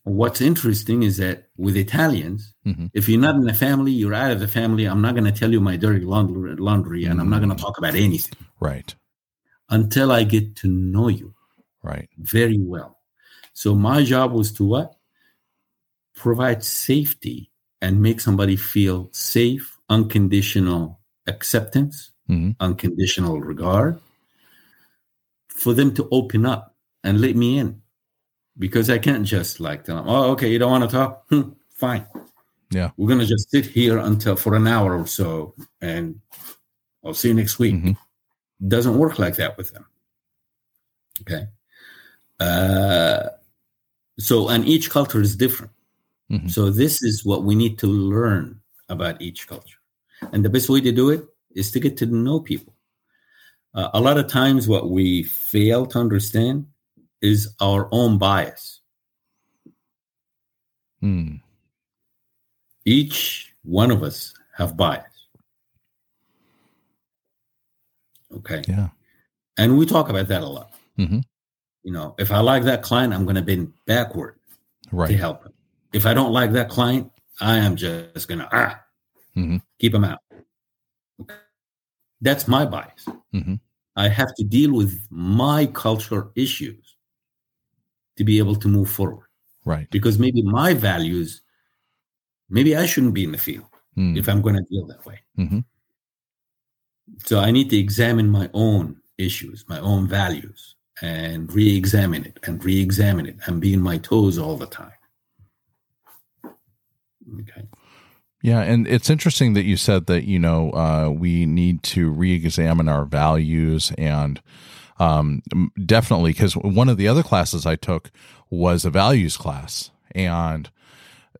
What's 0.03 0.41
interesting 0.41 1.03
is 1.03 1.17
that 1.17 1.49
with 1.57 1.77
Italians, 1.77 2.53
mm-hmm. 2.65 2.88
if 2.93 3.07
you're 3.07 3.21
not 3.21 3.36
in 3.36 3.43
the 3.43 3.53
family, 3.53 3.91
you're 3.91 4.13
out 4.13 4.32
of 4.32 4.39
the 4.39 4.47
family. 4.47 4.86
I'm 4.86 5.01
not 5.01 5.13
going 5.13 5.32
to 5.32 5.39
tell 5.39 5.51
you 5.51 5.59
my 5.61 5.75
dirty 5.75 6.05
laundry, 6.05 6.55
laundry 6.55 7.05
and. 7.05 7.21
I'm 7.21 7.30
not 7.30 7.39
going 7.39 7.49
to 7.49 7.55
mm-hmm. 7.55 7.63
talk 7.63 7.77
about 7.77 7.95
anything. 7.95 8.38
Right. 8.59 8.95
Until 9.69 10.11
I 10.11 10.23
get 10.23 10.55
to 10.57 10.67
know 10.67 11.09
you. 11.09 11.36
Right. 11.84 12.09
Very 12.17 12.57
well. 12.57 12.97
So 13.53 13.75
my 13.75 14.03
job 14.03 14.32
was 14.32 14.51
to 14.53 14.65
what? 14.65 14.95
Provide 16.15 16.63
safety 16.63 17.51
and 17.82 18.01
make 18.01 18.19
somebody 18.19 18.55
feel 18.55 19.09
safe, 19.11 19.77
unconditional 19.89 20.99
acceptance, 21.27 22.11
hmm 22.30 22.51
unconditional 22.59 23.41
regard, 23.41 23.99
for 25.49 25.73
them 25.73 25.93
to 25.95 26.07
open 26.11 26.45
up 26.45 26.75
and 27.03 27.19
let 27.19 27.36
me 27.36 27.57
in. 27.57 27.82
Because 28.57 28.89
I 28.89 28.97
can't 28.99 29.25
just 29.25 29.59
like 29.59 29.84
tell 29.84 29.97
them, 29.97 30.05
oh, 30.07 30.32
okay, 30.32 30.49
you 30.51 30.59
don't 30.59 30.71
want 30.71 30.89
to 30.89 30.95
talk? 30.95 31.25
Hmm, 31.30 31.49
fine. 31.73 32.05
Yeah. 32.71 32.91
We're 32.97 33.07
going 33.07 33.19
to 33.19 33.25
just 33.25 33.49
sit 33.49 33.65
here 33.65 33.97
until 33.97 34.36
for 34.36 34.53
an 34.55 34.67
hour 34.67 34.95
or 34.99 35.07
so 35.07 35.55
and 35.82 36.19
I'll 37.03 37.13
see 37.15 37.30
you 37.30 37.34
next 37.34 37.57
week. 37.57 37.75
Mhm. 37.75 37.97
Doesn't 38.67 38.97
work 38.97 39.17
like 39.17 39.36
that 39.38 39.57
with 39.57 39.71
them. 39.73 39.86
Okay. 41.21 41.47
Uh, 42.39 43.30
so, 44.19 44.49
and 44.49 44.67
each 44.67 44.89
culture 44.89 45.21
is 45.21 45.36
different. 45.36 45.71
Mhm. 46.30 46.51
So, 46.51 46.69
this 46.69 47.01
is 47.01 47.25
what 47.25 47.43
we 47.43 47.55
need 47.55 47.80
to 47.80 47.88
learn 47.88 48.59
about 48.89 49.21
each 49.21 49.47
culture. 49.47 49.80
And 50.34 50.43
the 50.43 50.49
best 50.49 50.69
way 50.69 50.82
to 50.82 50.91
do 50.91 51.09
it 51.09 51.23
is 51.56 51.72
to 51.72 51.80
get 51.80 51.97
to 51.97 52.06
know 52.06 52.39
people. 52.39 52.76
Uh, 53.74 53.89
a 53.93 54.02
lot 54.02 54.18
of 54.18 54.28
times, 54.28 54.68
what 54.68 54.89
we 54.89 55.24
fail 55.24 55.86
to 55.88 56.00
understand 56.00 56.66
is 57.22 57.54
our 57.60 57.88
own 57.91 58.18
bias. 58.18 58.82
Mm. 61.04 61.41
Each 62.86 63.54
one 63.64 63.91
of 63.91 64.04
us 64.04 64.34
have 64.56 64.76
bias. 64.76 65.06
Okay. 68.34 68.64
Yeah. 68.68 68.89
And 69.58 69.78
we 69.78 69.86
talk 69.86 70.10
about 70.10 70.28
that 70.28 70.41
a 70.41 70.47
lot. 70.47 70.74
Mhm. 70.97 71.24
You 71.84 71.91
know, 71.91 72.16
if 72.20 72.32
I 72.32 72.39
like 72.39 72.64
that 72.64 72.82
client, 72.84 73.14
I'm 73.14 73.24
going 73.24 73.36
to 73.36 73.41
bend 73.41 73.74
backward 73.86 74.36
to 74.89 74.95
Right. 74.95 75.18
help 75.18 75.43
him. 75.43 75.54
If 75.93 76.06
I 76.06 76.14
don't 76.14 76.32
like 76.34 76.52
that 76.54 76.70
client, 76.70 77.12
I 77.39 77.58
am 77.58 77.76
just 77.76 78.28
going 78.28 78.39
to 78.39 78.50
ah, 78.52 78.84
Mhm. 79.36 79.62
keep 79.80 79.93
him 79.93 80.04
out. 80.04 80.20
That's 82.22 82.47
my 82.47 82.65
bias. 82.65 83.05
Mhm. 83.34 83.59
I 83.95 84.07
have 84.09 84.34
to 84.36 84.43
deal 84.43 84.74
with 84.74 85.07
my 85.09 85.65
culture 85.67 86.30
issues 86.36 86.97
to 88.17 88.24
be 88.24 88.38
able 88.39 88.55
to 88.55 88.67
move 88.67 88.89
forward 88.89 89.28
Right. 89.65 89.89
because 89.89 90.20
maybe 90.20 90.41
my 90.41 90.74
values, 90.74 91.41
maybe 92.49 92.76
I 92.76 92.86
shouldn't 92.86 93.13
be 93.13 93.24
in 93.24 93.32
the 93.32 93.38
field 93.38 93.65
Mm. 93.97 94.17
if 94.17 94.28
I'm 94.30 94.41
going 94.41 94.55
to 94.55 94.63
deal 94.70 94.86
that 94.88 95.05
way. 95.05 95.20
Mhm. 95.38 95.63
So 97.26 97.39
I 97.39 97.51
need 97.51 97.70
to 97.72 97.78
examine 97.78 98.30
my 98.30 98.49
own 98.53 99.01
issues, 99.17 99.65
my 99.67 99.80
own 99.80 100.07
values, 100.07 100.76
and 101.01 101.51
re-examine 101.53 102.26
it 102.26 102.39
and 102.43 102.63
re-examine 102.63 103.26
it 103.26 103.38
and 103.47 103.59
be 103.61 103.74
in 103.74 103.82
my 103.82 103.97
toes 103.97 104.38
all 104.38 104.57
the 104.57 104.67
time. 104.67 104.93
Okay. 107.39 107.67
Yeah, 108.41 108.61
and 108.61 108.87
it's 108.87 109.09
interesting 109.09 109.53
that 109.53 109.65
you 109.65 109.75
said 109.75 110.05
that 110.05 110.23
you 110.23 110.39
know 110.39 110.71
uh, 110.71 111.09
we 111.09 111.45
need 111.45 111.83
to 111.83 112.09
re-examine 112.09 112.87
our 112.87 113.05
values 113.05 113.91
and 113.97 114.41
um, 114.99 115.41
definitely 115.85 116.31
because 116.31 116.55
one 116.55 116.89
of 116.89 116.97
the 116.97 117.07
other 117.07 117.23
classes 117.23 117.65
I 117.65 117.75
took 117.75 118.11
was 118.49 118.85
a 118.85 118.89
values 118.89 119.37
class, 119.37 119.91
and 120.13 120.69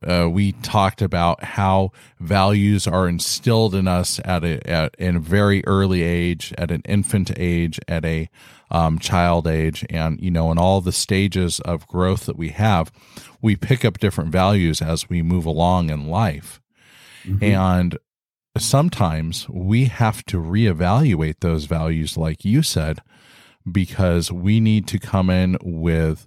uh, 0.06 0.28
we 0.30 0.52
talked 0.52 1.02
about 1.02 1.42
how 1.42 1.92
values 2.18 2.86
are 2.86 3.08
instilled 3.08 3.74
in 3.74 3.86
us 3.86 4.20
at 4.24 4.44
a 4.44 4.66
at 4.68 4.94
in 4.98 5.16
a 5.16 5.20
very 5.20 5.64
early 5.66 6.02
age, 6.02 6.54
at 6.56 6.70
an 6.70 6.82
infant 6.86 7.30
age, 7.36 7.78
at 7.86 8.04
a 8.04 8.30
um, 8.70 8.98
child 8.98 9.46
age, 9.46 9.84
and 9.90 10.20
you 10.20 10.30
know, 10.30 10.50
in 10.50 10.58
all 10.58 10.80
the 10.80 10.92
stages 10.92 11.60
of 11.60 11.86
growth 11.86 12.26
that 12.26 12.36
we 12.36 12.50
have, 12.50 12.90
we 13.42 13.56
pick 13.56 13.84
up 13.84 13.98
different 13.98 14.30
values 14.30 14.80
as 14.80 15.08
we 15.10 15.22
move 15.22 15.44
along 15.44 15.90
in 15.90 16.08
life. 16.08 16.59
Mhm. 17.26 17.42
And 17.42 17.98
sometimes 18.58 19.48
we 19.48 19.86
have 19.86 20.24
to 20.26 20.38
reevaluate 20.38 21.36
those 21.40 21.64
values, 21.66 22.16
like 22.16 22.44
you 22.44 22.62
said, 22.62 23.00
because 23.70 24.32
we 24.32 24.60
need 24.60 24.86
to 24.88 24.98
come 24.98 25.30
in 25.30 25.56
with 25.62 26.26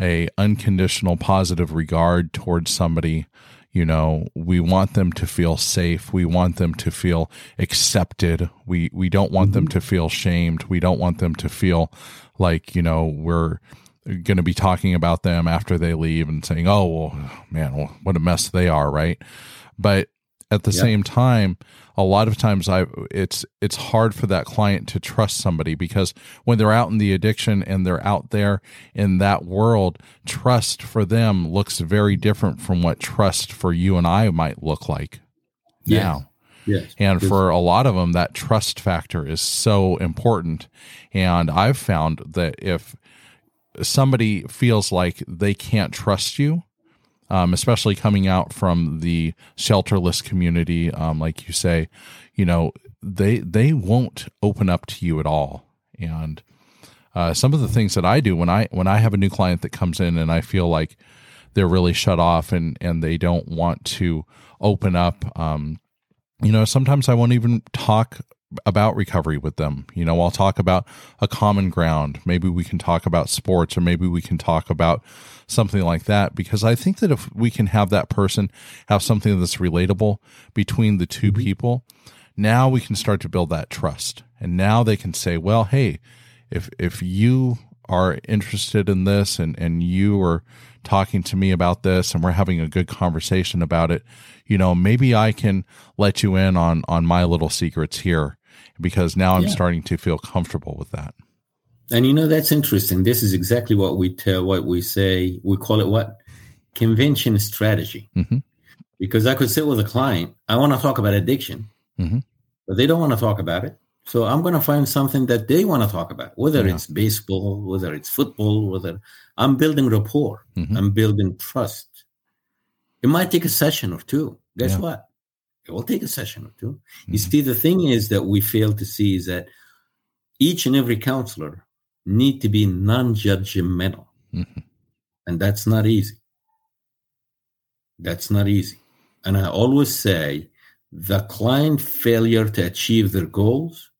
a 0.00 0.28
unconditional 0.36 1.16
positive 1.16 1.72
regard 1.72 2.32
towards 2.32 2.70
somebody. 2.70 3.26
You 3.72 3.84
know 3.84 4.26
we 4.34 4.58
want 4.58 4.94
them 4.94 5.12
to 5.12 5.26
feel 5.26 5.58
safe. 5.58 6.10
We 6.10 6.24
want 6.24 6.56
them 6.56 6.72
to 6.76 6.90
feel 6.90 7.30
accepted. 7.58 8.48
We 8.64 8.88
we 8.90 9.10
don't 9.10 9.32
want 9.32 9.52
them 9.52 9.68
to 9.68 9.82
feel 9.82 10.08
shamed. 10.08 10.64
We 10.64 10.80
don't 10.80 10.98
want 10.98 11.18
them 11.18 11.34
to 11.34 11.48
feel 11.50 11.92
like 12.38 12.74
you 12.74 12.80
know 12.80 13.04
we're 13.04 13.58
going 14.06 14.36
to 14.38 14.42
be 14.42 14.54
talking 14.54 14.94
about 14.94 15.24
them 15.24 15.46
after 15.48 15.76
they 15.76 15.92
leave 15.92 16.26
and 16.28 16.42
saying 16.44 16.66
oh 16.68 16.86
well 16.86 17.30
man 17.50 17.72
what 18.02 18.16
a 18.16 18.20
mess 18.20 18.48
they 18.48 18.66
are 18.66 18.90
right? 18.90 19.20
But 19.78 20.08
at 20.50 20.62
the 20.62 20.70
Yeah. 20.70 20.80
same 20.80 21.02
time 21.02 21.56
a 21.96 22.02
lot 22.04 22.28
of 22.28 22.36
times 22.36 22.68
i 22.68 22.86
it's 23.10 23.44
it's 23.60 23.76
hard 23.76 24.14
for 24.14 24.26
that 24.28 24.44
client 24.44 24.86
to 24.88 25.00
trust 25.00 25.38
somebody 25.38 25.74
because 25.74 26.14
when 26.44 26.56
they're 26.58 26.72
out 26.72 26.90
in 26.90 26.98
the 26.98 27.12
addiction 27.12 27.62
and 27.64 27.84
they're 27.84 28.04
out 28.06 28.30
there 28.30 28.60
in 28.94 29.18
that 29.18 29.44
world 29.44 29.98
trust 30.24 30.82
for 30.82 31.04
them 31.04 31.48
looks 31.48 31.80
very 31.80 32.14
different 32.16 32.60
from 32.60 32.80
what 32.82 33.00
trust 33.00 33.52
for 33.52 33.72
you 33.72 33.96
and 33.96 34.06
i 34.06 34.30
might 34.30 34.62
look 34.62 34.88
like 34.88 35.20
Yes. 35.84 36.02
now 36.02 36.30
Yes. 36.66 36.94
and 36.98 37.20
for 37.22 37.48
a 37.48 37.58
lot 37.58 37.86
of 37.86 37.94
them, 37.94 38.10
that 38.12 38.34
trust 38.34 38.80
factor 38.80 39.24
is 39.24 39.40
so 39.40 39.96
important. 39.98 40.66
And 41.14 41.48
I've 41.48 41.76
found 41.78 42.20
that 42.26 42.56
if 42.58 42.96
somebody 43.82 44.42
feels 44.48 44.90
like 44.90 45.22
they 45.28 45.54
can't 45.54 45.92
trust 45.92 46.40
you, 46.40 46.64
um, 47.30 47.52
especially 47.52 47.94
coming 47.94 48.26
out 48.26 48.52
from 48.52 49.00
the 49.00 49.34
shelterless 49.56 50.22
community, 50.22 50.90
um, 50.90 51.18
like 51.18 51.46
you 51.46 51.52
say, 51.52 51.88
you 52.34 52.44
know, 52.44 52.72
they 53.02 53.38
they 53.38 53.72
won't 53.72 54.26
open 54.42 54.68
up 54.68 54.86
to 54.86 55.06
you 55.06 55.20
at 55.20 55.26
all. 55.26 55.64
And 55.98 56.42
uh, 57.14 57.32
some 57.34 57.54
of 57.54 57.60
the 57.60 57.68
things 57.68 57.94
that 57.94 58.04
I 58.04 58.20
do 58.20 58.36
when 58.36 58.48
I 58.48 58.68
when 58.70 58.86
I 58.86 58.98
have 58.98 59.14
a 59.14 59.18
new 59.18 59.30
client 59.30 59.62
that 59.62 59.70
comes 59.70 60.00
in 60.00 60.18
and 60.18 60.30
I 60.30 60.40
feel 60.40 60.68
like 60.68 60.96
they're 61.54 61.66
really 61.66 61.94
shut 61.94 62.20
off 62.20 62.52
and 62.52 62.76
and 62.80 63.02
they 63.02 63.16
don't 63.16 63.48
want 63.48 63.84
to 63.84 64.24
open 64.60 64.94
up 64.94 65.24
um, 65.38 65.78
you 66.42 66.52
know 66.52 66.64
sometimes 66.64 67.08
i 67.08 67.14
won't 67.14 67.32
even 67.32 67.62
talk 67.72 68.18
about 68.64 68.96
recovery 68.96 69.38
with 69.38 69.56
them. 69.56 69.86
You 69.94 70.04
know 70.04 70.20
i'll 70.20 70.30
talk 70.30 70.58
about 70.58 70.86
a 71.20 71.28
common 71.28 71.70
ground. 71.70 72.20
Maybe 72.24 72.48
we 72.48 72.64
can 72.64 72.78
talk 72.78 73.06
about 73.06 73.28
sports 73.28 73.76
or 73.76 73.80
maybe 73.80 74.06
we 74.06 74.22
can 74.22 74.38
talk 74.38 74.70
about 74.70 75.02
something 75.48 75.82
like 75.82 76.04
that 76.04 76.34
because 76.34 76.64
i 76.64 76.74
think 76.74 76.98
that 76.98 77.12
if 77.12 77.32
we 77.32 77.52
can 77.52 77.66
have 77.66 77.88
that 77.88 78.08
person 78.08 78.50
have 78.88 79.00
something 79.00 79.38
that's 79.38 79.58
relatable 79.58 80.18
between 80.54 80.98
the 80.98 81.06
2 81.06 81.30
mm-hmm. 81.30 81.40
people 81.40 81.84
now 82.36 82.68
we 82.68 82.80
can 82.80 82.96
start 82.96 83.20
to 83.22 83.28
build 83.28 83.50
that 83.50 83.70
trust. 83.70 84.22
And 84.38 84.56
now 84.56 84.82
they 84.82 84.96
can 84.96 85.14
say 85.14 85.36
well 85.36 85.64
hey 85.64 86.00
if 86.50 86.68
if 86.78 87.02
you 87.02 87.58
are 87.88 88.18
interested 88.28 88.88
in 88.88 89.04
this 89.04 89.38
and 89.38 89.58
and 89.58 89.82
you 89.82 90.20
are 90.20 90.42
talking 90.84 91.22
to 91.22 91.36
me 91.36 91.50
about 91.50 91.82
this 91.82 92.14
and 92.14 92.22
we're 92.22 92.32
having 92.32 92.60
a 92.60 92.68
good 92.68 92.86
conversation 92.86 93.60
about 93.60 93.90
it 93.90 94.04
you 94.46 94.56
know 94.56 94.72
maybe 94.72 95.16
i 95.16 95.32
can 95.32 95.64
let 95.96 96.22
you 96.22 96.36
in 96.36 96.56
on 96.56 96.84
on 96.86 97.04
my 97.04 97.24
little 97.24 97.50
secrets 97.50 98.00
here 98.00 98.38
because 98.80 99.16
now 99.16 99.34
i'm 99.34 99.42
Yeah. 99.44 99.48
starting 99.50 99.82
to 99.84 99.96
feel 99.96 100.18
comfortable 100.18 100.74
with 100.78 100.90
that 100.90 101.14
And 101.90 102.04
you 102.04 102.12
know 102.12 102.26
that's 102.26 102.50
interesting. 102.50 103.04
This 103.04 103.22
is 103.22 103.32
exactly 103.32 103.76
what 103.76 103.96
we 103.96 104.12
tell, 104.12 104.44
what 104.44 104.64
we 104.64 104.82
say. 104.82 105.38
We 105.44 105.56
call 105.56 105.80
it 105.80 105.86
what 105.86 106.16
convention 106.74 107.38
strategy. 107.38 108.10
Mhm. 108.16 108.42
Because 108.98 109.24
I 109.24 109.34
could 109.36 109.50
sit 109.50 109.66
with 109.68 109.78
a 109.78 109.84
client. 109.84 110.34
I 110.48 110.56
want 110.56 110.72
to 110.74 110.80
talk 110.80 110.98
about 110.98 111.14
addiction, 111.14 111.58
Mhm. 111.96 112.24
but 112.66 112.76
they 112.76 112.86
don't 112.88 112.98
want 113.00 113.12
to 113.12 113.20
talk 113.26 113.38
about 113.38 113.62
it. 113.64 113.78
So 114.04 114.24
I'm 114.24 114.42
going 114.42 114.54
to 114.54 114.60
find 114.60 114.88
something 114.88 115.26
that 115.26 115.46
they 115.46 115.64
want 115.64 115.84
to 115.84 115.88
talk 115.88 116.10
about, 116.10 116.32
whether 116.36 116.66
Yeah. 116.66 116.74
it's 116.74 116.88
baseball, 116.88 117.60
whether 117.70 117.94
it's 117.94 118.08
football, 118.08 118.68
whether 118.72 119.00
I'm 119.38 119.54
building 119.56 119.86
rapport, 119.88 120.44
Mhm. 120.56 120.76
I'm 120.76 120.90
building 120.90 121.36
trust. 121.38 121.88
It 123.00 123.08
might 123.08 123.30
take 123.30 123.44
a 123.44 123.48
session 123.62 123.92
or 123.92 124.00
two. 124.00 124.38
Guess 124.58 124.72
Yeah. 124.72 124.78
what? 124.86 124.98
It 125.66 125.72
will 125.72 125.82
take 125.82 126.02
a 126.02 126.08
session 126.08 126.46
or 126.46 126.50
2 126.58 126.80
You 127.08 127.14
Mhm. 127.18 127.30
see, 127.30 127.40
the 127.40 127.54
thing 127.54 127.82
is 127.88 128.08
that 128.08 128.22
we 128.24 128.40
fail 128.40 128.72
to 128.72 128.84
see 128.84 129.16
is 129.16 129.26
that 129.26 129.48
each 130.38 130.66
and 130.66 130.76
every 130.76 130.96
counselor 130.96 131.64
need 132.04 132.40
to 132.42 132.48
be 132.48 132.66
non-judgmental, 132.66 134.06
Mhm. 134.32 134.62
and 135.26 135.40
that's 135.40 135.66
not 135.66 135.86
easy. 135.86 136.16
That's 137.98 138.30
not 138.30 138.46
easy. 138.48 138.78
And 139.24 139.36
I 139.36 139.48
always 139.48 139.94
say 139.94 140.50
the 140.92 141.20
client 141.22 141.80
failure 141.80 142.48
to 142.48 142.62
achieve 142.66 143.10
their 143.12 143.26
goals 143.26 143.90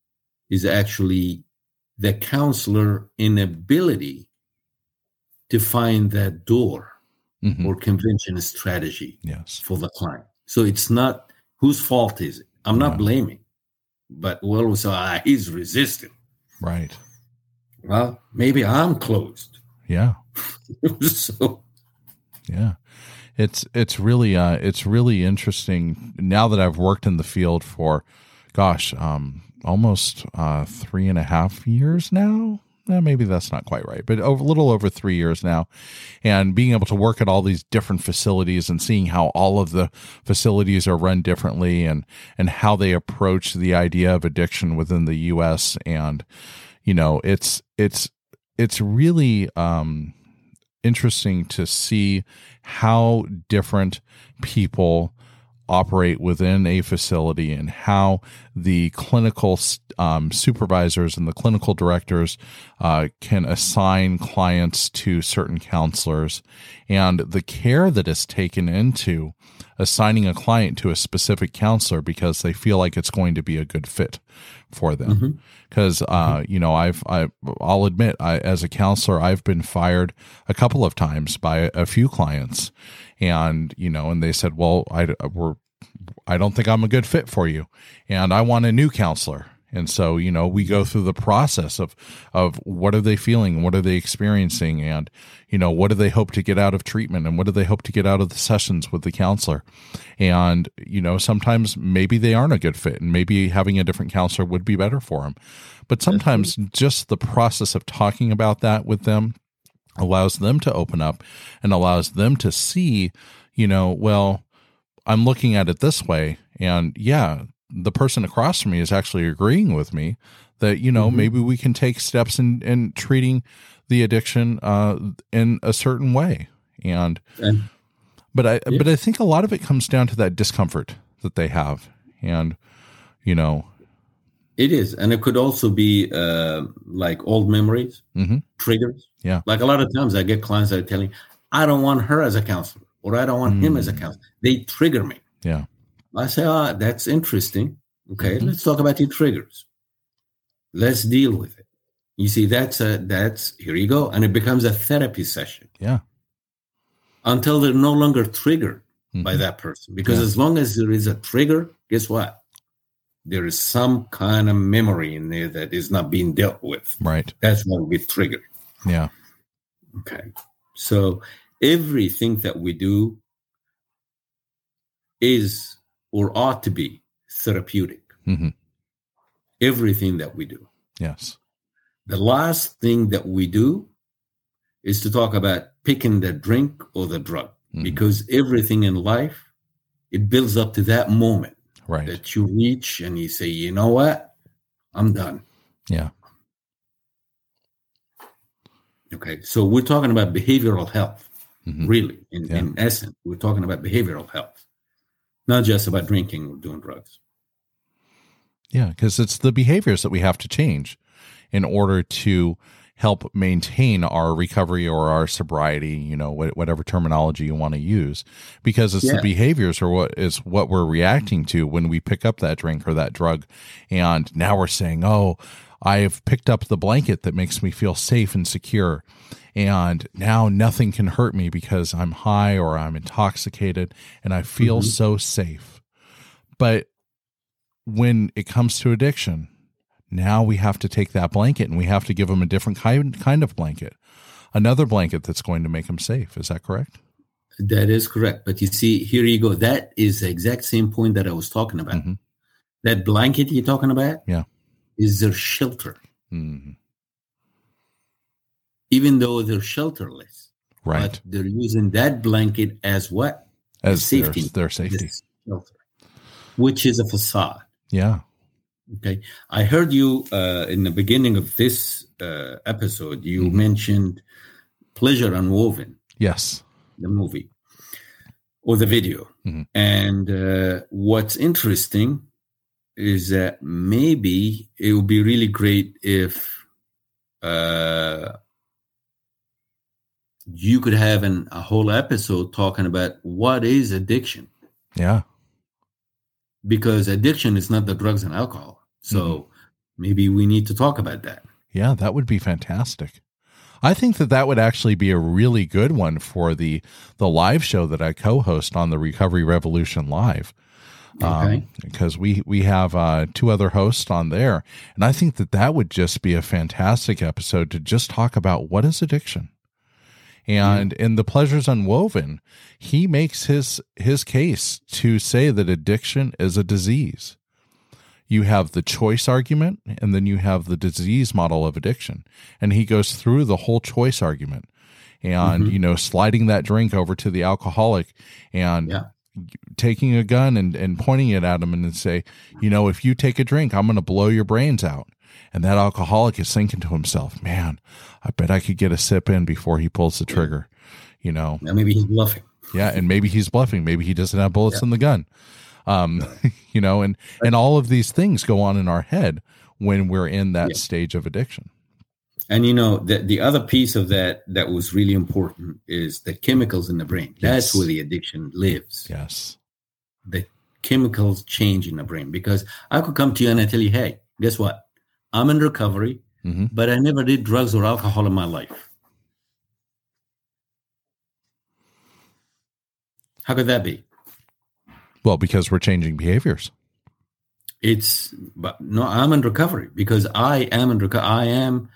is 0.51 0.65
actually 0.65 1.43
the 1.99 2.13
counselor 2.15 3.11
inability 3.19 4.29
to 5.49 5.59
find 5.59 6.11
that 6.13 6.45
door 6.45 6.93
Mhm. 7.43 7.65
or 7.67 7.75
convention 7.77 8.41
strategy 8.41 9.19
yes 9.23 9.59
for 9.59 9.79
the 9.79 9.89
client. 9.91 10.25
So 10.47 10.65
it's 10.65 10.91
not 10.91 11.26
whose 11.59 11.81
fault 11.81 12.21
is 12.21 12.41
it? 12.41 12.47
I'm 12.65 12.79
not 12.79 12.93
Yeah. 12.93 12.97
blaming, 12.99 13.39
but 14.11 14.41
well, 14.43 14.75
so 14.77 14.91
say 14.91 14.97
ah, 14.97 15.21
he's 15.25 15.51
resistant. 15.51 16.13
right 16.61 16.97
Well, 17.83 18.21
maybe 18.35 18.65
I'm 18.65 18.97
closed 18.97 19.59
yeah 19.89 20.15
so 21.03 21.63
yeah 22.49 22.75
it's 23.39 23.65
it's 23.73 24.01
really 24.01 24.37
uh 24.37 24.57
it's 24.61 24.85
really 24.85 25.23
interesting 25.25 26.13
now 26.19 26.49
that 26.49 26.59
i've 26.59 26.77
worked 26.77 27.07
in 27.07 27.19
the 27.19 27.23
field 27.25 27.63
for 27.63 28.03
gosh 28.53 28.93
um 28.95 29.43
almost 29.65 30.27
uh 30.35 30.65
three 30.65 31.07
and 31.09 31.19
a 31.19 31.23
half 31.23 31.67
years 31.69 32.11
now 32.11 32.59
eh, 32.89 33.01
maybe 33.01 33.25
that's 33.25 33.53
not 33.53 33.65
quite 33.65 33.87
right 33.87 34.05
but 34.07 34.19
a 34.19 34.31
little 34.31 34.71
over 34.71 34.89
three 34.89 35.17
years 35.17 35.43
now. 35.43 35.67
And 36.23 36.55
being 36.55 36.73
able 36.73 36.87
to 36.87 36.95
work 36.95 37.21
at 37.21 37.29
all 37.29 37.43
these 37.43 37.65
different 37.65 38.03
facilities 38.03 38.69
and 38.69 38.81
seeing 38.81 39.07
how 39.07 39.29
all 39.29 39.61
of 39.61 39.71
the 39.71 39.91
facilities 40.25 40.87
are 40.87 40.97
run 40.97 41.23
differently 41.23 41.85
and 41.85 42.05
and 42.39 42.49
how 42.49 42.77
they 42.77 42.93
approach 42.93 43.55
the 43.55 43.75
idea 43.75 44.15
of 44.15 44.25
addiction 44.25 44.77
within 44.77 45.05
the 45.05 45.17
us 45.17 45.77
and 45.85 46.25
you 46.83 46.95
know 46.95 47.21
it's 47.25 47.63
it's 47.77 48.11
it's 48.59 48.81
really 48.81 49.49
um 49.57 50.15
interesting 50.83 51.45
to 51.45 51.67
see 51.67 52.23
how 52.63 53.25
different 53.49 54.01
people 54.41 55.13
operate 55.69 56.21
within 56.21 56.67
a 56.67 56.81
facility 56.81 57.53
and 57.53 57.71
how 57.71 58.21
the 58.55 58.91
clinical 58.91 59.59
um, 59.99 60.31
supervisors 60.31 61.17
and 61.17 61.27
the 61.27 61.33
clinical 61.33 61.75
directors 61.75 62.39
uh, 62.81 63.09
can 63.21 63.45
assign 63.45 64.19
clients 64.19 64.89
to 64.91 65.23
certain 65.23 65.59
counselors. 65.59 66.43
And 66.89 67.21
the 67.21 67.43
care 67.43 67.91
that 67.91 68.09
is 68.09 68.27
taken 68.27 68.69
into 68.69 69.33
assigning 69.79 70.27
a 70.27 70.35
client 70.35 70.79
to 70.79 70.91
a 70.91 70.97
specific 70.97 71.53
counselor 71.53 72.01
because 72.01 72.43
they 72.43 72.53
feel 72.53 72.79
like 72.79 72.97
it's 72.97 73.11
going 73.11 73.35
to 73.35 73.43
be 73.43 73.59
a 73.59 73.65
good 73.65 73.87
fit 73.87 74.21
for 74.73 74.97
them 74.97 75.41
because 75.77 76.01
uh, 76.01 76.07
mm-hmm. 76.39 76.51
you 76.51 76.59
know 76.59 76.75
I've 76.75 77.03
I 77.07 77.29
I'll 77.61 77.85
admit 77.85 78.17
I, 78.19 78.39
as 78.39 78.63
a 78.63 78.69
counselor 78.69 79.21
I've 79.21 79.45
been 79.45 79.61
fired 79.61 80.15
a 80.49 80.55
couple 80.55 80.87
of 80.87 80.95
times 80.95 81.37
by 81.37 81.71
a 81.75 81.85
few 81.85 82.09
clients. 82.09 82.73
And 83.21 83.75
you 83.77 83.91
know 83.91 84.11
and 84.11 84.23
they 84.23 84.33
said 84.33 84.57
well 84.57 84.85
I 84.91 85.15
we're 85.33 85.57
I 86.27 86.39
don't 86.39 86.55
think 86.55 86.67
I'm 86.67 86.83
a 86.83 86.89
good 86.89 87.05
fit 87.05 87.29
for 87.29 87.47
you. 87.47 87.67
And 88.09 88.33
I 88.33 88.41
want 88.41 88.65
a 88.65 88.73
new 88.73 88.89
counselor 88.89 89.47
and 89.73 89.91
so, 89.91 90.17
you 90.17 90.31
know, 90.31 90.47
we 90.47 90.65
go 90.65 90.85
through 90.85 91.03
the 91.03 91.13
process 91.13 91.81
of 91.81 91.97
of 92.33 92.57
what 92.65 92.95
are 92.95 93.01
they 93.01 93.17
feeling, 93.17 93.63
what 93.63 93.75
are 93.75 93.83
they 93.83 93.97
experiencing, 93.97 94.83
and 94.83 95.11
you 95.49 95.59
know, 95.59 95.71
what 95.71 95.89
do 95.89 95.95
they 95.95 96.09
hope 96.09 96.31
to 96.33 96.43
get 96.43 96.59
out 96.59 96.73
of 96.73 96.85
treatment, 96.85 97.27
and 97.27 97.37
what 97.37 97.47
do 97.47 97.53
they 97.53 97.65
hope 97.65 97.83
to 97.83 97.93
get 97.93 98.07
out 98.07 98.21
of 98.21 98.29
the 98.29 98.39
sessions 98.39 98.93
with 98.93 99.03
the 99.03 99.13
counselor. 99.13 99.65
And 100.19 100.69
you 100.79 101.01
know, 101.01 101.19
sometimes 101.19 101.77
maybe 101.77 102.17
they 102.17 102.33
aren't 102.33 102.53
a 102.53 102.59
good 102.59 102.77
fit, 102.77 103.01
and 103.01 103.13
maybe 103.13 103.49
having 103.49 103.79
a 103.79 103.85
different 103.85 104.13
counselor 104.13 104.47
would 104.47 104.65
be 104.65 104.77
better 104.77 105.01
for 105.01 105.23
them. 105.23 105.35
But 105.89 106.03
sometimes 106.03 106.57
just 106.73 107.09
the 107.09 107.17
process 107.17 107.75
of 107.75 107.87
talking 107.87 108.31
about 108.31 108.61
that 108.61 108.87
with 108.87 109.03
them 109.03 109.35
allows 109.99 110.37
them 110.37 110.61
to 110.61 110.73
open 110.73 111.01
up 111.01 111.25
and 111.63 111.73
allows 111.73 112.13
them 112.13 112.37
to 112.37 112.53
see, 112.53 113.11
you 113.55 113.67
know, 113.67 113.91
well, 113.91 114.45
I'm 115.07 115.25
looking 115.25 115.55
at 115.55 115.69
it 115.69 115.81
this 115.81 116.05
way, 116.05 116.39
and 116.61 116.97
yeah, 116.99 117.45
the 117.71 117.93
person 117.93 118.25
across 118.25 118.63
from 118.63 118.73
me 118.73 118.81
is 118.81 118.93
actually 118.93 119.27
agreeing 119.27 119.75
with 119.75 119.93
me 119.93 120.17
that 120.59 120.81
you 120.81 120.93
know 120.93 121.09
mm-hmm. 121.09 121.17
maybe 121.17 121.41
we 121.41 121.57
can 121.57 121.75
take 121.75 122.01
steps 122.01 122.39
in 122.39 122.63
in 122.63 122.93
treating 122.93 123.43
the 123.89 124.03
addiction 124.03 124.59
uh, 124.63 124.99
in 125.33 125.61
a 125.63 125.73
certain 125.73 126.13
way 126.13 126.49
and, 126.85 127.21
but 128.35 128.47
i 128.47 128.55
yeah. 128.55 128.79
but 128.79 128.89
i 128.89 128.97
think 128.97 129.19
a 129.19 129.25
lot 129.25 129.45
of 129.45 129.53
it 129.53 129.63
comes 129.63 129.89
down 129.89 130.07
to 130.07 130.17
that 130.17 130.37
discomfort 130.37 130.95
that 131.23 131.35
they 131.35 131.49
have 131.49 131.89
and 132.23 132.57
you 133.25 133.35
know 133.35 133.67
it 134.57 134.73
is 134.73 134.95
and 134.95 135.13
it 135.13 135.21
could 135.21 135.37
also 135.37 135.69
be 135.69 136.11
uh, 136.13 136.63
like 136.87 137.25
old 137.27 137.49
memories 137.49 138.03
mm-hmm. 138.15 138.39
triggers 138.59 139.09
yeah 139.23 139.43
like 139.47 139.61
a 139.61 139.67
lot 139.67 139.81
of 139.81 139.93
times 139.95 140.15
i 140.15 140.23
get 140.23 140.43
clients 140.43 140.71
that 140.71 140.79
are 140.79 140.89
telling 140.89 141.11
i 141.53 141.67
don't 141.67 141.83
want 141.83 142.03
her 142.03 142.23
as 142.23 142.35
a 142.35 142.43
counselor 142.43 142.85
or 143.03 143.17
i 143.17 143.27
don't 143.27 143.41
want 143.41 143.55
mm. 143.55 143.63
him 143.63 143.77
as 143.77 143.89
a 143.89 143.93
mm. 143.93 144.01
counselor 144.01 144.25
they 144.43 144.59
trigger 144.65 145.05
me 145.05 145.19
yeah 145.43 145.65
I 146.17 146.27
say, 146.27 146.45
ah, 146.45 146.73
that's 146.73 147.07
interesting. 147.07 147.79
Okay, 148.13 148.37
mm-hmm. 148.37 148.47
let's 148.47 148.63
talk 148.63 148.79
about 148.79 149.01
your 149.01 149.09
triggers. 149.09 149.67
Let's 150.73 151.03
deal 151.03 151.35
with 151.35 151.59
it. 151.59 151.67
You 152.17 152.29
see, 152.29 152.47
that's 152.47 152.81
a 152.81 152.99
that's 152.99 153.57
here 153.59 153.75
you 153.75 153.87
go, 153.87 154.09
and 154.09 154.25
it 154.25 154.33
becomes 154.33 154.65
a 154.65 154.73
therapy 154.73 155.25
session. 155.25 155.69
Yeah. 155.79 156.01
Until 157.25 157.61
they're 157.61 157.75
no 157.75 157.93
longer 157.93 158.25
triggered 158.25 158.83
mm-hmm. 159.15 159.23
by 159.23 159.37
that 159.37 159.59
person, 159.59 159.95
because 159.95 160.19
yeah. 160.19 160.25
as 160.25 160.37
long 160.37 160.57
as 160.59 160.77
there 160.77 160.91
is 160.91 161.07
a 161.07 161.15
trigger, 161.15 161.75
guess 161.91 162.09
what? 162.09 162.41
There 163.25 163.45
is 163.45 163.59
some 163.59 164.05
kind 164.13 164.49
of 164.49 164.55
memory 164.55 165.17
in 165.17 165.31
there 165.31 165.49
that 165.49 165.75
is 165.75 165.91
not 165.91 166.11
being 166.11 166.33
dealt 166.33 166.63
with. 166.63 166.97
Right. 167.01 167.35
That's 167.41 167.65
why 167.67 167.81
we 167.81 167.99
trigger. 167.99 168.43
Yeah. 168.87 169.09
Okay. 169.99 170.33
So 170.77 171.23
everything 171.61 172.37
that 172.37 172.61
we 172.61 172.73
do 172.73 173.19
is 175.21 175.76
or 176.17 176.33
ought 176.35 176.63
to 176.63 176.71
be 176.71 177.03
therapeutic. 177.31 178.01
Mm-hmm. 178.27 178.49
Everything 179.61 180.17
that 180.17 180.35
we 180.35 180.47
do. 180.47 180.67
Yes. 180.99 181.37
The 182.07 182.17
last 182.17 182.81
thing 182.81 183.11
that 183.11 183.29
we 183.29 183.47
do 183.47 183.87
is 184.83 185.03
to 185.03 185.11
talk 185.11 185.35
about 185.35 185.65
picking 185.85 186.21
the 186.21 186.33
drink 186.33 186.83
or 186.95 187.07
the 187.07 187.19
drug 187.19 187.51
mm-hmm. 187.51 187.83
because 187.83 188.27
everything 188.31 188.85
in 188.85 188.95
life 188.95 189.45
it 190.11 190.31
builds 190.31 190.57
up 190.57 190.73
to 190.75 190.83
that 190.85 191.11
moment 191.11 191.59
right. 191.87 192.07
that 192.07 192.35
you 192.35 192.47
reach 192.47 193.01
and 193.01 193.19
you 193.19 193.29
say, 193.29 193.49
you 193.49 193.71
know 193.71 193.89
what, 193.89 194.37
I'm 194.95 195.13
done. 195.13 195.43
Yeah. 195.91 196.11
Okay, 199.13 199.43
so 199.43 199.67
we're 199.67 199.83
talking 199.83 200.13
about 200.13 200.33
behavioral 200.33 200.89
health, 200.89 201.29
mm-hmm. 201.67 201.87
really. 201.87 202.21
In, 202.31 202.45
yeah. 202.47 202.57
in 202.57 202.79
essence, 202.79 203.15
we're 203.27 203.37
talking 203.37 203.65
about 203.65 203.83
behavioral 203.83 204.31
health 204.31 204.66
not 205.47 205.65
just 205.65 205.87
about 205.87 206.07
drinking 206.07 206.51
or 206.51 206.57
doing 206.57 206.81
drugs. 206.81 207.21
Yeah, 208.71 208.89
because 208.89 209.19
it's 209.19 209.39
the 209.39 209.53
behaviors 209.53 210.03
that 210.03 210.11
we 210.11 210.21
have 210.21 210.39
to 210.39 210.49
change 210.49 210.99
in 211.51 211.65
order 211.65 212.03
to 212.03 212.57
help 212.97 213.33
maintain 213.35 214.03
our 214.03 214.35
recovery 214.35 214.89
or 214.89 215.11
our 215.11 215.27
sobriety, 215.27 215.97
you 215.97 216.17
know, 216.17 216.33
whatever 216.33 216.83
terminology 216.83 217.45
you 217.45 217.55
want 217.55 217.75
to 217.75 217.81
use, 217.81 218.25
because 218.63 218.95
it's 218.95 219.05
yeah. 219.05 219.17
the 219.17 219.23
behaviors 219.23 219.83
or 219.83 219.91
what 219.91 220.19
is 220.19 220.39
what 220.39 220.69
we're 220.69 220.85
reacting 220.85 221.45
to 221.45 221.67
when 221.67 221.89
we 221.89 222.01
pick 222.01 222.25
up 222.25 222.39
that 222.41 222.57
drink 222.57 222.89
or 222.89 222.95
that 222.95 223.13
drug. 223.13 223.45
And 223.91 224.35
now 224.35 224.57
we're 224.57 224.67
saying, 224.67 225.05
oh, 225.05 225.37
I 225.83 225.99
have 225.99 226.25
picked 226.25 226.49
up 226.49 226.65
the 226.65 226.79
blanket 226.79 227.23
that 227.23 227.35
makes 227.35 227.63
me 227.63 227.71
feel 227.71 227.95
safe 227.95 228.35
and 228.35 228.49
secure 228.49 229.05
and 229.57 230.07
now 230.13 230.51
nothing 230.51 230.93
can 230.93 231.07
hurt 231.07 231.35
me 231.35 231.49
because 231.49 231.95
I'm 231.95 232.13
high 232.13 232.59
or 232.59 232.77
I'm 232.77 232.95
intoxicated 232.95 233.95
and 234.23 234.35
I 234.35 234.43
feel 234.43 234.81
mm-hmm. 234.81 234.89
so 234.89 235.17
safe. 235.17 235.81
But 236.59 236.89
when 237.87 238.31
it 238.37 238.47
comes 238.47 238.79
to 238.81 238.93
addiction, 238.93 239.49
now 240.11 240.43
we 240.43 240.57
have 240.57 240.79
to 240.81 240.91
take 240.91 241.13
that 241.13 241.33
blanket 241.33 241.71
and 241.71 241.79
we 241.79 241.87
have 241.87 242.05
to 242.05 242.15
give 242.15 242.29
them 242.29 242.43
a 242.43 242.47
different 242.47 242.79
kind 242.79 243.19
kind 243.19 243.43
of 243.43 243.57
blanket. 243.57 243.95
Another 244.53 244.85
blanket 244.85 245.23
that's 245.23 245.43
going 245.43 245.63
to 245.63 245.71
make 245.71 245.87
them 245.87 245.99
safe. 245.99 246.37
Is 246.37 246.49
that 246.49 246.63
correct? 246.63 246.99
That 247.59 247.89
is 247.89 248.07
correct. 248.07 248.45
But 248.45 248.61
you 248.61 248.67
see, 248.67 249.05
here 249.05 249.25
you 249.25 249.41
go. 249.41 249.55
That 249.55 249.95
is 249.97 250.21
the 250.21 250.29
exact 250.29 250.67
same 250.67 250.93
point 250.93 251.15
that 251.15 251.27
I 251.27 251.33
was 251.33 251.49
talking 251.49 251.81
about. 251.81 251.95
Mm-hmm. 251.95 252.13
That 252.85 253.07
blanket 253.07 253.51
you're 253.51 253.65
talking 253.65 253.91
about, 253.91 254.19
yeah, 254.27 254.45
is 254.99 255.21
their 255.21 255.33
shelter. 255.33 255.97
Mm-hmm 256.31 256.73
even 258.91 259.19
though 259.19 259.43
they're 259.43 259.59
shelterless. 259.59 260.49
Right. 260.85 261.03
But 261.03 261.21
they're 261.25 261.47
using 261.47 261.91
that 261.91 262.23
blanket 262.23 262.79
as 262.85 263.11
what? 263.11 263.47
As 263.83 264.05
safety. 264.05 264.43
Their, 264.43 264.63
their 264.63 264.71
safety. 264.71 265.11
Shelter, 265.47 265.75
which 266.57 266.87
is 266.87 266.99
a 266.99 267.09
facade. 267.09 267.61
Yeah. 267.91 268.21
Okay. 268.99 269.21
I 269.51 269.65
heard 269.65 269.93
you 269.93 270.25
uh, 270.33 270.67
in 270.69 270.85
the 270.85 270.91
beginning 270.91 271.37
of 271.37 271.57
this 271.57 272.07
uh, 272.21 272.57
episode, 272.67 273.25
you 273.25 273.45
mm-hmm. 273.45 273.57
mentioned 273.57 274.23
Pleasure 274.95 275.35
Unwoven. 275.35 275.97
Yes. 276.19 276.63
The 276.99 277.09
movie 277.09 277.51
or 278.63 278.77
the 278.77 278.87
video. 278.87 279.29
Mm-hmm. 279.47 279.63
And 279.75 280.31
uh, 280.31 280.85
what's 280.91 281.37
interesting 281.37 282.23
is 282.97 283.31
that 283.31 283.63
maybe 283.63 284.69
it 284.79 284.93
would 284.93 285.07
be 285.07 285.23
really 285.23 285.47
great 285.47 285.97
if 286.03 286.67
uh, 287.43 288.33
you 290.53 290.81
could 290.81 290.95
have 290.95 291.23
an, 291.23 291.49
a 291.51 291.61
whole 291.61 291.91
episode 291.91 292.53
talking 292.53 292.87
about 292.87 293.15
what 293.23 293.65
is 293.65 293.93
addiction. 293.93 294.49
Yeah. 294.95 295.23
Because 296.67 297.09
addiction 297.09 297.57
is 297.57 297.71
not 297.71 297.87
the 297.87 297.95
drugs 297.95 298.23
and 298.23 298.35
alcohol. 298.35 298.83
So 299.01 299.19
mm-hmm. 299.19 299.51
maybe 299.99 300.29
we 300.29 300.47
need 300.47 300.67
to 300.69 300.75
talk 300.75 300.99
about 300.99 301.23
that. 301.25 301.45
Yeah, 301.73 301.95
that 301.95 302.15
would 302.15 302.27
be 302.27 302.39
fantastic. 302.39 303.21
I 303.83 303.93
think 303.93 304.17
that 304.17 304.31
that 304.31 304.49
would 304.49 304.59
actually 304.59 304.95
be 304.95 305.11
a 305.11 305.19
really 305.19 305.67
good 305.67 305.93
one 305.93 306.19
for 306.19 306.55
the 306.55 306.83
the 307.19 307.29
live 307.29 307.63
show 307.63 307.87
that 307.87 308.01
I 308.01 308.15
co-host 308.15 308.75
on 308.75 308.89
the 308.89 308.99
Recovery 308.99 309.45
Revolution 309.45 310.09
Live. 310.09 310.55
Okay. 311.17 311.27
Um, 311.27 311.69
because 311.83 312.17
we 312.17 312.43
we 312.47 312.63
have 312.63 312.95
uh, 312.95 313.27
two 313.35 313.51
other 313.51 313.71
hosts 313.71 314.11
on 314.11 314.31
there, 314.31 314.65
and 314.95 315.05
I 315.05 315.13
think 315.13 315.37
that 315.37 315.53
that 315.53 315.75
would 315.75 315.91
just 315.91 316.23
be 316.23 316.35
a 316.35 316.43
fantastic 316.43 317.21
episode 317.21 317.71
to 317.73 317.81
just 317.81 318.11
talk 318.11 318.35
about 318.35 318.71
what 318.71 318.87
is 318.87 319.03
addiction 319.03 319.51
And 320.49 320.93
in 320.95 321.17
the 321.17 321.25
pleasures 321.25 321.67
unwoven, 321.69 322.41
he 322.79 323.07
makes 323.07 323.47
his 323.47 323.81
his 323.97 324.23
case 324.25 324.79
to 324.93 325.19
say 325.19 325.51
that 325.51 325.69
addiction 325.69 326.35
is 326.39 326.57
a 326.57 326.63
disease. 326.65 327.37
You 328.29 328.43
have 328.43 328.73
the 328.73 328.83
choice 328.83 329.29
argument, 329.29 329.81
and 329.99 330.15
then 330.15 330.27
you 330.27 330.39
have 330.39 330.65
the 330.67 330.77
disease 330.77 331.35
model 331.35 331.65
of 331.67 331.77
addiction. 331.77 332.25
And 332.61 332.73
he 332.73 332.85
goes 332.85 333.13
through 333.15 333.45
the 333.45 333.57
whole 333.57 333.81
choice 333.81 334.21
argument 334.23 334.67
and, 335.23 335.65
Mhm. 335.65 335.73
you 335.73 335.79
know, 335.79 335.95
sliding 335.97 336.47
that 336.47 336.65
drink 336.65 336.93
over 336.95 337.15
to 337.17 337.31
the 337.31 337.43
alcoholic 337.45 338.13
and 338.53 338.89
Yeah. 338.91 339.05
taking 339.77 340.15
a 340.17 340.25
gun 340.25 340.57
and, 340.57 340.75
and 340.75 340.99
pointing 340.99 341.29
it 341.29 341.45
at 341.45 341.63
him 341.63 341.73
and 341.73 341.95
say, 341.95 342.25
you 342.61 342.69
know, 342.71 342.89
if 342.89 343.05
you 343.05 343.15
take 343.15 343.39
a 343.39 343.45
drink, 343.45 343.75
I'm 343.75 343.87
going 343.87 343.97
to 343.97 344.03
blow 344.03 344.29
your 344.29 344.45
brains 344.45 344.83
out. 344.83 345.09
And 345.53 345.65
that 345.65 345.79
alcoholic 345.79 346.39
is 346.39 346.53
thinking 346.53 346.81
to 346.81 346.89
himself, 346.89 347.43
man, 347.43 347.81
I 348.23 348.31
bet 348.31 348.51
I 348.51 348.61
could 348.61 348.77
get 348.77 348.93
a 348.93 348.99
sip 348.99 349.29
in 349.29 349.45
before 349.45 349.79
he 349.79 349.89
pulls 349.89 350.19
the 350.19 350.25
trigger, 350.25 350.69
you 351.21 351.33
know? 351.33 351.59
Now 351.63 351.73
maybe 351.73 351.95
he's 351.95 352.05
bluffing. 352.05 352.43
Yeah. 352.75 352.91
And 352.95 353.09
maybe 353.09 353.29
he's 353.29 353.49
bluffing. 353.49 353.85
Maybe 353.85 354.05
he 354.05 354.15
doesn't 354.15 354.39
have 354.39 354.53
bullets 354.53 354.83
in 354.83 354.91
the 354.91 354.99
gun. 354.99 355.27
Um, 355.87 356.23
you 356.73 356.81
know, 356.81 357.03
and, 357.03 357.17
and 357.45 357.55
all 357.55 357.79
of 357.79 357.89
these 357.89 358.13
things 358.13 358.45
go 358.45 358.61
on 358.61 358.77
in 358.77 358.89
our 358.89 359.03
head 359.03 359.41
when 359.79 360.09
we're 360.09 360.29
in 360.29 360.53
that 360.53 360.71
Yeah. 360.71 360.77
stage 360.77 361.15
of 361.15 361.27
addiction. 361.27 361.71
And 362.49 362.67
you 362.67 362.75
know, 362.75 362.99
the, 362.99 363.19
the 363.19 363.41
other 363.41 363.61
piece 363.61 363.97
of 363.97 364.09
that 364.09 364.45
that 364.47 364.69
was 364.69 364.95
really 364.95 365.15
important 365.15 365.81
is 365.89 366.21
the 366.21 366.35
chemicals 366.35 366.91
in 366.91 366.99
the 366.99 367.05
brain. 367.05 367.35
That's 367.41 367.75
where 367.75 367.87
the 367.87 368.01
addiction 368.01 368.51
lives. 368.55 369.07
Yes. 369.11 369.57
The 370.27 370.47
chemicals 370.83 371.43
change 371.45 371.89
in 371.89 371.97
the 371.97 372.05
brain 372.05 372.31
because 372.31 372.65
I 372.91 373.01
could 373.01 373.17
come 373.17 373.35
to 373.35 373.45
you 373.45 373.51
and 373.51 373.61
I 373.61 373.67
tell 373.67 373.81
you, 373.81 373.91
hey, 373.91 374.21
guess 374.41 374.59
what? 374.59 374.86
I'm 375.37 375.51
in 375.51 375.59
recovery, 375.59 376.21
hmm 376.43 376.67
but 376.73 376.89
I 376.89 376.97
never 376.97 377.23
did 377.23 377.45
drugs 377.45 377.75
or 377.75 377.85
alcohol 377.85 378.27
in 378.27 378.33
my 378.33 378.47
life. 378.47 378.89
How 383.45 383.55
could 383.55 383.67
that 383.67 383.85
be? 383.85 384.05
Well, 385.25 385.37
because 385.37 385.71
we're 385.71 385.79
changing 385.79 386.17
behaviors. 386.17 386.71
It's 387.83 388.35
but 388.65 388.81
no, 388.81 389.03
I'm 389.03 389.33
in 389.35 389.43
recovery 389.43 389.89
because 389.95 390.27
I 390.35 390.57
am 390.81 390.91
in 390.91 390.99
recovery. 390.99 391.29
I 391.29 391.45
am 391.45 391.91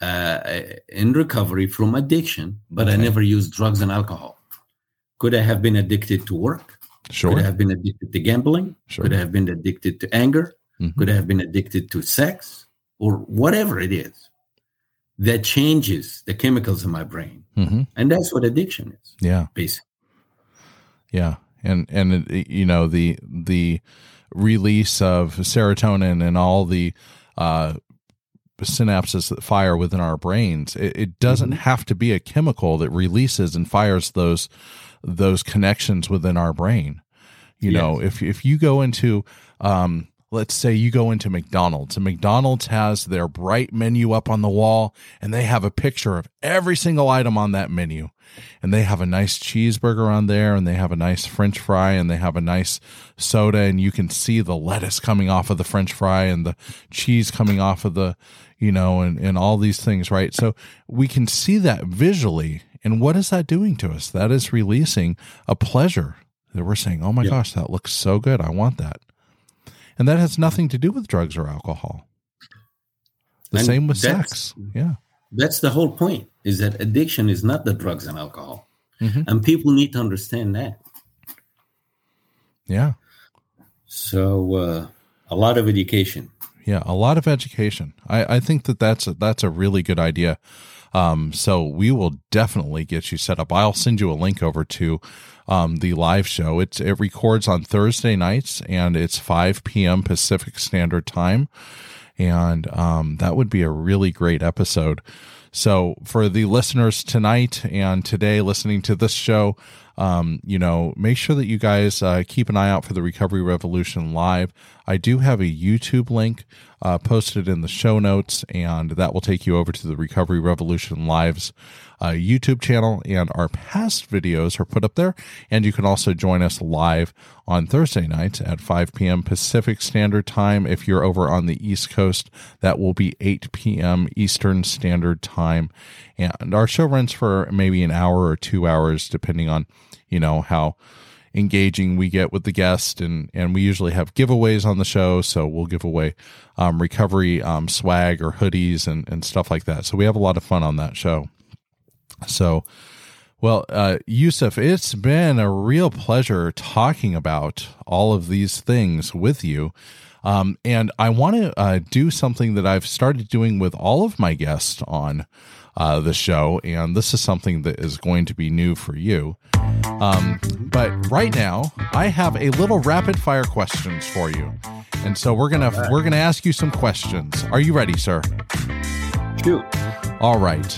uh, 0.00 0.40
in 0.88 1.12
recovery 1.12 1.66
from 1.66 1.94
addiction, 1.94 2.60
but 2.70 2.88
I 2.88 2.96
never 2.96 3.22
used 3.22 3.52
drugs 3.52 3.80
and 3.80 3.92
alcohol. 3.92 4.38
Could 5.20 5.34
I 5.34 5.42
have 5.42 5.62
been 5.62 5.76
addicted 5.76 6.26
to 6.26 6.34
work? 6.34 6.78
Sure. 7.10 7.30
Could 7.30 7.40
I 7.40 7.46
have 7.46 7.56
been 7.56 7.70
addicted 7.70 8.12
to 8.12 8.18
gambling? 8.18 8.74
Sure. 8.88 9.04
Could 9.04 9.14
I 9.14 9.18
have 9.18 9.30
been 9.30 9.48
addicted 9.48 10.00
to 10.00 10.06
anger? 10.14 10.54
Mhm. 10.80 10.96
Could 10.96 11.10
I 11.10 11.14
have 11.14 11.28
been 11.28 11.40
addicted 11.40 11.90
to 11.92 12.02
sex 12.02 12.66
or 13.00 13.14
whatever 13.16 13.80
it 13.80 13.90
is 13.92 14.30
that 15.18 15.42
changes 15.42 16.22
the 16.26 16.34
chemicals 16.34 16.84
in 16.84 16.90
my 16.92 17.02
brain? 17.02 17.44
Mhm. 17.56 17.88
And 17.96 18.10
that's 18.12 18.32
what 18.32 18.44
addiction 18.44 18.92
is, 19.02 19.16
Yeah. 19.20 19.46
basically. 19.54 19.86
Yeah, 21.12 21.36
and 21.64 21.86
and 21.90 22.30
it, 22.30 22.48
you 22.48 22.64
know 22.64 22.86
the 22.86 23.18
the 23.28 23.80
release 24.32 25.02
of 25.02 25.34
serotonin 25.38 26.24
and 26.24 26.38
all 26.38 26.64
the 26.64 26.92
uh, 27.36 27.74
synapses 28.62 29.28
that 29.28 29.42
fire 29.42 29.76
within 29.76 29.98
our 30.00 30.16
brains. 30.16 30.76
It, 30.76 30.96
it 30.96 31.18
doesn't 31.18 31.52
have 31.52 31.84
to 31.86 31.94
be 31.96 32.12
a 32.12 32.20
chemical 32.20 32.78
that 32.78 32.90
releases 32.90 33.56
and 33.56 33.68
fires 33.68 34.12
those 34.12 34.48
those 35.02 35.42
connections 35.42 36.08
within 36.08 36.36
our 36.36 36.52
brain. 36.52 37.00
You 37.58 37.72
know, 37.72 38.00
if 38.00 38.22
if 38.22 38.44
you 38.44 38.56
go 38.56 38.80
into 38.80 39.24
um, 39.60 40.06
let's 40.32 40.54
say 40.54 40.72
you 40.72 40.90
go 40.92 41.10
into 41.10 41.28
McDonald's 41.28 41.96
and 41.96 42.04
McDonald's 42.04 42.66
has 42.68 43.06
their 43.06 43.26
bright 43.26 43.72
menu 43.72 44.12
up 44.12 44.28
on 44.30 44.42
the 44.42 44.48
wall 44.48 44.94
and 45.20 45.34
they 45.34 45.42
have 45.42 45.64
a 45.64 45.70
picture 45.72 46.18
of 46.18 46.28
every 46.42 46.76
single 46.76 47.08
item 47.08 47.36
on 47.36 47.50
that 47.52 47.70
menu. 47.70 48.10
And 48.62 48.72
they 48.72 48.82
have 48.82 49.00
a 49.00 49.06
nice 49.06 49.40
cheeseburger 49.40 50.06
on 50.06 50.28
there 50.28 50.54
and 50.54 50.64
they 50.68 50.74
have 50.74 50.92
a 50.92 50.96
nice 50.96 51.26
french 51.26 51.58
fry 51.58 51.92
and 51.92 52.08
they 52.08 52.16
have 52.16 52.36
a 52.36 52.40
nice 52.40 52.78
soda 53.16 53.58
and 53.58 53.80
you 53.80 53.90
can 53.90 54.08
see 54.08 54.40
the 54.40 54.54
lettuce 54.56 55.00
coming 55.00 55.28
off 55.28 55.50
of 55.50 55.58
the 55.58 55.64
french 55.64 55.92
fry 55.92 56.24
and 56.24 56.46
the 56.46 56.54
cheese 56.92 57.32
coming 57.32 57.58
off 57.60 57.84
of 57.84 57.94
the 57.94 58.16
you 58.56 58.70
know 58.70 59.00
and, 59.00 59.18
and 59.18 59.36
all 59.36 59.56
these 59.58 59.82
things 59.84 60.12
right? 60.12 60.32
So 60.32 60.54
we 60.86 61.08
can 61.08 61.26
see 61.26 61.58
that 61.58 61.84
visually. 61.86 62.62
And 62.84 63.00
what 63.00 63.16
is 63.16 63.30
that 63.30 63.48
doing 63.48 63.74
to 63.78 63.90
us? 63.90 64.08
That 64.08 64.30
is 64.30 64.52
releasing 64.52 65.16
a 65.48 65.56
pleasure 65.56 66.14
that 66.54 66.64
we're 66.64 66.76
saying 66.76 67.02
oh 67.02 67.12
my 67.12 67.24
Yeah. 67.24 67.30
gosh 67.30 67.52
that 67.54 67.68
looks 67.68 67.92
so 67.92 68.20
good. 68.20 68.40
I 68.40 68.50
want 68.50 68.78
that 68.78 69.00
and 70.00 70.08
that 70.08 70.18
has 70.18 70.38
nothing 70.38 70.66
to 70.72 70.78
do 70.78 70.90
with 70.90 71.06
drugs 71.06 71.36
or 71.36 71.46
alcohol 71.46 72.08
the 73.52 73.58
And 73.58 73.66
same 73.66 73.86
with 73.86 73.98
sex 73.98 74.54
yeah 74.74 74.94
That's 75.30 75.60
the 75.60 75.70
whole 75.70 75.92
point 75.92 76.28
is 76.42 76.58
that 76.58 76.80
addiction 76.80 77.28
is 77.28 77.44
not 77.44 77.64
the 77.64 77.74
drugs 77.74 78.06
and 78.08 78.18
alcohol. 78.18 78.66
Mhm. 79.00 79.24
And 79.28 79.44
people 79.44 79.70
need 79.72 79.92
to 79.92 80.00
understand 80.00 80.56
that. 80.56 80.80
yeah 82.66 82.94
So 83.86 84.54
uh, 84.54 84.86
a 85.28 85.36
lot 85.36 85.58
of 85.58 85.68
education. 85.68 86.30
Yeah, 86.64 86.82
a 86.86 86.94
lot 86.94 87.18
of 87.18 87.26
education. 87.26 87.94
I, 88.06 88.36
I 88.36 88.40
think 88.40 88.64
that 88.64 88.78
that's 88.78 89.06
a, 89.06 89.14
that's 89.14 89.42
a 89.42 89.50
really 89.50 89.82
good 89.82 89.98
idea. 89.98 90.38
Um, 90.92 91.32
so 91.32 91.64
we 91.64 91.90
will 91.90 92.16
definitely 92.30 92.84
get 92.84 93.12
you 93.12 93.18
set 93.18 93.38
up. 93.38 93.52
I'll 93.52 93.72
send 93.72 94.00
you 94.00 94.10
a 94.10 94.14
link 94.14 94.42
over 94.42 94.64
to 94.64 95.00
um, 95.46 95.76
the 95.76 95.94
live 95.94 96.26
show. 96.26 96.60
It's 96.60 96.80
it 96.80 96.98
records 97.00 97.48
on 97.48 97.64
Thursday 97.64 98.16
nights 98.16 98.62
and 98.68 98.96
it's 98.96 99.18
5 99.18 99.64
p.m. 99.64 100.02
Pacific 100.02 100.58
Standard 100.58 101.06
Time, 101.06 101.48
and 102.18 102.72
um, 102.76 103.16
that 103.16 103.36
would 103.36 103.50
be 103.50 103.62
a 103.62 103.70
really 103.70 104.10
great 104.12 104.42
episode. 104.42 105.00
So 105.52 105.96
for 106.04 106.28
the 106.28 106.44
listeners 106.44 107.02
tonight 107.02 107.64
and 107.64 108.04
today 108.04 108.40
listening 108.40 108.82
to 108.82 108.94
this 108.94 109.12
show, 109.12 109.56
um, 110.00 110.40
you 110.46 110.58
know, 110.58 110.94
make 110.96 111.18
sure 111.18 111.36
that 111.36 111.46
you 111.46 111.58
guys 111.58 112.02
uh, 112.02 112.22
keep 112.26 112.48
an 112.48 112.56
eye 112.56 112.70
out 112.70 112.86
for 112.86 112.94
the 112.94 113.02
Recovery 113.02 113.42
Revolution 113.42 114.14
live. 114.14 114.50
I 114.86 114.96
do 114.96 115.18
have 115.18 115.42
a 115.42 115.44
YouTube 115.44 116.08
link 116.08 116.46
uh, 116.80 116.96
posted 116.96 117.46
in 117.46 117.60
the 117.60 117.68
show 117.68 117.98
notes, 117.98 118.42
and 118.48 118.92
that 118.92 119.12
will 119.12 119.20
take 119.20 119.46
you 119.46 119.58
over 119.58 119.72
to 119.72 119.86
the 119.86 119.96
Recovery 119.96 120.40
Revolution 120.40 121.06
Live's 121.06 121.52
uh, 122.00 122.12
YouTube 122.12 122.62
channel, 122.62 123.02
and 123.04 123.30
our 123.34 123.50
past 123.50 124.10
videos 124.10 124.58
are 124.58 124.64
put 124.64 124.84
up 124.84 124.94
there. 124.94 125.14
And 125.50 125.66
you 125.66 125.72
can 125.72 125.84
also 125.84 126.14
join 126.14 126.40
us 126.40 126.62
live 126.62 127.12
on 127.46 127.66
Thursday 127.66 128.06
nights 128.06 128.40
at 128.40 128.58
5 128.58 128.94
p.m. 128.94 129.22
Pacific 129.22 129.82
Standard 129.82 130.26
Time. 130.26 130.66
If 130.66 130.88
you're 130.88 131.04
over 131.04 131.28
on 131.28 131.44
the 131.44 131.68
East 131.68 131.90
Coast, 131.90 132.30
that 132.60 132.78
will 132.78 132.94
be 132.94 133.14
8 133.20 133.52
p.m. 133.52 134.08
Eastern 134.16 134.64
Standard 134.64 135.20
Time. 135.20 135.68
And 136.16 136.54
our 136.54 136.66
show 136.66 136.86
runs 136.86 137.12
for 137.12 137.50
maybe 137.52 137.82
an 137.82 137.90
hour 137.90 138.24
or 138.24 138.36
two 138.36 138.66
hours, 138.66 139.06
depending 139.10 139.50
on, 139.50 139.66
you 140.08 140.20
know, 140.20 140.40
how 140.40 140.76
engaging 141.34 141.96
we 141.96 142.08
get 142.08 142.32
with 142.32 142.44
the 142.44 142.52
guest. 142.52 143.00
And 143.00 143.30
and 143.32 143.54
we 143.54 143.62
usually 143.62 143.92
have 143.92 144.14
giveaways 144.14 144.64
on 144.64 144.78
the 144.78 144.84
show. 144.84 145.22
So 145.22 145.46
we'll 145.46 145.66
give 145.66 145.84
away 145.84 146.14
um, 146.56 146.80
recovery 146.80 147.42
um, 147.42 147.68
swag 147.68 148.22
or 148.22 148.32
hoodies 148.32 148.86
and, 148.86 149.08
and 149.08 149.24
stuff 149.24 149.50
like 149.50 149.64
that. 149.64 149.84
So 149.84 149.96
we 149.96 150.04
have 150.04 150.16
a 150.16 150.20
lot 150.20 150.36
of 150.36 150.42
fun 150.42 150.62
on 150.62 150.76
that 150.76 150.96
show. 150.96 151.28
So 152.26 152.64
well 153.40 153.64
uh, 153.68 153.98
Youssef 154.06 154.58
it's 154.58 154.94
been 154.94 155.38
a 155.38 155.50
real 155.50 155.90
pleasure 155.90 156.52
talking 156.52 157.14
about 157.14 157.68
all 157.86 158.12
of 158.12 158.28
these 158.28 158.60
things 158.60 159.14
with 159.14 159.44
you. 159.44 159.72
Um, 160.22 160.58
and 160.66 160.92
i 160.98 161.08
want 161.08 161.36
to 161.36 161.58
uh, 161.58 161.78
do 161.90 162.10
something 162.10 162.52
that 162.52 162.66
i've 162.66 162.86
started 162.86 163.26
doing 163.28 163.58
with 163.58 163.74
all 163.74 164.04
of 164.04 164.18
my 164.18 164.34
guests 164.34 164.82
on 164.86 165.24
uh, 165.76 166.00
the 166.00 166.14
show 166.14 166.60
and 166.64 166.96
this 166.96 167.14
is 167.14 167.20
something 167.20 167.62
that 167.62 167.78
is 167.80 167.96
going 167.96 168.24
to 168.24 168.34
be 168.34 168.50
new 168.50 168.74
for 168.74 168.96
you 168.96 169.36
um, 170.00 170.40
but 170.72 170.90
right 171.10 171.34
now, 171.34 171.72
I 171.92 172.06
have 172.06 172.36
a 172.36 172.50
little 172.50 172.78
rapid 172.80 173.18
fire 173.20 173.44
questions 173.44 174.06
for 174.06 174.30
you, 174.30 174.52
and 175.04 175.16
so 175.16 175.34
we're 175.34 175.50
gonna 175.50 175.88
we're 175.90 176.02
gonna 176.02 176.16
ask 176.16 176.44
you 176.44 176.52
some 176.52 176.70
questions. 176.70 177.44
Are 177.50 177.60
you 177.60 177.72
ready, 177.72 177.98
sir? 177.98 178.22
Shoot. 179.44 179.64
All 180.20 180.38
right. 180.38 180.72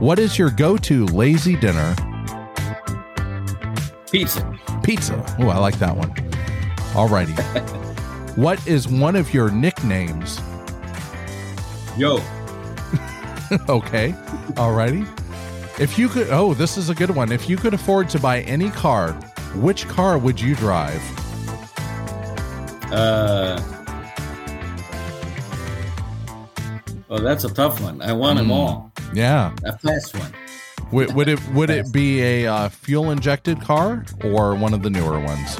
What 0.00 0.18
is 0.18 0.38
your 0.38 0.50
go-to 0.50 1.06
lazy 1.06 1.56
dinner? 1.56 1.94
Pizza. 4.10 4.58
Pizza. 4.82 5.36
Oh, 5.38 5.48
I 5.48 5.58
like 5.58 5.78
that 5.78 5.96
one. 5.96 6.12
All 6.94 7.08
righty. 7.08 7.32
what 8.34 8.64
is 8.66 8.86
one 8.86 9.16
of 9.16 9.32
your 9.32 9.50
nicknames? 9.50 10.40
Yo. 11.96 12.20
okay. 13.68 14.12
Alrighty. 14.54 15.06
If 15.80 15.98
you 15.98 16.08
could, 16.08 16.28
oh, 16.30 16.54
this 16.54 16.76
is 16.76 16.88
a 16.88 16.94
good 16.94 17.10
one. 17.10 17.32
If 17.32 17.48
you 17.48 17.56
could 17.56 17.74
afford 17.74 18.08
to 18.10 18.18
buy 18.20 18.40
any 18.42 18.70
car, 18.70 19.12
which 19.56 19.88
car 19.88 20.18
would 20.18 20.40
you 20.40 20.54
drive? 20.54 21.02
Uh, 22.92 23.60
oh, 27.10 27.18
that's 27.20 27.44
a 27.44 27.52
tough 27.52 27.80
one. 27.80 28.00
I 28.02 28.12
want 28.12 28.38
them 28.38 28.48
Mm. 28.48 28.52
all. 28.52 28.92
Yeah. 29.12 29.52
A 29.64 29.76
fast 29.78 30.16
one. 30.16 30.32
Would, 30.92 31.14
would 31.14 31.28
it 31.28 31.40
would 31.48 31.70
it 31.70 31.90
be 31.92 32.20
a 32.22 32.46
uh, 32.46 32.68
fuel 32.68 33.10
injected 33.10 33.60
car 33.60 34.04
or 34.22 34.54
one 34.54 34.72
of 34.74 34.82
the 34.82 34.90
newer 34.90 35.18
ones? 35.18 35.58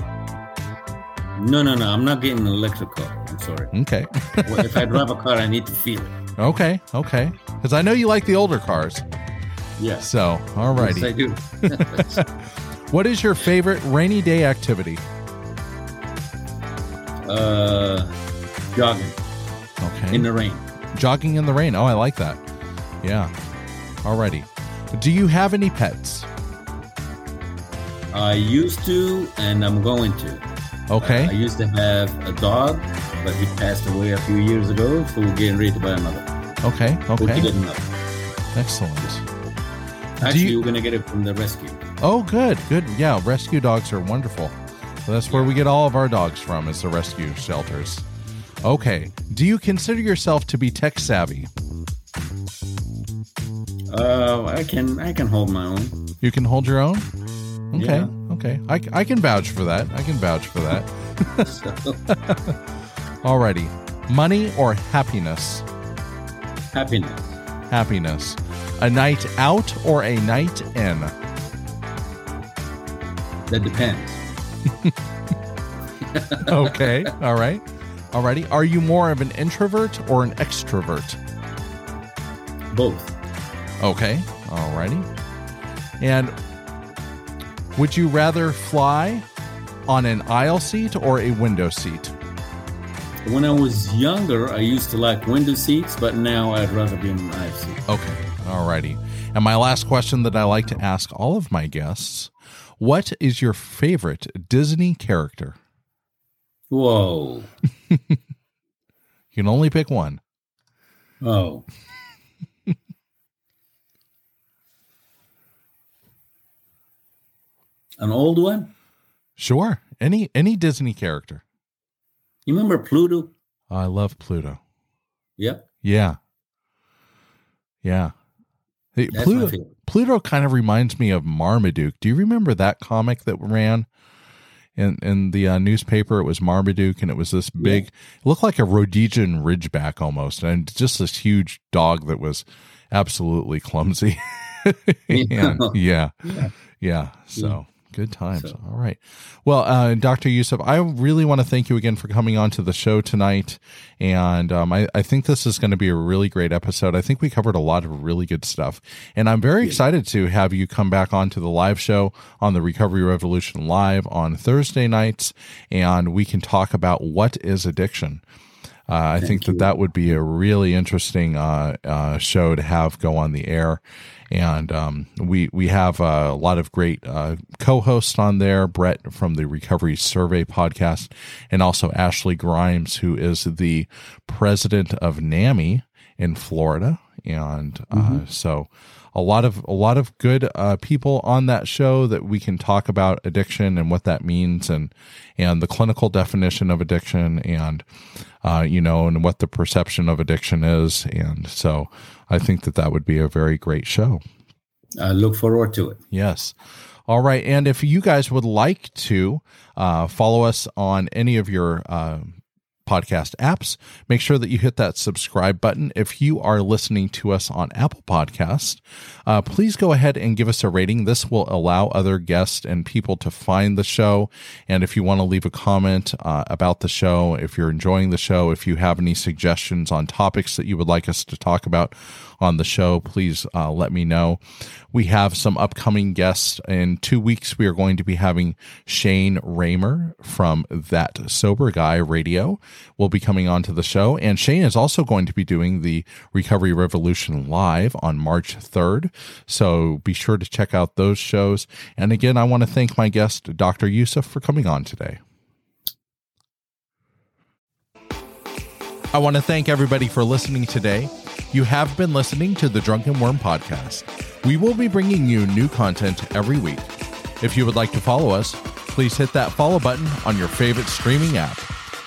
No, 1.41 1.63
no, 1.63 1.75
no. 1.75 1.89
I'm 1.89 2.05
not 2.05 2.21
getting 2.21 2.39
an 2.41 2.47
electric 2.47 2.91
car. 2.91 3.25
I'm 3.29 3.39
sorry. 3.41 3.67
Okay. 3.81 4.07
Well, 4.49 4.61
if 4.65 4.77
I 4.77 4.85
drive 4.85 5.11
a 5.11 5.17
car, 5.17 5.35
I 5.35 5.47
need 5.49 5.67
to 5.67 5.73
feel 5.73 6.01
it. 6.01 6.24
Okay. 6.39 6.81
Okay. 6.95 7.31
Because 7.47 7.73
I 7.73 7.83
know 7.83 7.93
you 7.93 8.07
like 8.09 8.25
the 8.27 8.37
older 8.37 8.59
cars. 8.59 9.01
Yeah. 9.81 10.01
So, 10.01 10.41
all 10.57 10.75
righty. 10.75 11.01
Yes, 11.01 12.19
I 12.19 12.25
do. 12.25 12.35
What 12.91 13.07
is 13.07 13.25
your 13.25 13.35
favorite 13.35 13.81
rainy 13.87 14.23
day 14.23 14.45
activity? 14.45 14.97
uh, 17.29 18.07
jogging 18.77 19.11
Okay. 19.83 20.15
in 20.15 20.23
the 20.23 20.33
rain. 20.33 20.53
Jogging 20.97 21.35
in 21.35 21.47
the 21.47 21.53
rain. 21.53 21.75
Oh, 21.75 21.85
I 21.85 21.95
like 21.95 22.15
that. 22.17 22.37
Yeah. 23.03 23.29
Alrighty. 24.05 24.45
Do 25.01 25.11
you 25.11 25.27
have 25.27 25.55
any 25.55 25.71
pets? 25.71 26.25
I 28.15 28.35
used 28.35 28.85
to, 28.85 29.27
and 29.39 29.65
I'm 29.65 29.83
going 29.83 30.17
to. 30.19 30.41
Okay. 30.91 31.27
I 31.27 31.33
used 31.33 31.59
to 31.59 31.67
have 31.67 32.29
a 32.29 32.33
dog, 32.33 32.79
but 33.25 33.35
he 33.35 33.47
passed 33.57 33.87
away 33.89 34.13
a 34.13 34.19
few 34.19 34.37
years 34.37 34.71
ago, 34.71 35.05
so 35.07 35.21
we're 35.23 35.35
getting 35.35 35.57
ready 35.59 35.73
to 35.73 35.81
buy 35.81 35.93
another. 35.93 36.55
Okay. 36.65 36.97
To 37.07 37.13
Okay. 37.15 37.41
get 37.41 37.55
another. 37.55 37.83
Excellent. 38.57 38.97
Actually, 40.23 40.41
you- 40.51 40.59
we're 40.61 40.65
gonna 40.65 40.81
get 40.81 40.95
it 40.95 41.09
from 41.09 41.25
the 41.25 41.35
rescue. 41.35 41.69
Oh, 42.03 42.23
good. 42.23 42.59
Good. 42.69 42.85
Yeah. 42.99 43.21
Rescue 43.25 43.61
dogs 43.61 43.93
are 43.93 44.01
wonderful. 44.01 44.51
So 45.05 45.13
that's 45.13 45.31
where 45.33 45.43
we 45.43 45.53
get 45.55 45.67
all 45.67 45.87
of 45.87 45.97
our 45.97 46.09
dogs 46.09 46.41
from 46.41 46.69
is 46.69 46.81
the 46.83 46.89
rescue 46.89 47.35
shelters. 47.35 48.01
Okay. 48.65 49.11
Do 49.35 49.45
you 49.45 49.59
consider 49.59 50.01
yourself 50.01 50.47
to 50.49 50.57
be 50.59 50.71
tech 50.71 50.99
savvy? 50.99 51.47
Uh, 53.93 54.45
I 54.47 54.65
can 54.65 54.99
I 54.99 55.13
can 55.13 55.27
hold 55.29 55.51
my 55.51 55.65
own. 55.67 56.07
You 56.21 56.31
can 56.31 56.45
hold 56.45 56.67
your 56.67 56.81
own? 56.81 56.97
Okay. 57.75 57.85
Yeah. 58.01 58.07
Okay. 58.33 58.61
I, 58.69 58.81
I 59.01 59.05
can 59.05 59.19
vouch 59.21 59.51
for 59.51 59.65
that. 59.65 59.87
I 59.95 60.03
can 60.03 60.15
vouch 60.15 60.47
for 60.47 60.61
that. 60.61 60.83
Alrighty. 63.25 63.69
Money 64.11 64.53
or 64.57 64.75
happiness? 64.75 65.63
happiness. 66.73 67.21
Happiness. 67.71 68.37
A 68.81 68.91
night 68.91 69.25
out 69.39 69.87
or 69.87 70.03
a 70.03 70.17
night 70.23 70.61
in? 70.77 71.01
That 73.51 73.61
depends. 73.63 74.11
Okay. 76.47 77.05
All 77.23 77.35
right. 77.35 77.61
Alrighty. 78.13 78.49
Are 78.53 78.63
you 78.65 78.81
more 78.81 79.11
of 79.11 79.21
an 79.21 79.33
introvert 79.33 79.99
or 80.09 80.23
an 80.23 80.31
extrovert? 80.37 81.17
Both. 82.77 83.11
Okay. 83.83 84.21
Alrighty. 84.47 85.03
And 86.01 86.33
would 87.79 87.97
you 87.97 88.07
rather 88.07 88.53
fly 88.53 89.21
on 89.89 90.07
an 90.07 90.23
aisle 90.23 90.61
seat 90.61 90.95
or 90.95 91.19
a 91.19 91.33
window 91.33 91.69
seat? 91.69 92.14
When 93.29 93.45
I 93.45 93.51
was 93.51 93.95
younger, 93.95 94.53
I 94.53 94.59
used 94.59 94.91
to 94.91 94.99
like 94.99 95.27
window 95.27 95.55
seats, 95.55 95.97
but 95.97 96.15
now 96.15 96.53
I'd 96.53 96.71
rather 96.71 96.97
be 96.97 97.09
in 97.11 97.19
an 97.19 97.31
aisle 97.33 97.53
seat. 97.53 97.89
Okay. 97.89 98.15
Alrighty. 98.45 98.99
And 99.35 99.43
my 99.43 99.57
last 99.57 99.89
question 99.89 100.23
that 100.25 100.37
I 100.37 100.45
like 100.45 100.67
to 100.67 100.81
ask 100.81 101.11
all 101.13 101.37
of 101.37 101.51
my 101.51 101.67
guests 101.67 102.31
What 102.79 103.13
is 103.21 103.41
your 103.41 103.53
favorite 103.55 104.27
Disney 104.49 104.95
character? 104.95 105.55
Whoa. 106.69 107.43
You 109.35 109.43
can 109.43 109.49
only 109.49 109.69
pick 109.69 109.91
one. 109.91 110.21
Oh. 111.21 111.65
An 117.99 118.13
old 118.13 118.41
one? 118.41 118.75
Sure. 119.35 119.81
Any 120.01 120.31
any 120.37 120.55
Disney 120.55 120.95
character. 120.95 121.44
You 122.47 122.55
remember 122.55 122.79
Pluto? 122.79 123.31
I 123.71 123.87
love 123.87 124.19
Pluto. 124.19 124.61
Yep. 125.37 125.69
Yeah. 125.83 126.17
Yeah. 127.83 128.11
Hey, 128.95 129.09
Pluto. 129.09 129.67
Pluto 129.87 130.21
kind 130.21 130.45
of 130.45 130.53
reminds 130.53 130.99
me 130.99 131.11
of 131.11 131.25
Marmaduke. 131.25 131.95
Do 132.01 132.09
you 132.09 132.15
remember 132.15 132.55
that 132.55 132.81
comic 132.81 133.25
that 133.25 133.37
ran 133.41 133.87
in 134.77 134.99
in 135.03 135.31
the 135.33 135.49
uh, 135.49 135.59
newspaper? 135.59 136.21
It 136.21 136.25
was 136.25 136.41
Marmaduke, 136.41 137.03
and 137.03 137.11
it 137.11 137.17
was 137.17 137.33
this 137.33 137.51
big. 137.51 137.87
It 137.87 137.93
looked 138.25 138.43
like 138.43 138.59
a 138.59 138.65
Rhodesian 138.65 139.43
Ridgeback 139.43 140.01
almost, 140.01 140.43
and 140.43 140.73
just 140.75 140.99
this 140.99 141.19
huge 141.19 141.61
dog 141.73 142.07
that 142.07 142.21
was 142.21 142.45
absolutely 142.93 143.61
clumsy. 143.61 144.19
and, 145.09 145.59
yeah, 145.75 146.11
Yeah. 146.25 146.49
yeah. 146.81 147.11
So 147.27 147.67
good 147.95 148.13
times. 148.13 148.43
So- 148.51 148.61
All 148.71 148.77
right. 148.79 148.99
Well, 149.45 149.61
uh, 149.61 149.95
Dr. 149.95 150.29
Youssef, 150.29 150.61
I 150.65 150.77
really 150.77 151.25
want 151.25 151.41
to 151.41 151.47
thank 151.47 151.69
you 151.69 151.77
again 151.77 151.97
for 151.97 152.09
coming 152.09 152.37
on 152.39 152.51
to 152.53 152.63
the 152.63 152.73
show 152.73 153.01
tonight. 153.01 153.59
And 154.01 154.51
um, 154.53 154.73
I, 154.73 154.89
I 154.95 155.03
think 155.03 155.27
this 155.27 155.47
is 155.47 155.59
going 155.59 155.71
to 155.71 155.77
be 155.77 155.89
a 155.89 155.95
really 155.95 156.29
great 156.29 156.53
episode. 156.53 156.95
I 156.95 157.03
think 157.03 157.21
we 157.21 157.31
covered 157.31 157.55
a 157.55 157.59
lot 157.61 157.85
of 157.85 158.03
really 158.03 158.27
good 158.27 158.45
stuff. 158.45 158.81
And 159.15 159.29
I'm 159.29 159.41
very 159.41 159.67
excited 159.67 160.07
to 160.09 160.27
have 160.27 160.53
you 160.53 160.67
come 160.67 160.91
back 160.91 161.13
on 161.13 161.31
to 161.31 161.41
the 161.41 161.49
live 161.49 161.79
show 161.81 162.13
on 162.41 162.55
the 162.55 162.63
Recovery 162.63 163.03
Revolution 163.03 163.67
Live 163.67 164.07
on 164.11 164.37
Thursday 164.37 164.87
nights. 164.89 165.33
And 165.71 166.13
we 166.15 166.25
can 166.25 166.41
talk 166.41 166.73
about 166.75 167.03
what 167.03 167.37
is 167.43 167.67
addiction. 167.67 168.23
Uh, 168.89 169.17
I 169.17 169.21
think 169.21 169.45
that 169.45 169.53
you. 169.53 169.59
that 169.59 169.79
would 169.79 169.93
be 169.93 170.13
a 170.13 170.21
really 170.21 170.75
interesting 170.75 171.37
uh, 171.37 171.77
uh, 171.85 172.19
show 172.19 172.55
to 172.55 172.63
have 172.63 172.99
go 172.99 173.17
on 173.17 173.33
the 173.33 173.49
air, 173.49 173.81
and 174.31 174.71
um, 174.71 175.07
we 175.19 175.49
we 175.53 175.69
have 175.69 176.01
a 176.01 176.35
lot 176.35 176.59
of 176.59 176.71
great 176.71 177.01
uh, 177.07 177.37
co-hosts 177.59 178.19
on 178.19 178.39
there. 178.39 178.67
Brett 178.67 179.11
from 179.13 179.35
the 179.35 179.47
Recovery 179.47 179.97
Survey 179.97 180.45
podcast, 180.45 181.11
and 181.51 181.63
also 181.63 181.91
Ashley 181.93 182.35
Grimes, 182.35 182.97
who 182.97 183.17
is 183.17 183.45
the 183.45 183.87
president 184.27 184.93
of 184.95 185.21
NAMI 185.21 185.83
in 186.19 186.35
Florida, 186.35 187.01
and 187.25 187.83
uh, 187.91 188.27
so 188.27 188.69
a 189.15 189.21
lot 189.21 189.45
of 189.45 189.65
a 189.69 189.73
lot 189.73 189.97
of 189.97 190.17
good 190.19 190.49
uh, 190.55 190.77
people 190.77 191.21
on 191.25 191.47
that 191.47 191.69
show 191.69 192.07
that 192.07 192.25
we 192.25 192.41
can 192.41 192.59
talk 192.59 192.89
about 192.89 193.21
addiction 193.25 193.79
and 193.79 193.91
what 193.91 194.05
that 194.05 194.25
means 194.25 194.69
and 194.69 194.93
and 195.39 195.63
the 195.63 195.67
clinical 195.67 196.09
definition 196.09 196.71
of 196.71 196.81
addiction 196.81 197.39
and 197.41 197.85
uh, 198.43 198.65
you 198.67 198.81
know 198.81 199.07
and 199.07 199.23
what 199.23 199.39
the 199.39 199.47
perception 199.47 200.09
of 200.09 200.19
addiction 200.19 200.65
is 200.65 201.07
and 201.07 201.49
so 201.49 201.89
I 202.31 202.39
think 202.39 202.63
that 202.63 202.75
that 202.75 202.93
would 202.93 203.05
be 203.05 203.19
a 203.19 203.29
very 203.29 203.59
great 203.59 203.87
show. 203.87 204.21
I 205.01 205.13
look 205.13 205.35
forward 205.35 205.75
to 205.75 205.91
it. 205.91 205.99
Yes. 206.11 206.55
All 207.07 207.21
right. 207.21 207.45
And 207.45 207.69
if 207.69 207.85
you 207.85 208.01
guys 208.01 208.31
would 208.31 208.45
like 208.45 208.93
to 208.95 209.41
uh, 209.77 210.07
follow 210.07 210.43
us 210.43 210.67
on 210.77 211.09
any 211.13 211.37
of 211.37 211.49
your 211.49 211.83
uh, 211.87 212.21
podcast 212.87 213.35
apps, 213.37 213.77
make 214.09 214.21
sure 214.21 214.39
that 214.39 214.49
you 214.49 214.59
hit 214.59 214.77
that 214.77 214.97
subscribe 214.97 215.61
button. 215.61 215.93
If 215.97 216.21
you 216.21 216.41
are 216.41 216.61
listening 216.61 217.09
to 217.11 217.33
us 217.33 217.51
on 217.51 217.73
Apple 217.73 218.03
Podcast, 218.07 218.81
uh, 219.27 219.43
please 219.43 219.77
go 219.77 219.93
ahead 219.93 220.17
and 220.17 220.37
give 220.37 220.49
us 220.49 220.63
a 220.63 220.69
rating. 220.69 221.05
This 221.05 221.31
will 221.31 221.49
allow 221.49 221.89
other 221.89 222.19
guests 222.19 222.65
and 222.65 222.85
people 222.85 223.17
to 223.19 223.31
find 223.31 223.79
the 223.79 223.85
show. 223.85 224.29
And 224.69 224.85
if 224.85 224.97
you 224.97 225.03
want 225.03 225.21
to 225.21 225.25
leave 225.25 225.47
a 225.47 225.51
comment 225.51 226.15
uh, 226.21 226.45
about 226.49 226.81
the 226.81 226.89
show, 226.89 227.35
if 227.35 227.57
you're 227.57 227.71
enjoying 227.71 228.11
the 228.11 228.19
show, 228.19 228.51
if 228.51 228.67
you 228.67 228.77
have 228.77 228.99
any 228.99 229.15
suggestions 229.15 229.91
on 229.91 230.07
topics 230.07 230.57
that 230.57 230.67
you 230.67 230.77
would 230.77 230.89
like 230.89 231.09
us 231.09 231.25
to 231.25 231.37
talk 231.37 231.67
about 231.67 231.95
on 232.41 232.57
the 232.57 232.65
show, 232.65 233.01
please 233.01 233.47
uh, 233.55 233.71
let 233.71 233.93
me 233.93 234.05
know. 234.05 234.39
We 234.93 235.05
have 235.05 235.37
some 235.37 235.57
upcoming 235.57 236.13
guests. 236.13 236.61
In 236.69 236.99
two 236.99 237.19
weeks, 237.19 237.59
we 237.59 237.67
are 237.67 237.73
going 237.73 237.97
to 237.97 238.05
be 238.05 238.17
having 238.17 238.57
Shane 238.87 239.39
Ramer 239.39 240.15
from 240.23 240.65
That 240.71 241.31
Sober 241.31 241.71
Guy 241.71 241.97
Radio 241.97 242.61
will 242.97 243.09
be 243.09 243.21
coming 243.21 243.49
on 243.49 243.63
to 243.65 243.73
the 243.73 243.83
show. 243.83 244.17
And 244.19 244.39
Shane 244.39 244.63
is 244.63 244.77
also 244.77 245.05
going 245.05 245.27
to 245.27 245.35
be 245.35 245.45
doing 245.45 245.83
the 245.83 246.05
Recovery 246.33 246.73
Revolution 246.73 247.49
live 247.49 247.97
on 248.03 248.19
March 248.19 248.57
3rd. 248.57 249.13
So 249.47 249.99
be 250.05 250.13
sure 250.13 250.37
to 250.37 250.49
check 250.49 250.75
out 250.75 250.97
those 250.97 251.19
shows. 251.19 251.67
And 251.97 252.13
again, 252.13 252.37
I 252.37 252.45
want 252.45 252.63
to 252.63 252.67
thank 252.67 252.97
my 252.97 253.09
guest, 253.09 253.57
Dr. 253.57 253.87
Youssef, 253.87 254.25
for 254.25 254.41
coming 254.41 254.67
on 254.67 254.85
today. 254.85 255.19
I 259.13 259.19
want 259.19 259.37
to 259.37 259.43
thank 259.43 259.69
everybody 259.69 260.09
for 260.09 260.25
listening 260.25 260.67
today. 260.67 261.09
You 261.53 261.63
have 261.63 261.97
been 261.97 262.13
listening 262.13 262.57
to 262.57 262.69
the 262.69 262.81
Drunken 262.81 263.21
Worm 263.21 263.39
podcast. 263.39 264.03
We 264.45 264.57
will 264.57 264.75
be 264.75 264.89
bringing 264.89 265.29
you 265.29 265.47
new 265.47 265.69
content 265.69 266.35
every 266.35 266.59
week. 266.59 266.81
If 267.41 267.57
you 267.57 267.65
would 267.65 267.77
like 267.77 267.93
to 267.93 268.01
follow 268.01 268.31
us, 268.31 268.57
please 268.89 269.17
hit 269.17 269.33
that 269.35 269.53
follow 269.53 269.79
button 269.79 270.09
on 270.27 270.37
your 270.37 270.49
favorite 270.49 270.89
streaming 270.89 271.37
app. 271.37 271.57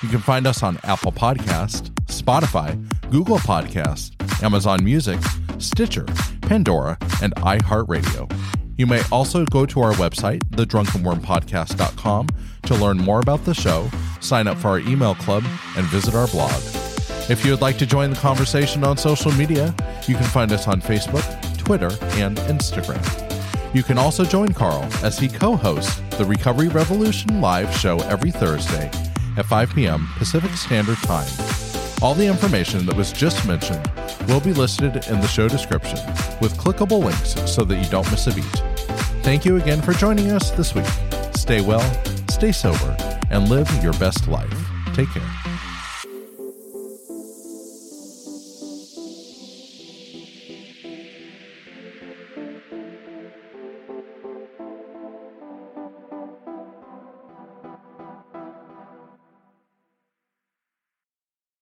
You 0.03 0.09
can 0.09 0.19
find 0.19 0.45
us 0.45 0.61
on 0.61 0.77
Apple 0.83 1.11
Podcast, 1.11 1.89
Spotify, 2.05 2.77
Google 3.09 3.39
Podcast, 3.39 4.13
Amazon 4.43 4.83
Music, 4.83 5.19
Stitcher, 5.57 6.05
Pandora, 6.41 6.99
and 7.23 7.33
iHeartRadio. 7.37 8.31
You 8.77 8.85
may 8.85 9.01
also 9.11 9.43
go 9.45 9.65
to 9.65 9.81
our 9.81 9.93
website, 9.93 10.41
thedrunkenwormpodcast.com, 10.51 12.27
to 12.63 12.75
learn 12.75 12.97
more 12.97 13.19
about 13.21 13.43
the 13.45 13.55
show, 13.55 13.89
sign 14.19 14.45
up 14.45 14.59
for 14.59 14.67
our 14.67 14.79
email 14.81 15.15
club, 15.15 15.43
and 15.75 15.85
visit 15.87 16.13
our 16.13 16.27
blog. 16.27 16.51
If 17.27 17.43
you 17.43 17.49
would 17.49 17.61
like 17.61 17.79
to 17.79 17.87
join 17.87 18.11
the 18.11 18.17
conversation 18.17 18.83
on 18.83 18.97
social 18.97 19.31
media, 19.31 19.73
you 20.07 20.13
can 20.13 20.25
find 20.25 20.51
us 20.51 20.67
on 20.67 20.79
Facebook, 20.79 21.25
Twitter, 21.57 21.89
and 22.19 22.37
Instagram. 22.37 23.03
You 23.73 23.81
can 23.81 23.97
also 23.97 24.23
join 24.23 24.53
Carl 24.53 24.87
as 25.03 25.17
he 25.17 25.27
co 25.27 25.55
hosts 25.55 25.99
the 26.19 26.25
Recovery 26.25 26.67
Revolution 26.67 27.41
live 27.41 27.75
show 27.75 27.97
every 28.01 28.29
Thursday 28.29 28.91
at 29.37 29.45
5 29.45 29.75
p.m. 29.75 30.07
Pacific 30.17 30.51
Standard 30.51 30.97
Time. 30.99 31.29
All 32.01 32.13
the 32.13 32.27
information 32.27 32.85
that 32.85 32.95
was 32.95 33.11
just 33.11 33.47
mentioned 33.47 33.89
will 34.27 34.39
be 34.39 34.53
listed 34.53 35.07
in 35.07 35.19
the 35.21 35.27
show 35.27 35.47
description 35.47 35.97
with 36.41 36.57
clickable 36.57 37.03
links 37.03 37.35
so 37.51 37.63
that 37.63 37.77
you 37.77 37.89
don't 37.89 38.09
miss 38.11 38.27
a 38.27 38.33
beat. 38.33 38.45
Thank 39.23 39.45
you 39.45 39.57
again 39.57 39.81
for 39.81 39.93
joining 39.93 40.31
us 40.31 40.51
this 40.51 40.75
week. 40.75 40.85
Stay 41.33 41.61
well, 41.61 41.81
stay 42.29 42.51
sober, 42.51 42.95
and 43.29 43.49
live 43.49 43.69
your 43.83 43.93
best 43.93 44.27
life. 44.27 44.53
Take 44.93 45.09
care. 45.09 45.46